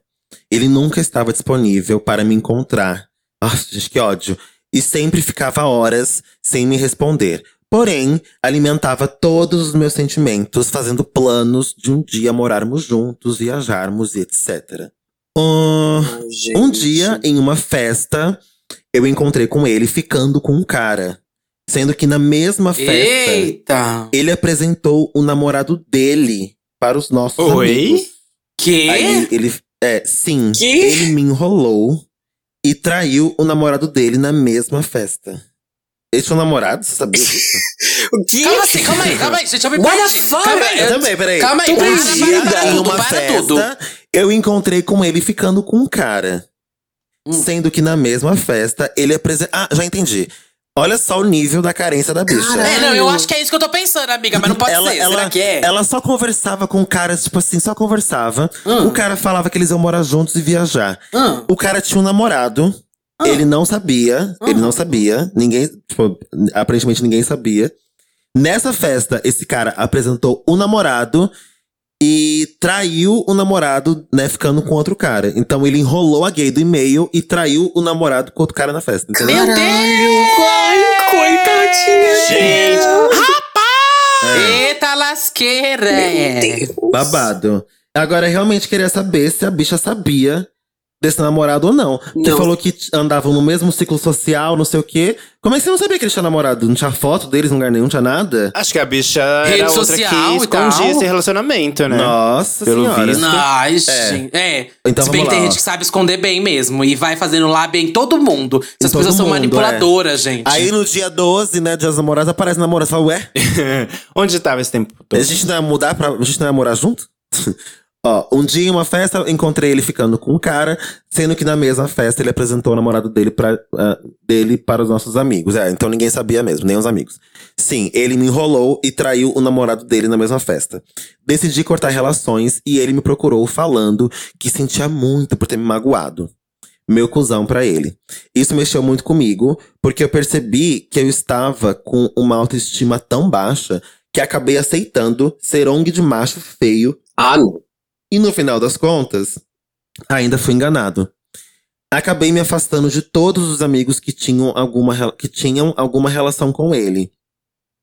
Ele 0.52 0.68
nunca 0.68 1.00
estava 1.00 1.32
disponível 1.32 2.00
para 2.00 2.24
me 2.24 2.36
encontrar. 2.36 3.08
Nossa, 3.42 3.68
gente, 3.72 3.90
que 3.90 4.00
ódio. 4.00 4.38
E 4.74 4.82
sempre 4.82 5.22
ficava 5.22 5.64
horas 5.64 6.22
sem 6.44 6.68
me 6.68 6.78
responder. 6.78 7.44
Porém, 7.70 8.22
alimentava 8.42 9.08
todos 9.08 9.68
os 9.68 9.74
meus 9.74 9.94
sentimentos, 9.94 10.70
fazendo 10.70 11.04
planos 11.04 11.74
de 11.78 11.92
um 11.92 12.02
dia 12.02 12.32
morarmos 12.32 12.84
juntos, 12.84 13.38
viajarmos 13.38 14.16
e 14.16 14.22
etc. 14.22 14.90
Ah, 15.38 16.02
Ai, 16.02 16.56
um 16.56 16.70
dia, 16.70 17.20
em 17.24 17.38
uma 17.38 17.56
festa, 17.56 18.40
eu 18.98 19.08
encontrei 19.08 19.48
com 19.48 19.66
ele 19.68 19.88
ficando 19.88 20.42
com 20.42 20.54
um 20.54 20.64
cara. 20.64 21.20
Sendo 21.70 21.94
que 21.94 22.08
na 22.08 22.18
mesma 22.18 22.74
festa, 22.74 22.94
Eita! 23.32 24.10
ele 24.14 24.32
apresentou 24.32 25.12
o 25.14 25.22
namorado 25.22 25.84
dele 25.90 26.56
para 26.80 26.98
os 26.98 27.10
nossos 27.10 27.40
Oi? 27.40 27.70
amigos. 27.70 28.02
Que? 28.60 28.90
Aí 28.90 29.28
ele. 29.32 29.54
É, 29.84 30.04
sim. 30.06 30.54
Que? 30.56 30.66
Ele 30.66 31.06
me 31.08 31.22
enrolou 31.22 32.02
e 32.66 32.74
traiu 32.74 33.36
o 33.38 33.44
namorado 33.44 33.88
dele 33.88 34.18
na 34.18 34.32
mesma 34.32 34.82
festa. 34.82 35.42
Ele 36.14 36.24
tinha 36.24 36.36
um 36.36 36.40
namorado? 36.40 36.86
Você 36.86 36.96
sabia 36.96 37.22
disso? 37.22 37.58
O 38.14 38.24
quê? 38.24 38.42
Calma 38.42 38.64
assim, 38.64 38.84
calma 38.84 39.04
aí, 39.04 39.18
calma 39.18 39.38
aí, 39.38 39.46
gente, 39.46 39.64
eu 39.66 39.70
me 39.72 39.78
What 39.80 39.98
perdi. 39.98 40.30
Calma 40.30 40.66
aí, 40.66 40.80
Eu 40.80 40.88
também, 40.88 41.18
peraí. 41.18 41.40
Calma 41.42 41.64
aí, 41.64 41.76
Tô 41.76 41.82
perdida. 41.82 42.64
em 42.64 42.72
tudo, 42.78 42.82
uma 42.90 42.96
para 42.96 43.04
festa, 43.04 43.38
tudo. 43.40 43.62
eu 44.14 44.32
encontrei 44.32 44.82
com 44.82 45.04
ele 45.04 45.20
ficando 45.20 45.62
com 45.62 45.76
um 45.78 45.86
cara. 45.86 46.48
Hum. 47.28 47.34
Sendo 47.34 47.70
que 47.70 47.82
na 47.82 47.98
mesma 47.98 48.36
festa, 48.36 48.92
ele 48.96 49.14
apresentou. 49.14 49.52
Ah, 49.54 49.68
já 49.72 49.84
entendi. 49.84 50.28
Olha 50.78 50.98
só 50.98 51.20
o 51.20 51.24
nível 51.24 51.62
da 51.62 51.74
carência 51.74 52.14
da 52.14 52.24
bicha. 52.24 52.48
Caralho. 52.48 52.70
É, 52.70 52.80
não, 52.80 52.96
eu 52.96 53.10
acho 53.10 53.28
que 53.28 53.34
é 53.34 53.42
isso 53.42 53.50
que 53.50 53.56
eu 53.56 53.60
tô 53.60 53.68
pensando, 53.68 54.12
amiga, 54.12 54.38
mas 54.38 54.48
não 54.48 54.56
pode 54.56 54.72
ela, 54.72 54.92
ser. 54.92 54.98
ela, 54.98 55.16
Será 55.16 55.30
que 55.30 55.42
é? 55.42 55.62
ela 55.64 55.84
só 55.84 56.00
conversava 56.00 56.68
com 56.68 56.82
o 56.84 56.86
cara, 56.86 57.18
tipo 57.18 57.40
assim, 57.40 57.60
só 57.60 57.74
conversava. 57.74 58.48
Hum. 58.64 58.88
O 58.88 58.92
cara 58.92 59.16
falava 59.16 59.50
que 59.50 59.58
eles 59.58 59.72
iam 59.72 59.80
morar 59.80 60.04
juntos 60.04 60.36
e 60.36 60.42
viajar. 60.42 61.00
Hum. 61.12 61.44
O 61.48 61.56
cara 61.56 61.82
tinha 61.82 62.00
um 62.00 62.04
namorado. 62.04 62.74
Ele 63.26 63.44
não 63.44 63.66
sabia. 63.66 64.36
Ele 64.44 64.60
não 64.60 64.72
sabia. 64.72 65.32
Ninguém, 65.36 65.68
tipo, 65.88 66.20
aparentemente 66.54 67.02
ninguém 67.02 67.24
sabia. 67.24 67.72
Nessa 68.38 68.72
festa, 68.72 69.20
esse 69.24 69.48
cara 69.48 69.74
apresentou 69.78 70.44
o 70.48 70.56
namorado 70.56 71.32
e 72.02 72.48
traiu 72.60 73.24
o 73.28 73.34
namorado, 73.34 74.08
né, 74.14 74.30
ficando 74.30 74.62
com 74.62 74.76
outro 74.76 74.96
cara. 74.96 75.34
Então 75.36 75.66
ele 75.66 75.80
enrolou 75.80 76.26
a 76.26 76.30
gay 76.30 76.52
do 76.52 76.60
e-mail 76.60 77.10
e 77.14 77.22
traiu 77.22 77.72
o 77.76 77.82
namorado 77.82 78.32
com 78.32 78.44
outro 78.44 78.56
cara 78.56 78.72
na 78.72 78.82
festa. 78.82 79.12
Entendeu? 79.12 79.36
Meu 79.36 79.46
Deus! 79.46 79.58
Ai, 80.40 80.84
coitadinha. 81.12 82.28
Gente, 82.28 82.88
Eita 84.68 84.96
lasqueira! 84.96 85.92
Meu 85.92 86.42
Deus. 86.42 86.92
Babado. 86.92 87.66
Agora, 87.96 88.28
eu 88.28 88.32
realmente 88.32 88.68
queria 88.68 88.90
saber 88.90 89.32
se 89.32 89.46
a 89.46 89.50
bicha 89.50 89.78
sabia 89.78 90.48
desse 91.02 91.22
namorado 91.22 91.68
ou 91.68 91.74
não. 91.74 92.00
Não. 92.16 92.38
falou 92.38 92.58
que 92.58 92.74
andavam 92.94 93.32
no 93.32 93.42
mesmo 93.42 93.72
ciclo 93.72 93.98
social, 93.98 94.58
não 94.58 94.66
sei 94.66 94.80
o 94.80 94.84
quê. 94.84 95.16
Como 95.40 95.56
é 95.56 95.60
que 95.60 95.64
você 95.64 95.70
não 95.70 95.78
sabia 95.78 95.98
que 96.00 96.04
ele 96.04 96.12
tinha 96.12 96.24
namorado? 96.24 96.68
Não 96.68 96.74
tinha 96.74 96.92
foto 96.92 97.28
deles 97.28 97.52
em 97.52 97.54
lugar 97.54 97.72
nenhum, 97.72 97.84
não 97.84 97.90
tinha 97.90 98.02
nada? 98.02 98.52
acho 98.54 98.74
que 98.74 98.80
a 98.80 98.86
bicha 98.86 99.22
Rede 99.46 99.62
era 99.62 99.72
outra 99.72 99.96
que 99.96 100.02
escondia 100.04 100.92
esse 100.92 101.06
relacionamento, 101.06 101.88
né? 101.88 101.98
Nossa 101.98 102.66
Pelo 102.66 102.84
senhora. 102.84 103.06
visto. 103.06 103.26
Ai, 103.26 103.78
gente. 103.78 104.36
É. 104.36 104.68
Então 104.86 105.06
Se 105.06 105.10
bem 105.12 105.24
que 105.24 105.30
tem 105.30 105.40
lá, 105.40 105.46
gente 105.46 105.56
que 105.56 105.62
sabe 105.62 105.84
esconder 105.84 106.18
bem 106.18 106.42
mesmo. 106.42 106.84
E 106.84 106.96
vai 106.96 107.16
fazendo 107.16 107.48
lábia 107.48 107.80
em 107.80 107.94
todo 107.94 108.18
mundo. 108.18 108.60
Essas 108.82 108.92
todo 108.92 109.00
pessoas 109.02 109.16
são 109.16 109.26
mundo, 109.28 109.36
manipuladoras, 109.36 110.22
gente. 110.22 110.44
Aí 110.46 110.72
no 110.72 110.84
dia 110.84 111.10
12, 111.10 111.62
né, 111.62 111.78
Dia 111.78 111.88
dos 111.88 111.98
Namorados, 111.98 112.30
aparece 112.30 112.60
namorado. 112.60 112.88
Você 112.88 112.92
fala, 112.92 113.06
ué? 113.06 113.30
Onde 114.16 114.40
tava 114.40 114.60
esse 114.60 114.72
tempo 114.72 114.94
todo? 115.08 115.20
A 115.20 115.24
gente 115.24 115.46
não 115.46 115.56
ia 115.56 115.62
mudar 115.62 115.94
pra. 115.96 116.10
A 116.10 116.24
gente 116.24 116.40
não 116.40 116.48
ia 116.48 116.54
morar 116.54 116.76
junto? 116.76 117.08
Ó, 118.06 118.28
um 118.32 118.46
dia 118.46 118.68
em 118.68 118.70
uma 118.70 118.86
festa, 118.86 119.30
encontrei 119.30 119.72
ele 119.72 119.82
ficando 119.82 120.18
com 120.18 120.34
um 120.34 120.40
cara, 120.40 120.78
sendo 121.10 121.36
que 121.36 121.44
na 121.44 121.56
mesma 121.56 121.88
festa 121.88 122.22
ele 122.22 122.30
apresentou 122.30 122.74
o 122.74 122.76
namorado 122.76 123.10
dele, 123.10 123.32
pra, 123.32 123.60
ah, 123.76 123.98
dele 124.26 124.58
para 124.58 124.82
os 124.84 124.90
nossos 124.90 125.18
amigos. 125.18 125.56
É, 125.56 125.70
então 125.70 125.90
ninguém 125.90 126.10
sabia 126.10 126.42
mesmo, 126.44 126.66
nem 126.66 126.78
os 126.78 126.86
amigos. 126.86 127.20
Sim, 127.58 127.90
ele 127.94 128.16
me 128.16 128.28
enrolou 128.28 128.80
e 128.84 128.92
traiu 128.92 129.34
o 129.36 129.42
namorado 129.42 129.84
dele 129.84 130.08
na 130.08 130.16
mesma 130.16 130.40
festa. 130.40 130.82
Decidi 131.26 131.64
cortar 131.64 131.90
relações 131.90 132.62
e 132.66 132.80
ele 132.80 132.94
me 132.94 133.02
procurou 133.02 133.46
falando 133.48 134.10
que 134.40 134.50
sentia 134.50 134.88
muito 134.88 135.36
por 135.36 135.48
ter 135.48 135.58
me 135.58 135.66
magoado. 135.66 136.30
Meu 136.90 137.10
cuzão 137.10 137.46
pra 137.46 137.66
ele. 137.66 137.98
Isso 138.34 138.56
mexeu 138.56 138.82
muito 138.82 139.04
comigo, 139.04 139.60
porque 139.82 140.02
eu 140.02 140.08
percebi 140.08 140.80
que 140.80 141.00
eu 141.00 141.10
estava 141.10 141.74
com 141.76 142.10
uma 142.16 142.38
autoestima 142.38 142.98
tão 142.98 143.30
baixa 143.30 143.82
que 144.14 144.22
acabei 144.22 144.58
aceitando 144.58 145.36
ser 145.42 145.68
ONG 145.68 145.92
de 145.92 146.02
macho 146.02 146.40
feio 146.40 146.98
Ah, 147.16 147.38
não. 147.38 147.67
E 148.12 148.20
no 148.20 148.32
final 148.32 148.60
das 148.60 148.78
contas, 148.78 149.40
ainda 150.10 150.38
fui 150.38 150.54
enganado. 150.54 151.12
Acabei 151.92 152.32
me 152.32 152.40
afastando 152.40 152.90
de 152.90 153.02
todos 153.02 153.48
os 153.48 153.62
amigos 153.62 154.00
que 154.00 154.12
tinham 154.12 154.52
alguma, 154.56 155.12
que 155.14 155.28
tinham 155.28 155.74
alguma 155.78 156.10
relação 156.10 156.52
com 156.52 156.76
ele. 156.76 157.12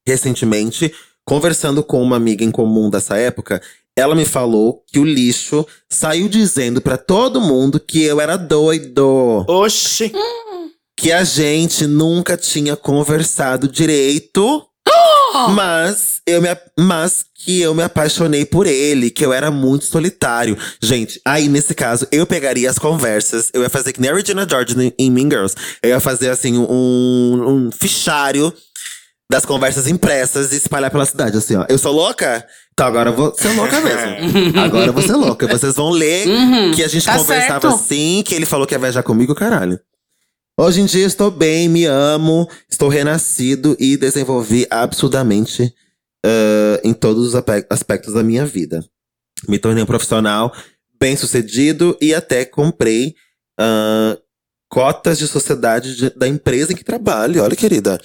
Recentemente, 0.07 0.95
conversando 1.25 1.83
com 1.83 2.03
uma 2.03 2.17
amiga 2.17 2.45
em 2.45 2.51
comum 2.51 2.91
dessa 2.91 3.17
época, 3.17 3.63
ela 3.97 4.15
me 4.15 4.27
falou 4.27 4.85
que 4.87 4.99
o 4.99 5.05
lixo 5.05 5.67
saiu 5.89 6.29
dizendo 6.29 6.81
pra 6.81 6.99
todo 6.99 7.41
mundo 7.41 7.81
que 7.81 8.03
eu 8.03 8.21
era 8.21 8.37
doido. 8.37 9.45
Oxi. 9.49 10.13
Que 10.97 11.11
a 11.11 11.25
gente 11.25 11.87
nunca 11.87 12.37
tinha 12.37 12.77
conversado 12.77 13.67
direito. 13.67 14.67
Mas 15.55 16.21
eu 16.27 16.41
me, 16.41 16.49
mas 16.79 17.25
que 17.45 17.61
eu 17.61 17.75
me 17.75 17.83
apaixonei 17.83 18.45
por 18.47 18.67
ele, 18.67 19.11
que 19.11 19.25
eu 19.25 19.33
era 19.33 19.51
muito 19.51 19.85
solitário. 19.87 20.57
Gente, 20.83 21.21
aí 21.25 21.49
nesse 21.49 21.75
caso, 21.75 22.07
eu 22.11 22.27
pegaria 22.27 22.71
as 22.71 22.79
conversas, 22.79 23.51
eu 23.53 23.63
ia 23.63 23.69
fazer 23.69 23.93
que 23.93 24.01
nem 24.01 24.11
a 24.11 24.15
Regina 24.15 24.47
George 24.49 24.75
em- 24.79 24.93
em 24.99 25.11
Mean 25.11 25.29
Girls. 25.31 25.55
Eu 25.83 25.91
ia 25.91 26.01
fazer 26.01 26.31
assim 26.31 26.57
um, 26.59 27.67
um 27.67 27.71
fichário 27.71 28.53
das 29.31 29.45
conversas 29.45 29.89
impressas 29.89 30.53
e 30.53 30.57
espalhar 30.57 30.91
pela 30.91 31.05
cidade, 31.07 31.37
assim, 31.37 31.57
ó. 31.57 31.65
Eu 31.69 31.79
sou 31.79 31.93
louca? 31.93 32.47
Então 32.73 32.87
agora 32.87 33.11
eu 33.11 33.15
vou 33.15 33.35
ser 33.37 33.49
louca 33.55 33.81
mesmo. 33.81 34.59
agora 34.61 34.87
eu 34.87 34.93
vou 34.93 35.03
ser 35.03 35.15
louca. 35.15 35.47
Vocês 35.47 35.75
vão 35.75 35.91
ler 35.91 36.27
Uhum, 36.29 36.73
que 36.73 36.83
a 36.83 36.89
gente 36.89 37.05
tá 37.05 37.17
conversava 37.17 37.69
certo. 37.69 37.75
assim, 37.75 38.23
que 38.27 38.35
ele 38.35 38.47
falou 38.47 38.67
que 38.67 38.75
ia 38.75 38.79
viajar 38.79 39.03
comigo, 39.03 39.35
caralho. 39.35 39.79
Hoje 40.57 40.81
em 40.81 40.87
dia 40.87 41.05
estou 41.07 41.31
bem, 41.31 41.69
me 41.69 41.85
amo, 41.85 42.49
estou 42.71 42.89
renascido 42.89 43.77
e 43.81 43.97
desenvolvi 43.97 44.67
absurdamente 44.71 45.75
ah, 46.25 46.81
em 46.85 46.95
todos 46.95 47.35
os 47.35 47.43
aspectos 47.71 48.15
da 48.15 48.23
minha 48.23 48.47
vida. 48.47 48.85
Me 49.49 49.59
tornei 49.59 49.83
um 49.83 49.87
profissional 49.87 50.55
bem 51.01 51.17
sucedido 51.17 51.97
e 52.01 52.15
até 52.15 52.45
comprei 52.45 53.15
ah, 53.59 54.17
cotas 54.71 55.19
de 55.19 55.27
sociedade 55.27 55.97
de- 55.97 56.11
da 56.11 56.29
empresa 56.29 56.73
em 56.73 56.77
que 56.77 56.85
trabalho. 56.85 57.43
Olha, 57.43 57.57
querida. 57.57 58.01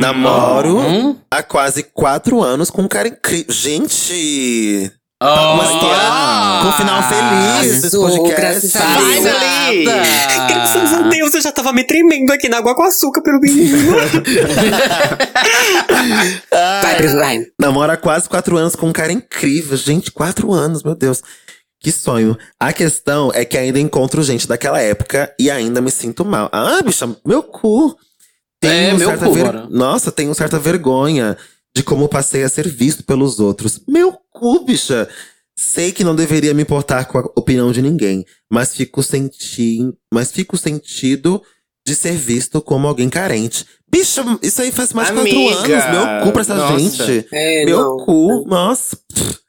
Namoro 0.00 0.78
Hum? 0.78 1.18
há 1.30 1.42
quase 1.42 1.82
quatro 1.82 2.42
anos 2.42 2.70
com 2.70 2.82
um 2.82 2.88
cara 2.88 3.08
incrível. 3.08 3.52
Gente! 3.54 4.92
Oh, 5.22 5.26
é 5.26 6.62
com 6.62 6.72
final 6.72 7.02
feliz 7.08 7.90
podcast. 7.90 8.36
graças 8.36 8.76
a 8.76 8.96
Deus. 8.98 9.14
Feliz! 9.24 9.84
Graças 10.46 10.92
a 10.92 11.08
Deus, 11.08 11.32
eu 11.32 11.40
já 11.40 11.50
tava 11.50 11.72
me 11.72 11.84
tremendo 11.84 12.30
aqui 12.32 12.50
na 12.50 12.58
água 12.58 12.74
com 12.74 12.82
açúcar 12.82 13.22
pelo 13.22 13.40
menino. 13.40 13.94
vai, 16.82 16.96
Preso, 16.96 17.16
vai. 17.16 17.46
Namora 17.58 17.94
há 17.94 17.96
quase 17.96 18.28
quatro 18.28 18.58
anos 18.58 18.76
com 18.76 18.88
um 18.88 18.92
cara 18.92 19.10
incrível. 19.10 19.74
Gente, 19.78 20.12
quatro 20.12 20.52
anos, 20.52 20.82
meu 20.82 20.94
Deus. 20.94 21.22
Que 21.80 21.90
sonho. 21.90 22.36
A 22.60 22.74
questão 22.74 23.32
é 23.32 23.46
que 23.46 23.56
ainda 23.56 23.80
encontro 23.80 24.22
gente 24.22 24.46
daquela 24.46 24.82
época 24.82 25.34
e 25.40 25.50
ainda 25.50 25.80
me 25.80 25.90
sinto 25.90 26.26
mal. 26.26 26.50
Ah, 26.52 26.82
bicha, 26.84 27.08
meu 27.24 27.42
cu. 27.42 27.96
É, 28.62 28.92
meu 28.92 29.08
certa 29.08 29.24
cu, 29.24 29.34
bora. 29.34 29.66
Nossa, 29.70 30.12
tenho 30.12 30.34
certa 30.34 30.58
vergonha 30.58 31.38
de 31.74 31.82
como 31.82 32.06
passei 32.08 32.42
a 32.42 32.48
ser 32.50 32.68
visto 32.68 33.02
pelos 33.02 33.40
outros. 33.40 33.80
Meu 33.88 34.18
cu, 34.38 34.64
bicha. 34.64 35.08
Sei 35.58 35.90
que 35.90 36.04
não 36.04 36.14
deveria 36.14 36.52
me 36.52 36.62
importar 36.62 37.06
com 37.06 37.18
a 37.18 37.24
opinião 37.34 37.72
de 37.72 37.80
ninguém, 37.80 38.26
mas 38.50 38.76
fico 38.76 39.02
sentindo, 39.02 39.96
mas 40.12 40.30
fico 40.30 40.56
sentido 40.58 41.42
de 41.86 41.94
ser 41.94 42.12
visto 42.12 42.60
como 42.60 42.86
alguém 42.86 43.08
carente. 43.08 43.64
Bicha, 43.88 44.24
isso 44.42 44.60
aí 44.62 44.72
faz 44.72 44.92
mais 44.92 45.08
de 45.08 45.14
quatro 45.14 45.48
anos. 45.48 45.68
Meu 45.68 46.24
cu 46.24 46.32
pra 46.32 46.42
essa 46.42 46.54
nossa. 46.54 46.78
gente. 46.78 47.28
É, 47.32 47.64
Meu 47.64 47.80
não. 47.80 47.96
cu, 47.98 48.44
nossa. 48.46 48.98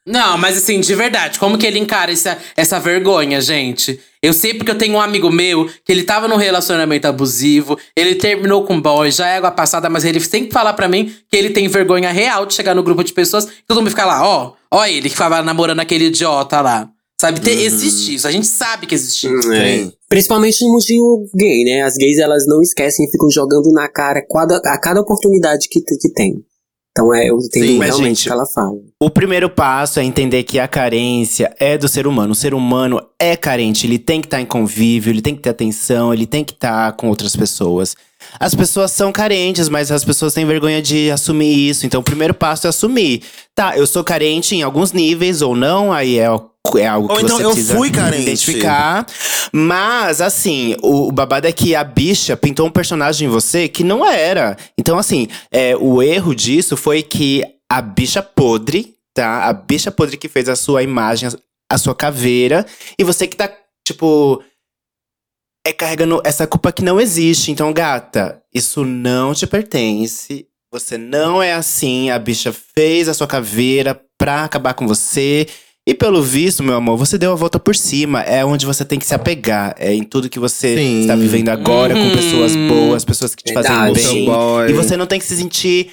Não, 0.05 0.37
mas 0.37 0.57
assim, 0.57 0.79
de 0.79 0.95
verdade, 0.95 1.37
como 1.37 1.57
que 1.57 1.65
ele 1.65 1.77
encara 1.77 2.13
essa, 2.13 2.37
essa 2.55 2.79
vergonha, 2.79 3.41
gente? 3.41 3.99
Eu 4.21 4.31
sei 4.31 4.53
porque 4.53 4.71
eu 4.71 4.77
tenho 4.77 4.95
um 4.95 5.01
amigo 5.01 5.29
meu 5.29 5.69
que 5.83 5.91
ele 5.91 6.03
tava 6.03 6.29
num 6.29 6.37
relacionamento 6.37 7.05
abusivo, 7.05 7.77
ele 7.93 8.15
terminou 8.15 8.63
com 8.63 8.75
um 8.75 8.81
boy, 8.81 9.11
já 9.11 9.27
é 9.27 9.37
água 9.37 9.51
passada, 9.51 9.89
mas 9.89 10.05
ele 10.05 10.21
sempre 10.21 10.51
fala 10.51 10.71
pra 10.71 10.87
mim 10.87 11.13
que 11.29 11.35
ele 11.35 11.49
tem 11.49 11.67
vergonha 11.67 12.09
real 12.09 12.45
de 12.45 12.53
chegar 12.53 12.73
no 12.73 12.83
grupo 12.83 13.03
de 13.03 13.11
pessoas 13.11 13.45
e 13.45 13.63
todo 13.67 13.77
mundo 13.77 13.89
fica 13.89 14.05
lá, 14.05 14.25
ó, 14.25 14.53
ó 14.71 14.85
ele 14.85 15.09
que 15.09 15.15
ficava 15.15 15.41
namorando 15.41 15.81
aquele 15.81 16.05
idiota 16.05 16.61
lá. 16.61 16.89
Sabe? 17.19 17.41
Ter, 17.41 17.59
Existe 17.59 18.13
isso, 18.13 18.27
a 18.27 18.31
gente 18.31 18.45
sabe 18.45 18.85
que 18.85 18.93
existe 18.93 19.27
isso. 19.27 19.51
É. 19.51 19.91
Principalmente 20.07 20.63
no 20.63 20.73
mundinho 20.73 21.29
gay, 21.35 21.63
né? 21.63 21.81
As 21.81 21.95
gays, 21.95 22.19
elas 22.19 22.45
não 22.45 22.61
esquecem 22.61 23.05
e 23.05 23.11
ficam 23.11 23.29
jogando 23.29 23.71
na 23.71 23.89
cara 23.89 24.21
cada, 24.21 24.57
a 24.57 24.79
cada 24.79 25.01
oportunidade 25.01 25.67
que, 25.69 25.81
que 25.81 26.13
tem. 26.13 26.43
Então 26.91 27.13
é, 27.13 27.29
eu 27.29 27.37
entendo 27.37 27.67
Sim, 27.67 27.79
realmente 27.79 28.07
gente, 28.07 28.21
o 28.21 28.23
que 28.23 28.31
ela 28.31 28.45
fala. 28.47 28.77
O 28.99 29.09
primeiro 29.09 29.49
passo 29.49 29.99
é 29.99 30.03
entender 30.03 30.43
que 30.43 30.57
a 30.57 30.67
carência 30.67 31.53
é 31.59 31.77
do 31.77 31.87
ser 31.87 32.07
humano. 32.07 32.31
O 32.31 32.35
ser 32.35 32.55
humano 32.55 32.99
é 33.19 33.35
carente, 33.35 33.85
ele 33.85 33.99
tem 33.99 34.19
que 34.19 34.25
estar 34.25 34.41
em 34.41 34.45
convívio, 34.45 35.11
ele 35.11 35.21
tem 35.21 35.35
que 35.35 35.41
ter 35.41 35.49
atenção, 35.49 36.11
ele 36.11 36.25
tem 36.25 36.43
que 36.43 36.53
estar 36.53 36.91
com 36.93 37.07
outras 37.07 37.35
pessoas. 37.35 37.95
As 38.39 38.55
pessoas 38.55 38.91
são 38.91 39.11
carentes, 39.11 39.69
mas 39.69 39.91
as 39.91 40.03
pessoas 40.03 40.33
têm 40.33 40.45
vergonha 40.45 40.81
de 40.81 41.11
assumir 41.11 41.69
isso. 41.69 41.85
Então, 41.85 42.01
o 42.01 42.03
primeiro 42.03 42.33
passo 42.33 42.65
é 42.65 42.69
assumir. 42.69 43.21
Tá, 43.53 43.77
eu 43.77 43.85
sou 43.85 44.03
carente 44.03 44.55
em 44.55 44.63
alguns 44.63 44.91
níveis 44.91 45.43
ou 45.43 45.55
não, 45.55 45.93
aí 45.93 46.17
é, 46.17 46.27
é 46.75 46.87
algo 46.87 47.07
que 47.07 47.13
Ou 47.13 47.19
então 47.19 47.37
você 47.37 47.43
eu 47.43 47.51
precisa 47.51 47.75
fui 47.75 47.91
carente. 47.91 48.23
identificar. 48.23 49.05
Mas, 49.51 50.21
assim, 50.21 50.75
o, 50.81 51.09
o 51.09 51.11
babado 51.11 51.45
é 51.47 51.51
que 51.51 51.75
a 51.75 51.83
bicha 51.83 52.35
pintou 52.35 52.65
um 52.65 52.71
personagem 52.71 53.27
em 53.27 53.31
você 53.31 53.67
que 53.67 53.83
não 53.83 54.03
era. 54.05 54.57
Então, 54.77 54.97
assim, 54.97 55.27
é, 55.51 55.75
o 55.77 56.01
erro 56.01 56.33
disso 56.33 56.75
foi 56.75 57.03
que 57.03 57.43
a 57.69 57.81
bicha 57.81 58.23
podre, 58.23 58.95
tá? 59.13 59.45
A 59.45 59.53
bicha 59.53 59.91
podre 59.91 60.17
que 60.17 60.27
fez 60.27 60.49
a 60.49 60.55
sua 60.55 60.81
imagem, 60.81 61.29
a 61.71 61.77
sua 61.77 61.93
caveira, 61.93 62.65
e 62.97 63.03
você 63.03 63.27
que 63.27 63.35
tá, 63.35 63.51
tipo. 63.85 64.41
É 65.65 65.73
carregando 65.73 66.21
essa 66.23 66.47
culpa 66.47 66.71
que 66.71 66.81
não 66.81 66.99
existe. 66.99 67.51
Então, 67.51 67.73
gata, 67.73 68.41
isso 68.53 68.85
não 68.85 69.33
te 69.33 69.45
pertence. 69.45 70.47
Você 70.71 70.97
não 70.97 71.43
é 71.43 71.51
assim. 71.53 72.09
A 72.09 72.17
bicha 72.17 72.53
fez 72.53 73.09
a 73.09 73.13
sua 73.13 73.27
caveira 73.27 73.99
pra 74.17 74.45
acabar 74.45 74.73
com 74.73 74.87
você. 74.87 75.45
E 75.89 75.93
pelo 75.93 76.21
visto, 76.21 76.61
meu 76.61 76.75
amor, 76.75 76.97
você 76.97 77.17
deu 77.17 77.31
a 77.31 77.35
volta 77.35 77.57
por 77.57 77.73
cima. 77.73 78.21
É 78.23 78.43
onde 78.43 78.65
você 78.65 78.83
tem 78.83 78.99
que 78.99 79.05
se 79.05 79.15
apegar. 79.15 79.73
É 79.79 79.93
em 79.93 80.03
tudo 80.03 80.29
que 80.29 80.37
você 80.37 80.75
Sim. 80.75 80.99
está 81.01 81.15
vivendo 81.15 81.47
agora, 81.47 81.93
com 81.93 82.01
Uhum. 82.01 82.11
pessoas 82.15 82.53
boas, 82.57 83.05
pessoas 83.05 83.33
que 83.33 83.41
te 83.43 83.53
fazem 83.53 83.71
Verdade. 83.71 83.93
bem. 84.05 84.25
Boy. 84.25 84.69
E 84.69 84.73
você 84.73 84.97
não 84.97 85.07
tem 85.07 85.17
que 85.17 85.25
se 85.25 85.37
sentir 85.37 85.89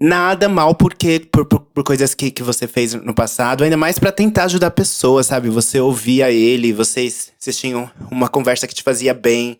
nada 0.00 0.48
mal 0.48 0.74
porque, 0.74 1.20
por, 1.30 1.44
por, 1.44 1.60
por 1.60 1.84
coisas 1.84 2.14
que, 2.14 2.30
que 2.30 2.42
você 2.42 2.66
fez 2.66 2.94
no 2.94 3.12
passado. 3.14 3.62
Ainda 3.62 3.76
mais 3.76 3.98
pra 3.98 4.10
tentar 4.10 4.44
ajudar 4.44 4.70
pessoas, 4.70 5.26
sabe? 5.26 5.50
Você 5.50 5.78
ouvia 5.78 6.32
ele, 6.32 6.72
vocês, 6.72 7.30
vocês 7.38 7.58
tinham 7.58 7.90
uma 8.10 8.26
conversa 8.26 8.66
que 8.66 8.74
te 8.74 8.82
fazia 8.82 9.12
bem. 9.12 9.58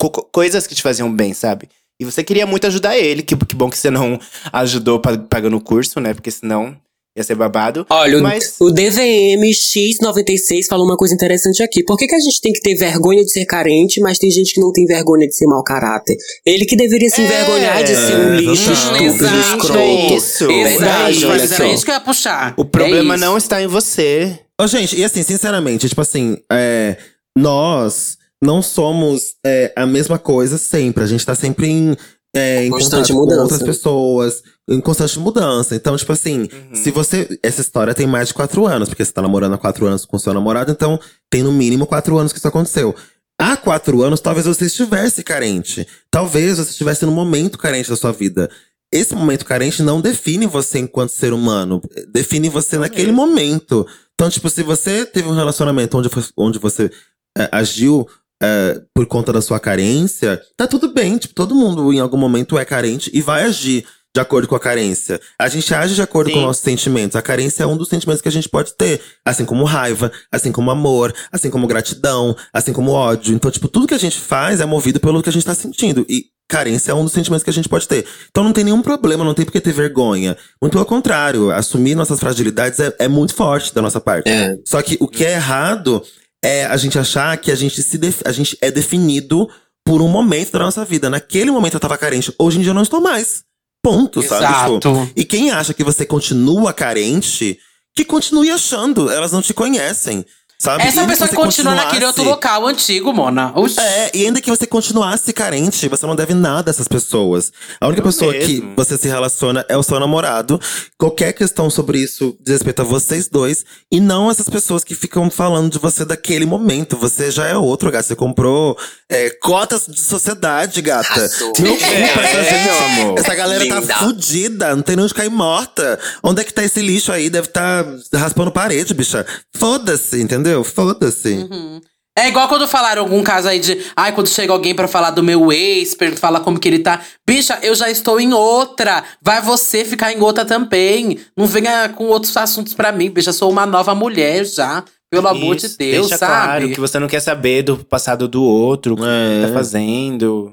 co- 0.00 0.08
co- 0.10 0.22
coisas 0.32 0.66
que 0.66 0.74
te 0.74 0.80
faziam 0.82 1.12
bem, 1.14 1.34
sabe? 1.34 1.68
E 2.00 2.04
você 2.04 2.24
queria 2.24 2.46
muito 2.46 2.66
ajudar 2.66 2.96
ele. 2.96 3.22
Que, 3.22 3.36
que 3.36 3.54
bom 3.54 3.68
que 3.68 3.76
você 3.76 3.90
não 3.90 4.18
ajudou 4.52 4.98
pa- 5.00 5.18
pagando 5.18 5.56
o 5.58 5.60
curso, 5.60 6.00
né? 6.00 6.14
Porque 6.14 6.30
senão 6.30 6.74
ia 7.16 7.24
ser 7.24 7.34
babado. 7.34 7.86
Olha, 7.88 8.18
o- 8.18 8.22
Mas- 8.22 8.54
o 8.60 8.70
DVM 8.70 9.40
X96 9.50 10.66
falou 10.68 10.84
uma 10.84 10.96
coisa 10.96 11.14
interessante 11.14 11.62
aqui. 11.62 11.82
Por 11.82 11.96
que, 11.96 12.06
que 12.06 12.14
a 12.14 12.20
gente 12.20 12.40
tem 12.40 12.52
que 12.52 12.60
ter 12.60 12.74
vergonha 12.76 13.24
de 13.24 13.30
ser 13.32 13.46
carente, 13.46 14.00
mas 14.00 14.18
tem 14.18 14.30
gente 14.30 14.52
que 14.54 14.60
não 14.60 14.70
tem 14.72 14.84
vergonha 14.84 15.26
de 15.26 15.34
ser 15.34 15.46
mau 15.46 15.62
caráter? 15.64 16.16
Ele 16.44 16.64
que 16.64 16.76
deveria 16.76 17.08
se 17.08 17.20
É, 17.20 17.24
envergonhar 17.24 17.82
de 17.84 17.94
ser 17.94 18.16
um 18.16 18.34
lixo, 18.36 18.64
total. 18.68 18.96
estúpido, 18.96 19.04
Exato. 19.24 19.56
escroto. 19.56 19.78
É 19.78 20.14
isso. 20.16 20.46
Verdade, 20.46 21.16
Exato, 21.16 21.32
olha 21.32 21.38
mas 21.40 21.50
só. 21.50 21.62
era 21.64 21.72
isso 21.72 21.84
que 21.84 21.90
eu 21.90 21.94
ia 21.94 22.00
puxar. 22.00 22.54
O 22.56 22.64
problema 22.64 23.14
É 23.14 23.18
não 23.18 23.36
está 23.38 23.62
em 23.62 23.66
você. 23.66 24.38
Ô, 24.60 24.66
gente, 24.66 24.96
e 24.98 25.04
assim, 25.04 25.22
sinceramente, 25.22 25.88
tipo 25.88 26.00
assim, 26.00 26.36
é, 26.50 26.96
nós 27.36 28.16
não 28.42 28.60
somos 28.62 29.34
é, 29.44 29.72
a 29.76 29.86
mesma 29.86 30.18
coisa 30.18 30.58
sempre. 30.58 31.02
A 31.02 31.06
gente 31.06 31.24
tá 31.24 31.34
sempre 31.34 31.68
em, 31.68 31.96
é, 32.36 32.64
em 32.64 32.70
Constante 32.70 33.12
contato 33.12 33.14
com 33.14 33.20
mudança. 33.20 33.42
outras 33.42 33.62
pessoas, 33.62 34.42
em 34.68 34.80
constante 34.80 35.18
mudança. 35.18 35.74
Então, 35.74 35.96
tipo 35.96 36.12
assim, 36.12 36.48
se 36.74 36.90
você. 36.90 37.38
Essa 37.42 37.60
história 37.60 37.94
tem 37.94 38.06
mais 38.06 38.28
de 38.28 38.34
quatro 38.34 38.66
anos, 38.66 38.88
porque 38.88 39.04
você 39.04 39.12
tá 39.12 39.22
namorando 39.22 39.54
há 39.54 39.58
quatro 39.58 39.86
anos 39.86 40.04
com 40.04 40.18
seu 40.18 40.34
namorado, 40.34 40.70
então 40.70 40.98
tem 41.30 41.42
no 41.42 41.52
mínimo 41.52 41.86
quatro 41.86 42.18
anos 42.18 42.32
que 42.32 42.38
isso 42.38 42.48
aconteceu. 42.48 42.94
Há 43.38 43.56
quatro 43.56 44.02
anos, 44.02 44.20
talvez 44.20 44.46
você 44.46 44.66
estivesse 44.66 45.22
carente. 45.22 45.86
Talvez 46.10 46.58
você 46.58 46.70
estivesse 46.70 47.04
num 47.04 47.12
momento 47.12 47.58
carente 47.58 47.90
da 47.90 47.96
sua 47.96 48.10
vida. 48.12 48.50
Esse 48.90 49.14
momento 49.14 49.44
carente 49.44 49.82
não 49.82 50.00
define 50.00 50.46
você 50.46 50.78
enquanto 50.78 51.10
ser 51.10 51.32
humano. 51.32 51.80
Define 52.12 52.48
você 52.48 52.78
naquele 52.78 53.12
momento. 53.12 53.86
Então, 54.14 54.30
tipo, 54.30 54.48
se 54.48 54.62
você 54.62 55.04
teve 55.04 55.28
um 55.28 55.34
relacionamento 55.34 55.98
onde, 55.98 56.08
onde 56.36 56.58
você 56.58 56.90
é, 57.36 57.48
agiu 57.52 58.08
é, 58.42 58.80
por 58.94 59.06
conta 59.06 59.32
da 59.32 59.40
sua 59.40 59.58
carência, 59.58 60.40
tá 60.56 60.66
tudo 60.66 60.92
bem. 60.92 61.16
Tipo, 61.18 61.34
todo 61.34 61.54
mundo 61.54 61.92
em 61.92 62.00
algum 62.00 62.18
momento 62.18 62.58
é 62.58 62.64
carente 62.64 63.10
e 63.12 63.20
vai 63.20 63.44
agir 63.44 63.84
de 64.16 64.20
acordo 64.20 64.48
com 64.48 64.56
a 64.56 64.60
carência. 64.60 65.20
A 65.38 65.46
gente 65.46 65.74
age 65.74 65.94
de 65.94 66.00
acordo 66.00 66.30
com 66.30 66.38
Sim. 66.38 66.44
nossos 66.46 66.62
sentimentos. 66.62 67.16
A 67.16 67.22
carência 67.22 67.64
é 67.64 67.66
um 67.66 67.76
dos 67.76 67.88
sentimentos 67.88 68.22
que 68.22 68.28
a 68.28 68.32
gente 68.32 68.48
pode 68.48 68.72
ter. 68.74 69.00
Assim 69.22 69.44
como 69.44 69.64
raiva, 69.64 70.10
assim 70.32 70.50
como 70.50 70.70
amor, 70.70 71.14
assim 71.30 71.50
como 71.50 71.66
gratidão, 71.66 72.34
assim 72.50 72.72
como 72.72 72.92
ódio. 72.92 73.34
Então, 73.34 73.50
tipo, 73.50 73.68
tudo 73.68 73.86
que 73.86 73.92
a 73.92 73.98
gente 73.98 74.18
faz 74.18 74.60
é 74.60 74.64
movido 74.64 74.98
pelo 74.98 75.22
que 75.22 75.28
a 75.28 75.32
gente 75.32 75.44
tá 75.44 75.54
sentindo. 75.54 76.06
E 76.08 76.24
carência 76.48 76.92
é 76.92 76.94
um 76.94 77.04
dos 77.04 77.12
sentimentos 77.12 77.42
que 77.42 77.50
a 77.50 77.52
gente 77.52 77.68
pode 77.68 77.86
ter. 77.86 78.06
Então 78.30 78.42
não 78.42 78.52
tem 78.52 78.64
nenhum 78.64 78.80
problema, 78.80 79.22
não 79.22 79.34
tem 79.34 79.44
por 79.44 79.52
que 79.52 79.60
ter 79.60 79.72
vergonha. 79.72 80.36
Muito 80.62 80.72
pelo 80.72 80.86
contrário, 80.86 81.50
assumir 81.50 81.94
nossas 81.94 82.18
fragilidades 82.18 82.80
é, 82.80 82.94
é 83.00 83.08
muito 83.08 83.34
forte 83.34 83.74
da 83.74 83.82
nossa 83.82 84.00
parte. 84.00 84.30
É. 84.30 84.56
Só 84.64 84.80
que 84.80 84.96
o 84.98 85.08
que 85.08 85.24
é 85.24 85.32
errado 85.32 86.02
é 86.44 86.66
a 86.66 86.76
gente 86.76 86.98
achar 86.98 87.36
que 87.38 87.50
a 87.50 87.54
gente, 87.54 87.82
se 87.82 87.98
a 88.24 88.32
gente 88.32 88.56
é 88.60 88.70
definido 88.70 89.48
por 89.84 90.02
um 90.02 90.08
momento 90.08 90.52
da 90.52 90.58
nossa 90.58 90.84
vida. 90.84 91.08
Naquele 91.08 91.50
momento 91.50 91.74
eu 91.74 91.80
tava 91.80 91.96
carente, 91.96 92.34
hoje 92.38 92.58
em 92.58 92.62
dia 92.62 92.70
eu 92.70 92.74
não 92.74 92.82
estou 92.82 93.00
mais. 93.00 93.44
Ponto, 93.82 94.20
sabe? 94.20 94.46
Tipo, 94.46 94.88
Exato. 94.88 95.12
e 95.14 95.24
quem 95.24 95.52
acha 95.52 95.72
que 95.72 95.84
você 95.84 96.04
continua 96.04 96.72
carente, 96.72 97.56
que 97.94 98.04
continue 98.04 98.50
achando. 98.50 99.08
Elas 99.08 99.30
não 99.30 99.40
te 99.40 99.54
conhecem, 99.54 100.26
sabe? 100.58 100.84
E 100.84 100.86
Essa 100.88 101.00
ainda 101.00 101.12
pessoa 101.12 101.28
que 101.28 101.34
continua 101.36 101.74
naquele 101.74 102.04
outro 102.04 102.22
local 102.24 102.66
antigo, 102.66 103.12
Mona. 103.12 103.52
Oxi. 103.54 103.78
é, 103.80 104.10
e 104.14 104.24
ainda 104.26 104.40
que 104.40 104.50
você 104.50 104.66
continuasse 104.66 105.32
carente, 105.32 105.88
você 105.88 106.06
não 106.06 106.16
deve 106.16 106.34
nada 106.34 106.70
a 106.70 106.72
essas 106.72 106.88
pessoas. 106.88 107.52
A 107.80 107.86
única 107.86 108.02
Não 108.02 108.10
pessoa 108.10 108.32
mesmo. 108.32 108.46
que 108.46 108.72
você 108.76 108.96
se 108.96 109.08
relaciona 109.08 109.64
é 109.68 109.76
o 109.76 109.82
seu 109.82 109.98
namorado. 110.00 110.60
Qualquer 110.98 111.32
questão 111.32 111.68
sobre 111.70 111.98
isso 111.98 112.36
diz 112.40 112.54
respeito 112.54 112.82
a 112.82 112.84
vocês 112.84 113.28
dois. 113.28 113.64
E 113.90 114.00
não 114.00 114.30
essas 114.30 114.48
pessoas 114.48 114.82
que 114.84 114.94
ficam 114.94 115.30
falando 115.30 115.70
de 115.70 115.78
você 115.78 116.04
daquele 116.04 116.46
momento. 116.46 116.96
Você 116.96 117.30
já 117.30 117.46
é 117.46 117.56
outro, 117.56 117.90
gata. 117.90 118.04
Você 118.06 118.16
comprou 118.16 118.76
é, 119.10 119.30
cotas 119.40 119.86
de 119.86 120.00
sociedade, 120.00 120.80
gata. 120.82 121.20
Não 121.58 121.76
culpa 121.76 122.20
essa 122.22 122.38
É, 122.38 122.44
gente. 122.44 122.64
meu 122.64 122.84
amor. 123.04 123.18
Essa 123.18 123.34
galera 123.34 123.62
Linda. 123.64 123.80
tá 123.82 123.98
fudida, 123.98 124.74
não 124.74 124.82
tem 124.82 124.96
nem 124.96 125.04
onde 125.04 125.14
cair 125.14 125.30
morta. 125.30 125.98
Onde 126.22 126.40
é 126.40 126.44
que 126.44 126.52
tá 126.52 126.64
esse 126.64 126.80
lixo 126.80 127.12
aí? 127.12 127.28
Deve 127.30 127.48
tá 127.48 127.84
raspando 128.14 128.50
parede, 128.50 128.94
bicha. 128.94 129.24
Foda-se, 129.56 130.20
entendeu? 130.20 130.45
Foda-se. 130.64 131.32
Uhum. 131.50 131.80
É 132.18 132.28
igual 132.28 132.48
quando 132.48 132.66
falaram 132.66 133.02
algum 133.02 133.22
caso 133.22 133.46
aí 133.46 133.58
de. 133.60 133.78
Ai, 133.94 134.10
quando 134.12 134.28
chega 134.28 134.50
alguém 134.52 134.74
pra 134.74 134.88
falar 134.88 135.10
do 135.10 135.22
meu 135.22 135.52
ex, 135.52 135.94
pra 135.94 136.10
falar 136.16 136.40
como 136.40 136.58
que 136.58 136.66
ele 136.66 136.78
tá. 136.78 137.02
Bicha, 137.26 137.58
eu 137.62 137.74
já 137.74 137.90
estou 137.90 138.18
em 138.18 138.32
outra. 138.32 139.04
Vai 139.20 139.42
você 139.42 139.84
ficar 139.84 140.12
em 140.12 140.20
outra 140.20 140.42
também. 140.44 141.18
Não 141.36 141.46
venha 141.46 141.90
com 141.90 142.06
outros 142.06 142.34
assuntos 142.36 142.72
pra 142.72 142.90
mim, 142.90 143.10
bicha. 143.10 143.34
Sou 143.34 143.50
uma 143.50 143.66
nova 143.66 143.94
mulher 143.94 144.44
já. 144.46 144.82
Pelo 145.10 145.28
amor 145.28 145.54
de 145.56 145.66
Isso, 145.66 145.78
Deus, 145.78 146.08
deixa 146.08 146.18
sabe? 146.18 146.32
claro 146.46 146.68
que 146.70 146.80
você 146.80 146.98
não 146.98 147.06
quer 147.06 147.20
saber 147.20 147.62
do 147.62 147.76
passado 147.84 148.26
do 148.26 148.42
outro, 148.42 148.94
o 148.94 148.96
que 148.96 149.04
É. 149.04 149.46
tá 149.46 149.52
fazendo. 149.52 150.52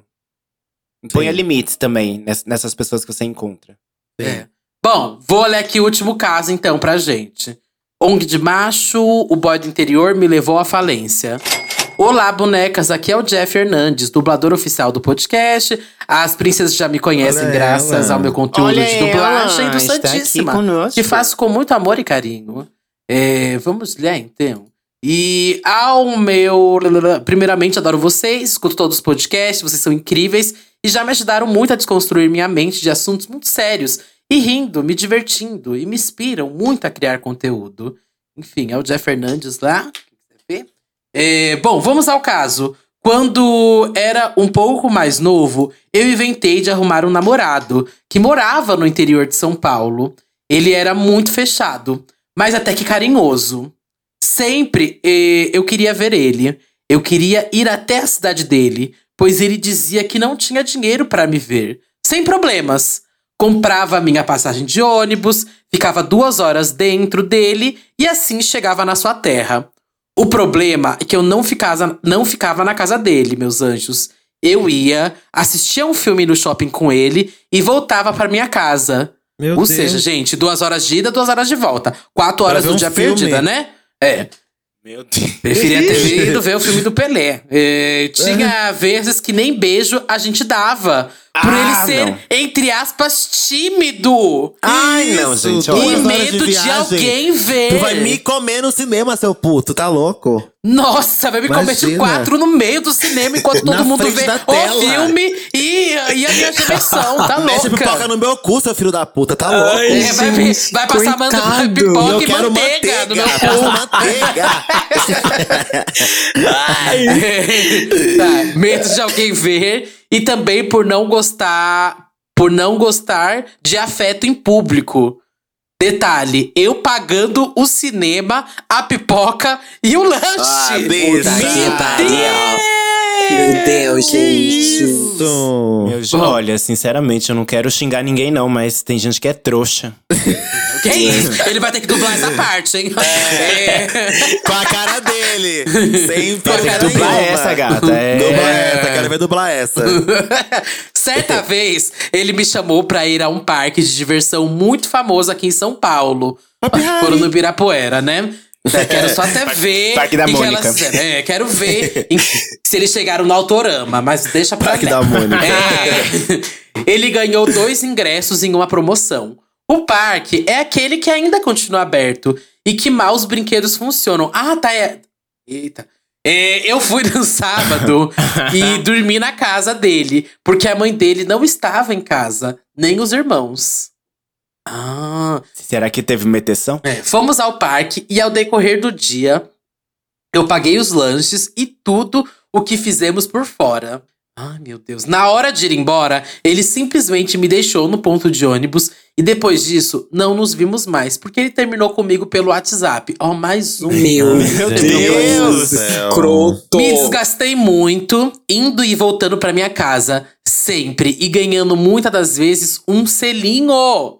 Ponha 1.11 1.31
limites 1.31 1.75
também 1.75 2.19
ness- 2.19 2.45
nessas 2.45 2.73
pessoas 2.75 3.03
que 3.03 3.11
você 3.11 3.23
encontra. 3.25 3.77
É. 4.21 4.47
Bom, 4.83 5.17
vou 5.27 5.45
ler 5.47 5.57
aqui 5.57 5.79
o 5.79 5.83
último 5.85 6.15
caso 6.17 6.51
então 6.51 6.77
pra 6.77 6.97
gente. 6.97 7.57
ONG 8.05 8.25
de 8.25 8.37
macho, 8.37 9.01
o 9.01 9.33
boy 9.37 9.57
do 9.57 9.65
interior 9.65 10.13
me 10.13 10.27
levou 10.27 10.59
à 10.59 10.65
falência. 10.65 11.39
Olá, 11.97 12.33
bonecas, 12.33 12.91
aqui 12.91 13.13
é 13.13 13.15
o 13.15 13.21
Jeff 13.21 13.57
Hernandes, 13.57 14.09
dublador 14.09 14.51
oficial 14.51 14.91
do 14.91 14.99
podcast. 14.99 15.79
As 16.05 16.35
princesas 16.35 16.75
já 16.75 16.89
me 16.89 16.99
conhecem 16.99 17.43
Olha 17.43 17.51
graças 17.51 18.07
ela. 18.07 18.15
ao 18.15 18.19
meu 18.19 18.33
conteúdo 18.33 18.67
Olha 18.67 18.85
de 18.85 18.99
dublagem 18.99 19.61
ela, 19.61 19.71
do 19.71 19.77
está 19.77 19.93
aqui 19.93 20.07
Santíssima. 20.09 20.51
conosco. 20.51 20.95
Que 20.95 21.01
faço 21.01 21.37
com 21.37 21.47
muito 21.47 21.71
amor 21.71 21.97
e 21.97 22.03
carinho. 22.03 22.67
É, 23.09 23.57
vamos 23.59 23.95
ler 23.95 24.17
então. 24.17 24.65
E 25.01 25.61
ao 25.63 26.17
meu. 26.17 26.79
Primeiramente, 27.23 27.79
adoro 27.79 27.97
vocês, 27.97 28.49
escuto 28.49 28.75
todos 28.75 28.97
os 28.97 29.01
podcasts, 29.01 29.61
vocês 29.61 29.81
são 29.81 29.93
incríveis 29.93 30.53
e 30.83 30.89
já 30.89 31.05
me 31.05 31.11
ajudaram 31.11 31.47
muito 31.47 31.71
a 31.71 31.77
desconstruir 31.77 32.29
minha 32.29 32.49
mente 32.49 32.81
de 32.81 32.89
assuntos 32.89 33.27
muito 33.27 33.47
sérios. 33.47 33.99
E 34.31 34.39
rindo, 34.39 34.83
me 34.83 34.95
divertindo 34.95 35.75
e 35.77 35.85
me 35.85 35.95
inspiram 35.95 36.49
muito 36.49 36.85
a 36.85 36.89
criar 36.89 37.19
conteúdo. 37.19 37.97
Enfim, 38.37 38.71
é 38.71 38.77
o 38.77 38.83
Jeff 38.83 39.03
Fernandes 39.03 39.59
lá. 39.59 39.91
É, 41.15 41.57
bom, 41.57 41.79
vamos 41.79 42.09
ao 42.09 42.19
caso. 42.19 42.75
Quando 42.99 43.91
era 43.95 44.33
um 44.37 44.47
pouco 44.47 44.89
mais 44.89 45.19
novo, 45.19 45.71
eu 45.91 46.09
inventei 46.09 46.61
de 46.61 46.71
arrumar 46.71 47.05
um 47.05 47.09
namorado 47.09 47.87
que 48.09 48.17
morava 48.17 48.75
no 48.77 48.87
interior 48.87 49.27
de 49.27 49.35
São 49.35 49.53
Paulo. 49.55 50.15
Ele 50.49 50.71
era 50.71 50.95
muito 50.95 51.31
fechado, 51.31 52.05
mas 52.37 52.55
até 52.55 52.73
que 52.73 52.85
carinhoso. 52.85 53.73
Sempre 54.23 55.01
eh, 55.05 55.51
eu 55.53 55.65
queria 55.65 55.93
ver 55.93 56.13
ele. 56.13 56.57
Eu 56.89 57.01
queria 57.01 57.49
ir 57.51 57.67
até 57.67 57.99
a 57.99 58.07
cidade 58.07 58.45
dele, 58.45 58.95
pois 59.17 59.41
ele 59.41 59.57
dizia 59.57 60.03
que 60.03 60.17
não 60.17 60.35
tinha 60.35 60.63
dinheiro 60.63 61.05
para 61.05 61.27
me 61.27 61.37
ver. 61.37 61.81
Sem 62.05 62.23
problemas. 62.23 63.03
Comprava 63.43 63.97
a 63.97 64.01
minha 64.01 64.23
passagem 64.23 64.65
de 64.65 64.81
ônibus, 64.81 65.45
ficava 65.69 66.01
duas 66.01 66.39
horas 66.39 66.71
dentro 66.71 67.21
dele 67.21 67.77
e 67.99 68.07
assim 68.07 68.41
chegava 68.41 68.85
na 68.85 68.95
sua 68.95 69.13
terra. 69.13 69.67
O 70.17 70.27
problema 70.27 70.97
é 71.01 71.03
que 71.03 71.13
eu 71.13 71.21
não 71.21 71.43
ficava, 71.43 71.99
não 72.01 72.23
ficava 72.23 72.63
na 72.63 72.73
casa 72.73 72.97
dele, 72.97 73.35
meus 73.35 73.61
anjos. 73.61 74.11
Eu 74.41 74.69
ia, 74.69 75.13
assistia 75.33 75.85
um 75.85 75.93
filme 75.93 76.25
no 76.25 76.37
shopping 76.37 76.69
com 76.69 76.89
ele 76.89 77.33
e 77.51 77.61
voltava 77.61 78.13
para 78.13 78.29
minha 78.29 78.47
casa. 78.47 79.11
Meu 79.37 79.57
Ou 79.57 79.65
Deus. 79.65 79.69
seja, 79.69 79.97
gente, 79.97 80.37
duas 80.37 80.61
horas 80.61 80.87
de 80.87 80.99
ida, 80.99 81.11
duas 81.11 81.27
horas 81.27 81.49
de 81.49 81.55
volta. 81.55 81.93
Quatro 82.13 82.45
horas 82.45 82.63
do 82.63 82.71
um 82.71 82.75
dia 82.77 82.89
filme. 82.91 83.09
perdida, 83.09 83.41
né? 83.41 83.71
É. 84.01 84.27
Meu 84.85 85.03
Deus. 85.03 85.31
Preferia 85.41 85.79
ter 85.85 86.29
ido 86.29 86.41
ver 86.41 86.55
o 86.55 86.61
filme 86.61 86.81
do 86.81 86.93
Pelé. 86.93 87.43
É, 87.51 88.09
tinha 88.13 88.71
vezes 88.71 89.19
que 89.19 89.33
nem 89.33 89.59
beijo 89.59 90.01
a 90.07 90.17
gente 90.17 90.45
dava. 90.45 91.11
Por 91.41 91.49
Ah, 91.51 91.59
ele 91.59 91.75
ser, 91.97 92.05
não. 92.05 92.17
entre 92.29 92.69
aspas, 92.69 93.27
tímido. 93.47 94.53
Ai, 94.61 95.05
não, 95.19 95.33
Isso, 95.33 95.49
gente. 95.49 95.65
duas 95.65 95.79
E 95.81 95.85
olha. 95.85 95.87
horas 95.95 96.03
medo 96.05 96.37
de, 96.45 96.51
viagem. 96.51 96.71
alguém 96.71 97.31
ver. 97.31 97.69
Tu 97.69 97.79
vai 97.79 97.95
me 97.95 98.19
comer 98.19 98.61
no 98.61 98.71
cinema, 98.71 99.15
seu 99.17 99.33
puto, 99.33 99.73
tá 99.73 99.87
louco? 99.87 100.47
Nossa, 100.63 101.31
vai 101.31 101.41
me 101.41 101.47
comer 101.49 101.75
de 101.75 101.97
quatro 101.97 102.37
no 102.37 102.45
meio 102.47 102.81
do 102.81 102.93
cinema 102.93 103.35
enquanto 103.35 103.65
todo 103.65 103.83
mundo 103.83 104.07
vê 104.11 104.29
o 104.29 104.39
tela. 104.45 104.79
filme 104.79 105.35
e, 105.55 105.93
e 106.13 106.25
a 106.27 106.31
minha 106.31 106.51
diversão. 106.53 107.17
Tá 107.27 107.39
Mexe 107.43 107.67
pipoca 107.67 108.07
no 108.07 108.15
meu 108.17 108.37
cu, 108.37 108.61
seu 108.61 108.75
filho 108.75 108.91
da 108.91 109.03
puta, 109.03 109.35
tá 109.35 109.49
louco? 109.49 109.75
Ai, 109.77 109.87
É, 110.03 110.13
vai, 110.13 110.35
Gente, 110.35 110.71
vai 110.71 110.87
passar. 110.87 111.65
E 111.65 111.69
pipoca 111.69 112.11
eu 112.11 112.21
e 112.21 112.25
quero 112.27 112.51
manteiga, 112.51 113.05
no 113.07 113.15
meu 113.15 113.25
manteiga, 113.27 113.55
cu. 113.57 113.63
manteiga. 113.63 114.63
tá, 118.17 118.43
medo 118.59 118.87
de 118.93 119.01
alguém 119.01 119.33
ver 119.33 119.91
e 120.13 120.21
também 120.21 120.69
por 120.69 120.85
não 120.85 121.07
gostar, 121.07 122.09
por 122.35 122.51
não 122.51 122.77
gostar 122.77 123.47
de 123.63 123.75
afeto 123.77 124.27
em 124.27 124.33
público. 124.33 125.19
Detalhe, 125.81 126.53
eu 126.55 126.75
pagando 126.75 127.51
o 127.57 127.65
cinema, 127.65 128.45
a 128.69 128.83
pipoca 128.83 129.59
e 129.83 129.97
o 129.97 130.03
lanche. 130.03 130.21
Ah, 130.37 130.69
que 130.77 130.83
Meu. 131.97 132.09
Deus! 132.09 132.82
Meu 133.31 133.65
Deus, 133.65 134.09
gente. 134.09 134.83
Isso. 134.83 135.87
Meu, 136.17 136.21
olha, 136.21 136.57
sinceramente, 136.57 137.29
eu 137.29 137.35
não 137.35 137.45
quero 137.45 137.69
xingar 137.69 138.03
ninguém, 138.03 138.31
não, 138.31 138.49
mas 138.49 138.83
tem 138.83 138.97
gente 138.97 139.19
que 139.19 139.27
é 139.27 139.33
trouxa. 139.33 139.93
Que 140.83 140.89
isso? 140.89 141.31
Ele 141.47 141.61
vai 141.61 141.71
ter 141.71 141.79
que 141.79 141.87
dublar 141.87 142.13
essa 142.13 142.29
parte, 142.31 142.77
hein? 142.77 142.93
É. 142.97 143.87
Com 144.45 144.51
a 144.51 144.65
cara 144.65 144.99
dele. 144.99 145.63
Sem 146.05 146.37
Com 146.41 146.49
a 146.49 146.57
filha 146.57 146.71
cara 146.73 146.89
Dublar 146.89 147.23
essa, 147.23 147.53
gata. 147.53 147.93
É... 147.93 148.17
Dubla 148.17 148.49
essa, 148.49 148.91
quero 148.91 149.09
ver 149.09 149.17
dublar 149.17 149.49
essa. 149.49 149.81
Certa 150.93 151.41
vez, 151.41 151.93
ele 152.11 152.33
me 152.33 152.43
chamou 152.43 152.83
pra 152.83 153.07
ir 153.07 153.21
a 153.21 153.29
um 153.29 153.39
parque 153.39 153.81
de 153.81 153.95
diversão 153.95 154.47
muito 154.47 154.89
famoso 154.89 155.31
aqui 155.31 155.47
em 155.47 155.51
São 155.51 155.73
Paulo. 155.73 156.37
Foram 156.99 157.17
no 157.17 157.27
Ibirapuera, 157.27 158.01
né? 158.01 158.33
É, 158.71 158.85
quero 158.85 159.09
só 159.13 159.23
até 159.23 159.45
ver. 159.55 159.93
Parque 159.95 160.15
da 160.15 160.25
que 160.25 160.31
Mônica. 160.31 160.57
elas- 160.67 160.81
é, 160.81 161.21
quero 161.21 161.45
ver 161.47 162.07
em- 162.09 162.17
se 162.63 162.77
eles 162.77 162.91
chegaram 162.91 163.25
no 163.25 163.33
Autorama, 163.33 164.01
mas 164.01 164.23
deixa 164.25 164.55
pra 164.55 164.69
Parque 164.71 164.85
lá. 164.85 164.91
da 164.91 165.03
Mônica. 165.03 165.35
É. 165.45 166.83
Ele 166.87 167.09
ganhou 167.09 167.45
dois 167.51 167.83
ingressos 167.83 168.41
em 168.43 168.53
uma 168.55 168.67
promoção. 168.67 169.37
O 169.69 169.85
parque 169.85 170.45
é 170.47 170.59
aquele 170.59 170.97
que 170.97 171.09
ainda 171.09 171.41
continua 171.41 171.81
aberto 171.81 172.37
e 172.65 172.73
que 172.73 172.89
mal 172.89 173.13
os 173.13 173.25
brinquedos 173.25 173.75
funcionam. 173.75 174.31
Ah, 174.33 174.55
tá. 174.55 174.73
É... 174.73 174.99
Eita. 175.47 175.85
É, 176.25 176.59
eu 176.71 176.79
fui 176.79 177.03
no 177.03 177.23
sábado 177.25 178.09
e 178.53 178.77
dormi 178.81 179.19
na 179.19 179.33
casa 179.33 179.73
dele, 179.73 180.29
porque 180.41 180.69
a 180.69 180.75
mãe 180.75 180.93
dele 180.93 181.25
não 181.25 181.43
estava 181.43 181.93
em 181.93 181.99
casa, 181.99 182.57
nem 182.77 183.01
os 183.01 183.11
irmãos. 183.11 183.89
Ah, 184.67 185.41
Será 185.53 185.89
que 185.89 186.01
teve 186.01 186.25
meteção? 186.25 186.79
é, 186.83 186.95
fomos 186.95 187.39
ao 187.39 187.57
parque 187.59 188.05
e 188.09 188.21
ao 188.21 188.29
decorrer 188.29 188.79
do 188.79 188.91
dia, 188.91 189.43
eu 190.33 190.47
paguei 190.47 190.77
os 190.79 190.91
lanches 190.91 191.51
e 191.57 191.65
tudo 191.65 192.27
o 192.51 192.61
que 192.61 192.77
fizemos 192.77 193.27
por 193.27 193.45
fora. 193.45 194.03
Ai, 194.35 194.57
meu 194.65 194.79
Deus. 194.79 195.05
Na 195.05 195.29
hora 195.29 195.51
de 195.51 195.65
ir 195.67 195.71
embora, 195.73 196.23
ele 196.43 196.63
simplesmente 196.63 197.37
me 197.37 197.47
deixou 197.47 197.87
no 197.87 197.99
ponto 197.99 198.31
de 198.31 198.43
ônibus 198.45 198.89
e 199.15 199.21
depois 199.21 199.63
disso, 199.63 200.07
não 200.11 200.33
nos 200.33 200.55
vimos 200.55 200.87
mais, 200.87 201.17
porque 201.17 201.39
ele 201.39 201.51
terminou 201.51 201.91
comigo 201.91 202.25
pelo 202.25 202.47
WhatsApp. 202.49 203.13
Ó, 203.19 203.35
mais 203.35 203.79
um. 203.83 203.89
Meu, 203.89 204.35
Meu 204.37 204.69
Deus, 204.71 205.71
escroto. 205.73 206.77
Me 206.77 206.93
desgastei 206.93 207.55
muito, 207.55 208.33
indo 208.49 208.83
e 208.83 208.95
voltando 208.95 209.37
pra 209.37 209.53
minha 209.53 209.69
casa, 209.69 210.25
sempre, 210.47 211.15
e 211.19 211.27
ganhando 211.27 211.75
muitas 211.75 212.11
das 212.11 212.37
vezes 212.37 212.81
um 212.87 213.05
selinho. 213.05 214.17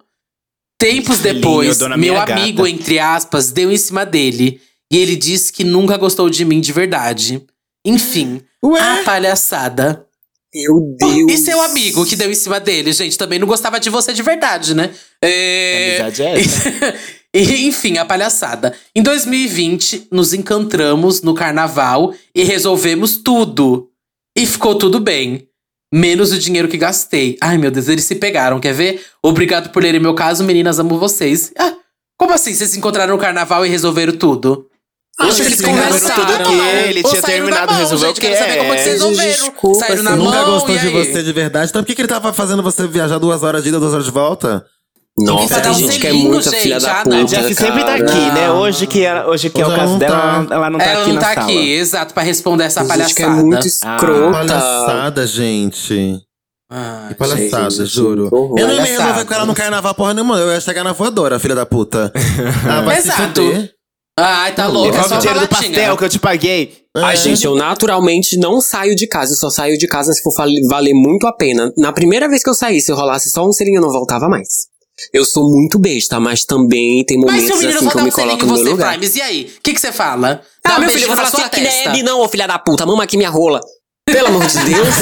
Tempos 0.78 1.20
depois, 1.20 1.78
meu 1.96 2.18
amigo, 2.20 2.64
gata. 2.64 2.70
entre 2.70 2.98
aspas, 2.98 3.50
deu 3.50 3.70
em 3.72 3.76
cima 3.76 4.04
dele. 4.04 4.60
E 4.92 4.98
ele 4.98 5.16
disse 5.16 5.52
que 5.52 5.64
nunca 5.64 5.96
gostou 5.96 6.28
de 6.28 6.44
mim 6.44 6.60
de 6.60 6.72
verdade. 6.72 7.42
Enfim, 7.84 8.42
a 8.80 9.02
palhaçada. 9.04 10.06
Meu 10.54 10.80
Deus. 10.98 11.32
E 11.32 11.38
seu 11.38 11.60
amigo 11.60 12.06
que 12.06 12.14
deu 12.14 12.30
em 12.30 12.34
cima 12.34 12.60
dele, 12.60 12.92
gente, 12.92 13.18
também 13.18 13.38
não 13.38 13.46
gostava 13.46 13.80
de 13.80 13.90
você 13.90 14.12
de 14.12 14.22
verdade, 14.22 14.74
né? 14.74 14.90
É... 15.20 15.96
Amizade 16.00 16.22
é 16.22 16.40
essa. 16.40 16.94
E, 17.34 17.66
Enfim, 17.66 17.98
a 17.98 18.04
palhaçada. 18.04 18.72
Em 18.94 19.02
2020, 19.02 20.06
nos 20.12 20.32
encontramos 20.32 21.20
no 21.20 21.34
carnaval 21.34 22.14
e 22.32 22.44
resolvemos 22.44 23.16
tudo. 23.16 23.90
E 24.38 24.46
ficou 24.46 24.76
tudo 24.76 25.00
bem. 25.00 25.48
Menos 25.96 26.32
o 26.32 26.38
dinheiro 26.38 26.66
que 26.66 26.76
gastei. 26.76 27.36
Ai, 27.40 27.56
meu 27.56 27.70
Deus, 27.70 27.86
eles 27.88 28.04
se 28.04 28.16
pegaram, 28.16 28.58
quer 28.58 28.74
ver? 28.74 29.00
Obrigado 29.22 29.70
por 29.70 29.80
lerem 29.80 30.00
meu 30.00 30.12
caso, 30.12 30.42
meninas, 30.42 30.80
amo 30.80 30.98
vocês. 30.98 31.52
Ah, 31.56 31.72
como 32.18 32.32
assim? 32.32 32.52
Vocês 32.52 32.70
se 32.70 32.78
encontraram 32.78 33.14
no 33.14 33.20
carnaval 33.20 33.64
e 33.64 33.68
resolveram 33.68 34.12
tudo? 34.16 34.66
Ah, 35.16 35.28
Oxe, 35.28 35.42
eles 35.42 35.60
conversaram. 35.60 36.26
tudo 36.26 36.32
o 36.32 36.50
quê? 36.50 36.88
Ele 36.88 37.02
tinha 37.04 37.22
terminado, 37.22 37.66
na 37.66 37.72
mão, 37.74 37.80
resolveu 37.80 38.08
gente, 38.08 38.18
o 38.18 38.20
Quero 38.20 38.32
quê? 38.34 38.40
saber 38.40 38.56
como 38.58 38.72
é 38.72 38.76
que 38.76 38.82
vocês 38.82 38.88
É. 38.88 38.92
resolveram. 39.04 39.30
Desculpa, 39.30 39.78
saíram 39.78 40.02
na 40.02 40.16
mão, 40.16 40.24
Nunca 40.26 40.42
gostou 40.42 40.76
de 40.76 40.88
você 40.88 41.22
de 41.22 41.32
verdade. 41.32 41.70
Então 41.70 41.82
por 41.82 41.86
que, 41.86 41.94
que 41.94 42.00
ele 42.00 42.08
tava 42.08 42.32
fazendo 42.32 42.60
você 42.64 42.88
viajar 42.88 43.18
duas 43.18 43.44
horas 43.44 43.62
de 43.62 43.68
ida, 43.68 43.78
duas 43.78 43.92
horas 43.94 44.04
de 44.06 44.10
volta? 44.10 44.66
Nossa, 45.16 45.60
tem 45.60 45.70
um 45.70 45.74
gente 45.74 46.00
que 46.00 46.06
é 46.08 46.12
gente. 46.12 46.50
filha 46.56 46.80
da 46.80 46.90
Ah, 47.00 47.04
puta. 47.04 47.16
não. 47.16 47.22
A 47.22 47.26
Jeff 47.26 47.54
sempre 47.54 47.84
tá 47.84 47.94
aqui, 47.94 48.32
né? 48.34 48.50
Hoje 48.50 48.86
que, 48.86 49.04
ela, 49.04 49.28
hoje 49.30 49.48
que 49.48 49.60
é 49.62 49.64
o 49.64 49.68
ela 49.68 49.76
caso 49.78 49.92
não 49.92 49.98
dela, 50.00 50.44
tá. 50.48 50.54
ela 50.54 50.70
não 50.70 50.78
tá 50.78 50.84
Ela 50.84 51.00
aqui 51.02 51.08
não 51.10 51.14
na 51.14 51.20
tá 51.20 51.34
sala. 51.34 51.46
aqui, 51.46 51.72
exato, 51.72 52.14
pra 52.14 52.22
responder 52.24 52.64
essa 52.64 52.84
Tem 52.84 52.96
gente 52.98 53.14
que 53.14 53.22
é 53.22 53.26
palhaçada. 53.26 53.46
muito 53.46 53.64
Ah, 53.64 53.66
escrota. 53.68 54.32
Palhaçada, 54.32 55.26
gente. 55.26 56.18
Ai, 56.70 57.08
Que 57.10 57.14
palhaçada, 57.14 57.70
gente, 57.70 57.86
juro. 57.86 58.28
horror. 58.32 58.58
Eu 58.58 58.66
não 58.66 58.74
ia 58.74 58.80
me 58.80 58.86
Palhaçada. 58.88 59.02
resolver 59.04 59.24
com 59.28 59.34
ela 59.34 59.46
no 59.46 59.54
carnaval 59.54 59.94
porra 59.94 60.14
nenhuma. 60.14 60.36
Eu 60.38 60.50
ia 60.52 60.60
chegar 60.60 60.82
na 60.82 60.92
voadora, 60.92 61.38
filha 61.38 61.54
da 61.54 61.64
puta. 61.64 62.12
Ah, 62.68 62.80
vai 62.82 63.00
se 63.00 63.08
Exato. 63.08 63.40
fuder. 63.42 63.70
Ai, 64.18 64.52
tá 64.54 64.66
louca, 64.68 64.90
é 64.90 64.92
Devolve 65.02 65.14
o 65.14 65.18
dinheiro 65.18 65.40
do 65.40 65.48
pastel 65.48 65.96
que 65.96 66.04
eu 66.04 66.08
te 66.08 66.18
paguei. 66.20 66.72
Ai, 66.96 67.16
gente, 67.16 67.44
eu 67.44 67.54
naturalmente 67.56 68.36
não 68.38 68.60
saio 68.60 68.94
de 68.94 69.06
casa. 69.08 69.32
Eu 69.32 69.36
só 69.36 69.50
saio 69.50 69.76
de 69.76 69.86
casa 69.88 70.12
se 70.12 70.22
for 70.22 70.32
valer 70.68 70.92
muito 70.94 71.26
a 71.26 71.32
pena. 71.32 71.72
Na 71.76 71.92
primeira 71.92 72.28
vez 72.28 72.42
que 72.42 72.48
eu 72.48 72.54
saí, 72.54 72.80
se 72.80 72.90
eu 72.92 72.96
rolasse 72.96 73.28
só 73.30 73.44
um 73.46 73.52
selinho, 73.52 73.78
eu 73.78 73.82
não 73.82 73.90
voltava 73.90 74.28
mais. 74.28 74.72
Eu 75.12 75.24
sou 75.24 75.50
muito 75.50 75.78
besta, 75.78 76.18
mas 76.20 76.44
também 76.44 77.04
tem 77.04 77.18
Mas 77.20 77.34
momentos 77.34 77.58
menino 77.60 77.78
assim 77.78 77.88
que 77.88 77.98
eu 77.98 78.04
me 78.04 78.10
coloco 78.12 78.46
no 78.46 78.52
meu 78.54 78.56
você, 78.64 78.70
lugar. 78.70 78.90
Primes, 78.92 79.16
e 79.16 79.22
aí? 79.22 79.52
O 79.58 79.60
que 79.62 79.72
que 79.74 79.80
você 79.80 79.92
fala? 79.92 80.42
Dá 80.64 80.74
Ah, 80.74 80.76
um 80.76 80.80
meu 80.80 80.88
filho, 80.90 81.00
beijinho 81.00 81.04
eu 81.04 81.08
vou 81.08 81.16
na 81.16 81.30
falar 81.30 81.30
sua 81.30 81.40
assim, 81.40 81.50
que 81.50 81.60
testa. 81.68 81.90
nebe, 81.90 82.02
não, 82.02 82.20
ô 82.20 82.28
filha 82.28 82.46
da 82.46 82.58
puta, 82.58 82.86
mama 82.86 83.02
aqui 83.04 83.16
minha 83.16 83.30
rola. 83.30 83.60
Pelo 84.06 84.26
amor 84.28 84.44
de 84.46 84.58
Deus. 84.64 84.94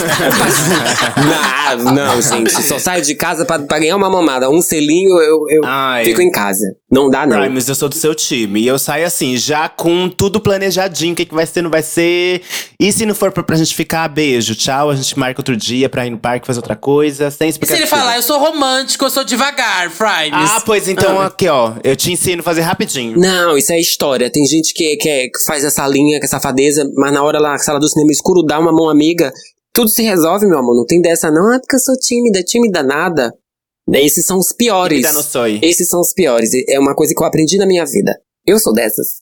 não, 1.85 1.93
não, 1.93 2.23
gente, 2.23 2.53
só 2.63 2.79
saio 2.79 3.03
de 3.03 3.17
casa 3.17 3.45
pra, 3.45 3.59
pra 3.59 3.81
ganhar 3.81 3.97
uma 3.97 4.09
mamada. 4.09 4.49
Um 4.49 4.63
selinho, 4.63 5.11
eu, 5.21 5.41
eu 5.51 5.63
Ai. 5.65 6.05
fico 6.05 6.23
em 6.23 6.31
casa. 6.31 6.65
Não 6.89 7.11
dá, 7.11 7.27
não. 7.27 7.41
Primes, 7.41 7.69
eu 7.69 7.75
sou 7.75 7.89
do 7.89 7.97
seu 7.97 8.15
time. 8.15 8.61
E 8.61 8.67
eu 8.69 8.79
saio 8.79 9.05
assim, 9.05 9.37
já 9.37 9.69
com 9.69 10.09
tudo 10.09 10.39
planejadinho. 10.41 11.15
O 11.15 11.17
que, 11.17 11.25
que 11.25 11.35
vai 11.35 11.47
ser, 11.47 11.63
não 11.63 11.71
vai 11.71 11.83
ser. 11.83 12.43
E 12.79 12.93
se 12.93 13.05
não 13.05 13.15
for 13.15 13.33
pra, 13.33 13.43
pra 13.43 13.57
gente 13.57 13.75
ficar, 13.75 14.07
beijo, 14.09 14.55
tchau. 14.55 14.91
A 14.91 14.95
gente 14.95 15.19
marca 15.19 15.41
outro 15.41 15.57
dia 15.57 15.89
pra 15.89 16.07
ir 16.07 16.11
no 16.11 16.19
parque 16.19 16.47
fazer 16.47 16.59
outra 16.61 16.77
coisa. 16.77 17.29
Sem 17.31 17.49
E 17.49 17.51
explicação. 17.51 17.77
se 17.77 17.83
ele 17.83 17.91
falar, 17.91 18.17
eu 18.17 18.23
sou 18.23 18.39
romântico, 18.39 19.05
eu 19.05 19.11
sou 19.11 19.25
devagar, 19.25 19.91
Primes? 19.91 20.51
Ah, 20.51 20.63
pois 20.65 20.87
então, 20.87 21.21
Ah. 21.21 21.27
aqui, 21.27 21.49
ó. 21.49 21.73
Eu 21.83 21.97
te 21.97 22.13
ensino 22.13 22.41
a 22.41 22.45
fazer 22.45 22.61
rapidinho. 22.61 23.19
Não, 23.19 23.57
isso 23.59 23.73
é 23.73 23.81
história. 23.81 24.31
Tem 24.31 24.45
gente 24.47 24.73
que, 24.73 24.97
que, 24.97 25.09
é- 25.09 25.23
que 25.25 25.45
faz 25.47 25.65
essa 25.65 25.85
linha, 25.89 26.21
que 26.21 26.27
é 26.27 26.29
safadeza, 26.29 26.89
mas 26.97 27.13
na 27.13 27.23
hora 27.25 27.41
lá, 27.41 27.51
na 27.53 27.59
sala 27.59 27.81
do 27.81 27.89
cinema 27.89 28.13
escuro, 28.13 28.43
dá 28.45 28.61
uma 28.61 28.71
mão 28.71 28.92
amiga. 28.93 29.33
Tudo 29.73 29.89
se 29.89 30.03
resolve, 30.03 30.47
meu 30.47 30.59
amor. 30.59 30.77
Não 30.77 30.87
tem 30.87 31.01
dessa, 31.01 31.31
não. 31.31 31.53
Ah, 31.53 31.59
porque 31.59 31.77
eu 31.77 31.81
sou 31.81 31.97
tímida, 31.97 32.43
tímida 32.43 32.83
nada. 32.83 33.33
Esses 33.93 34.25
são 34.25 34.39
os 34.39 34.53
piores. 34.53 35.03
Dá 35.03 35.13
no 35.13 35.23
sonho. 35.23 35.59
Esses 35.63 35.89
são 35.89 36.01
os 36.01 36.13
piores. 36.13 36.51
É 36.69 36.79
uma 36.79 36.95
coisa 36.95 37.15
que 37.15 37.23
eu 37.23 37.27
aprendi 37.27 37.57
na 37.57 37.67
minha 37.67 37.85
vida. 37.85 38.17
Eu 38.47 38.59
sou 38.59 38.73
dessas. 38.73 39.21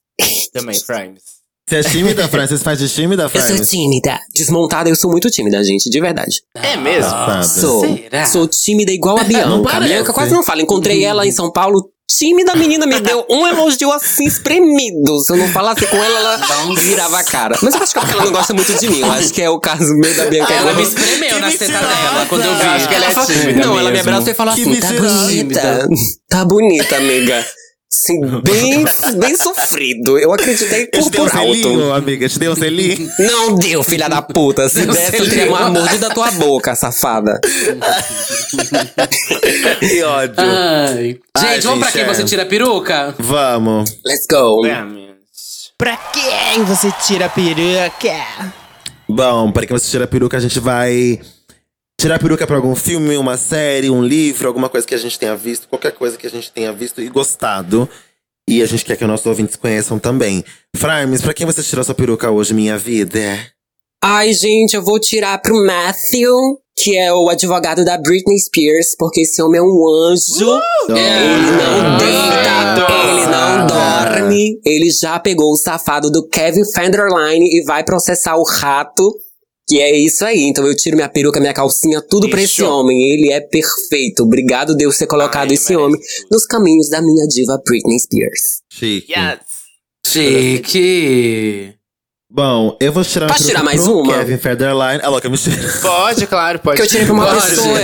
Também, 0.53 0.79
Primes. 0.81 1.41
Você 1.71 1.77
é 1.77 1.83
tímida, 1.85 2.27
Francis? 2.29 2.63
Faz 2.65 2.81
de 2.81 2.89
tímida, 2.89 3.31
Eu 3.33 3.41
sou 3.43 3.65
tímida. 3.65 4.19
Desmontada, 4.35 4.89
eu 4.89 4.97
sou 4.97 5.09
muito 5.09 5.31
tímida, 5.31 5.63
gente, 5.63 5.89
de 5.89 6.01
verdade. 6.01 6.43
É 6.53 6.77
mesmo? 6.77 7.11
Passada. 7.11 7.45
Sou. 7.45 7.97
Será? 7.97 8.27
Sou 8.27 8.49
tímida 8.49 8.91
igual 8.91 9.17
a 9.17 9.23
Bianca. 9.23 9.47
Não 9.47 9.69
a. 9.69 9.81
Bianca 9.81 10.13
quase 10.13 10.33
não 10.33 10.43
fala. 10.43 10.61
Encontrei 10.63 11.05
ela 11.05 11.25
em 11.25 11.31
São 11.31 11.53
Paulo, 11.53 11.89
tímida 12.19 12.55
menina 12.55 12.87
me 12.87 13.01
deu 13.01 13.25
um 13.31 13.47
elogio 13.47 13.93
assim 13.93 14.25
espremido. 14.25 15.21
Se 15.21 15.33
eu 15.33 15.37
não 15.37 15.49
falasse 15.49 15.87
com 15.87 15.97
ela, 15.97 16.19
ela 16.19 16.75
virava 16.77 17.19
a 17.21 17.25
cara. 17.25 17.57
Mas 17.63 17.75
eu 17.75 17.83
acho 17.83 17.93
que 17.93 17.99
é 17.99 18.03
ela 18.13 18.25
não 18.25 18.33
gosta 18.33 18.53
muito 18.53 18.75
de 18.75 18.89
mim. 18.89 19.01
Eu 19.01 19.13
acho 19.13 19.33
que 19.33 19.43
é 19.43 19.49
o 19.51 19.61
caso 19.61 19.95
meio 19.95 20.15
da 20.17 20.27
Bianca. 20.27 20.53
Ela 20.53 20.73
me 20.73 20.83
espremeu 20.83 21.39
na 21.39 21.51
seta 21.51 21.67
dela 21.79 22.27
quando 22.29 22.45
eu 22.45 22.55
vi. 22.57 22.65
Eu 22.65 22.71
acho 22.71 22.89
que 22.89 22.95
ela 22.95 23.07
é 23.07 23.15
tímida 23.15 23.67
Não, 23.67 23.79
ela 23.79 23.91
me 23.91 23.97
mesmo. 23.97 24.11
abraçou 24.11 24.31
e 24.33 24.35
falou 24.35 24.55
Que 24.55 24.63
assim: 24.63 24.81
tá 24.81 24.89
bonita. 24.93 25.89
Tá 26.29 26.45
bonita, 26.45 26.97
amiga. 26.97 27.47
Sim, 27.93 28.21
bem, 28.43 28.85
bem 29.19 29.37
sofrido. 29.37 30.17
Eu 30.17 30.33
acreditei 30.33 30.89
Eu 30.93 31.01
por, 31.01 31.03
te 31.03 31.11
dei 31.11 31.21
um 31.21 31.25
por 31.29 31.37
alto. 31.37 31.53
selinho, 31.53 31.93
amiga. 31.93 32.25
Eu 32.25 32.29
te 32.31 32.39
dei 32.39 32.49
um 32.49 32.55
selinho. 32.55 33.11
Não 33.19 33.55
deu, 33.57 33.83
filha 33.83 34.09
da 34.09 34.23
puta. 34.23 34.69
Se 34.69 34.83
Deu 34.87 34.95
desse, 34.95 35.07
eu 35.07 35.11
selinho. 35.25 35.31
teria 35.31 35.49
uma 35.51 35.69
mordida 35.71 36.09
da 36.09 36.15
tua 36.15 36.31
boca, 36.31 36.75
safada. 36.77 37.41
que 39.81 40.03
ódio. 40.05 40.35
Ai. 40.39 41.19
Ai, 41.35 41.55
Gente, 41.55 41.63
vamos 41.67 41.81
pra 41.81 41.89
gente, 41.91 41.93
quem 41.93 42.03
é. 42.03 42.15
você 42.15 42.25
tira 42.25 42.43
a 42.43 42.47
peruca? 42.47 43.15
Vamos. 43.19 43.91
Let's 44.05 44.27
go. 44.31 44.63
Pra 45.77 45.97
quem 45.97 46.63
você 46.65 46.93
tira 47.07 47.27
a 47.27 47.29
peruca? 47.29 48.53
Bom, 49.09 49.51
para 49.51 49.67
que 49.67 49.73
você 49.73 49.91
tira 49.91 50.05
a 50.05 50.09
peruca, 50.09 50.37
a 50.37 50.41
gente 50.41 50.61
vai 50.61 51.19
tirar 52.01 52.15
a 52.15 52.19
peruca 52.19 52.47
pra 52.47 52.57
algum 52.57 52.75
filme, 52.75 53.15
uma 53.19 53.37
série, 53.37 53.91
um 53.91 54.03
livro, 54.03 54.49
alguma 54.49 54.71
coisa 54.71 54.87
que 54.87 54.95
a 54.95 54.99
gente 54.99 55.19
tenha 55.19 55.37
visto, 55.37 55.69
qualquer 55.69 55.93
coisa 55.93 56.17
que 56.17 56.27
a 56.27 56.31
gente 56.31 56.51
tenha 56.51 56.73
visto 56.73 57.03
e 57.03 57.09
gostado. 57.11 57.87
E 58.49 58.63
a 58.63 58.67
gente 58.67 58.87
quer 58.87 58.97
que 58.97 59.05
os 59.05 59.11
nossos 59.11 59.27
ouvintes 59.27 59.55
conheçam 59.55 59.99
também. 59.99 60.43
Frames, 60.75 61.21
pra 61.21 61.35
quem 61.35 61.45
você 61.45 61.63
tirou 61.63 61.85
sua 61.85 61.95
peruca 61.95 62.31
hoje, 62.31 62.55
minha 62.55 62.79
vida? 62.79 63.21
Ai, 64.03 64.33
gente, 64.33 64.75
eu 64.75 64.83
vou 64.83 64.99
tirar 64.99 65.43
pro 65.43 65.55
Matthew, 65.55 66.59
que 66.75 66.97
é 66.97 67.13
o 67.13 67.29
advogado 67.29 67.85
da 67.85 67.99
Britney 67.99 68.39
Spears, 68.39 68.97
porque 68.99 69.21
esse 69.21 69.43
homem 69.43 69.61
é 69.61 69.63
um 69.63 70.09
anjo. 70.09 70.59
Ele 70.89 71.51
não 71.53 71.99
deita, 71.99 72.93
ele 73.05 73.27
não 73.27 73.67
dorme. 73.67 74.59
Ele 74.65 74.91
já 74.91 75.21
pegou 75.21 75.53
o 75.53 75.57
safado 75.59 76.11
do 76.11 76.27
Kevin 76.29 76.65
Federline 76.65 77.47
e 77.47 77.63
vai 77.65 77.85
processar 77.85 78.37
o 78.37 78.43
rato. 78.43 79.15
Que 79.71 79.81
é 79.81 79.97
isso 79.97 80.25
aí. 80.25 80.41
Então 80.49 80.67
eu 80.67 80.75
tiro 80.75 80.97
minha 80.97 81.09
peruca, 81.09 81.39
minha 81.39 81.55
calcinha, 81.55 82.03
tudo 82.03 82.29
pra 82.29 82.43
esse 82.43 82.61
homem. 82.61 83.01
Ele 83.13 83.33
é 83.33 83.41
perfeito. 83.41 84.25
Obrigado, 84.25 84.75
Deus, 84.75 84.99
ter 84.99 85.07
colocado 85.07 85.51
Ai, 85.51 85.55
esse 85.55 85.77
homem 85.77 86.01
tudo. 86.01 86.29
nos 86.33 86.45
caminhos 86.45 86.89
da 86.91 87.01
minha 87.01 87.25
diva 87.29 87.57
Britney 87.65 88.01
Spears. 88.01 88.63
Chique. 88.69 89.13
Chique. 90.05 91.75
Bom, 92.33 92.77
eu 92.81 92.93
vou 92.93 93.05
tirar 93.05 93.29
peruca 93.29 93.47
tirar 93.47 93.63
mais 93.63 93.81
pro 93.81 94.01
uma? 94.01 94.13
Kevin 94.19 94.39
Federline. 94.39 95.01
Ah, 95.05 95.09
louca. 95.09 95.29
Pode, 95.83 96.27
claro, 96.27 96.59
pode. 96.59 96.77
que 96.77 96.83
eu 96.83 96.89
tirei 96.89 97.05
pra 97.05 97.15
uma 97.15 97.27
Pode. 97.27 97.47
pessoa. 97.49 97.79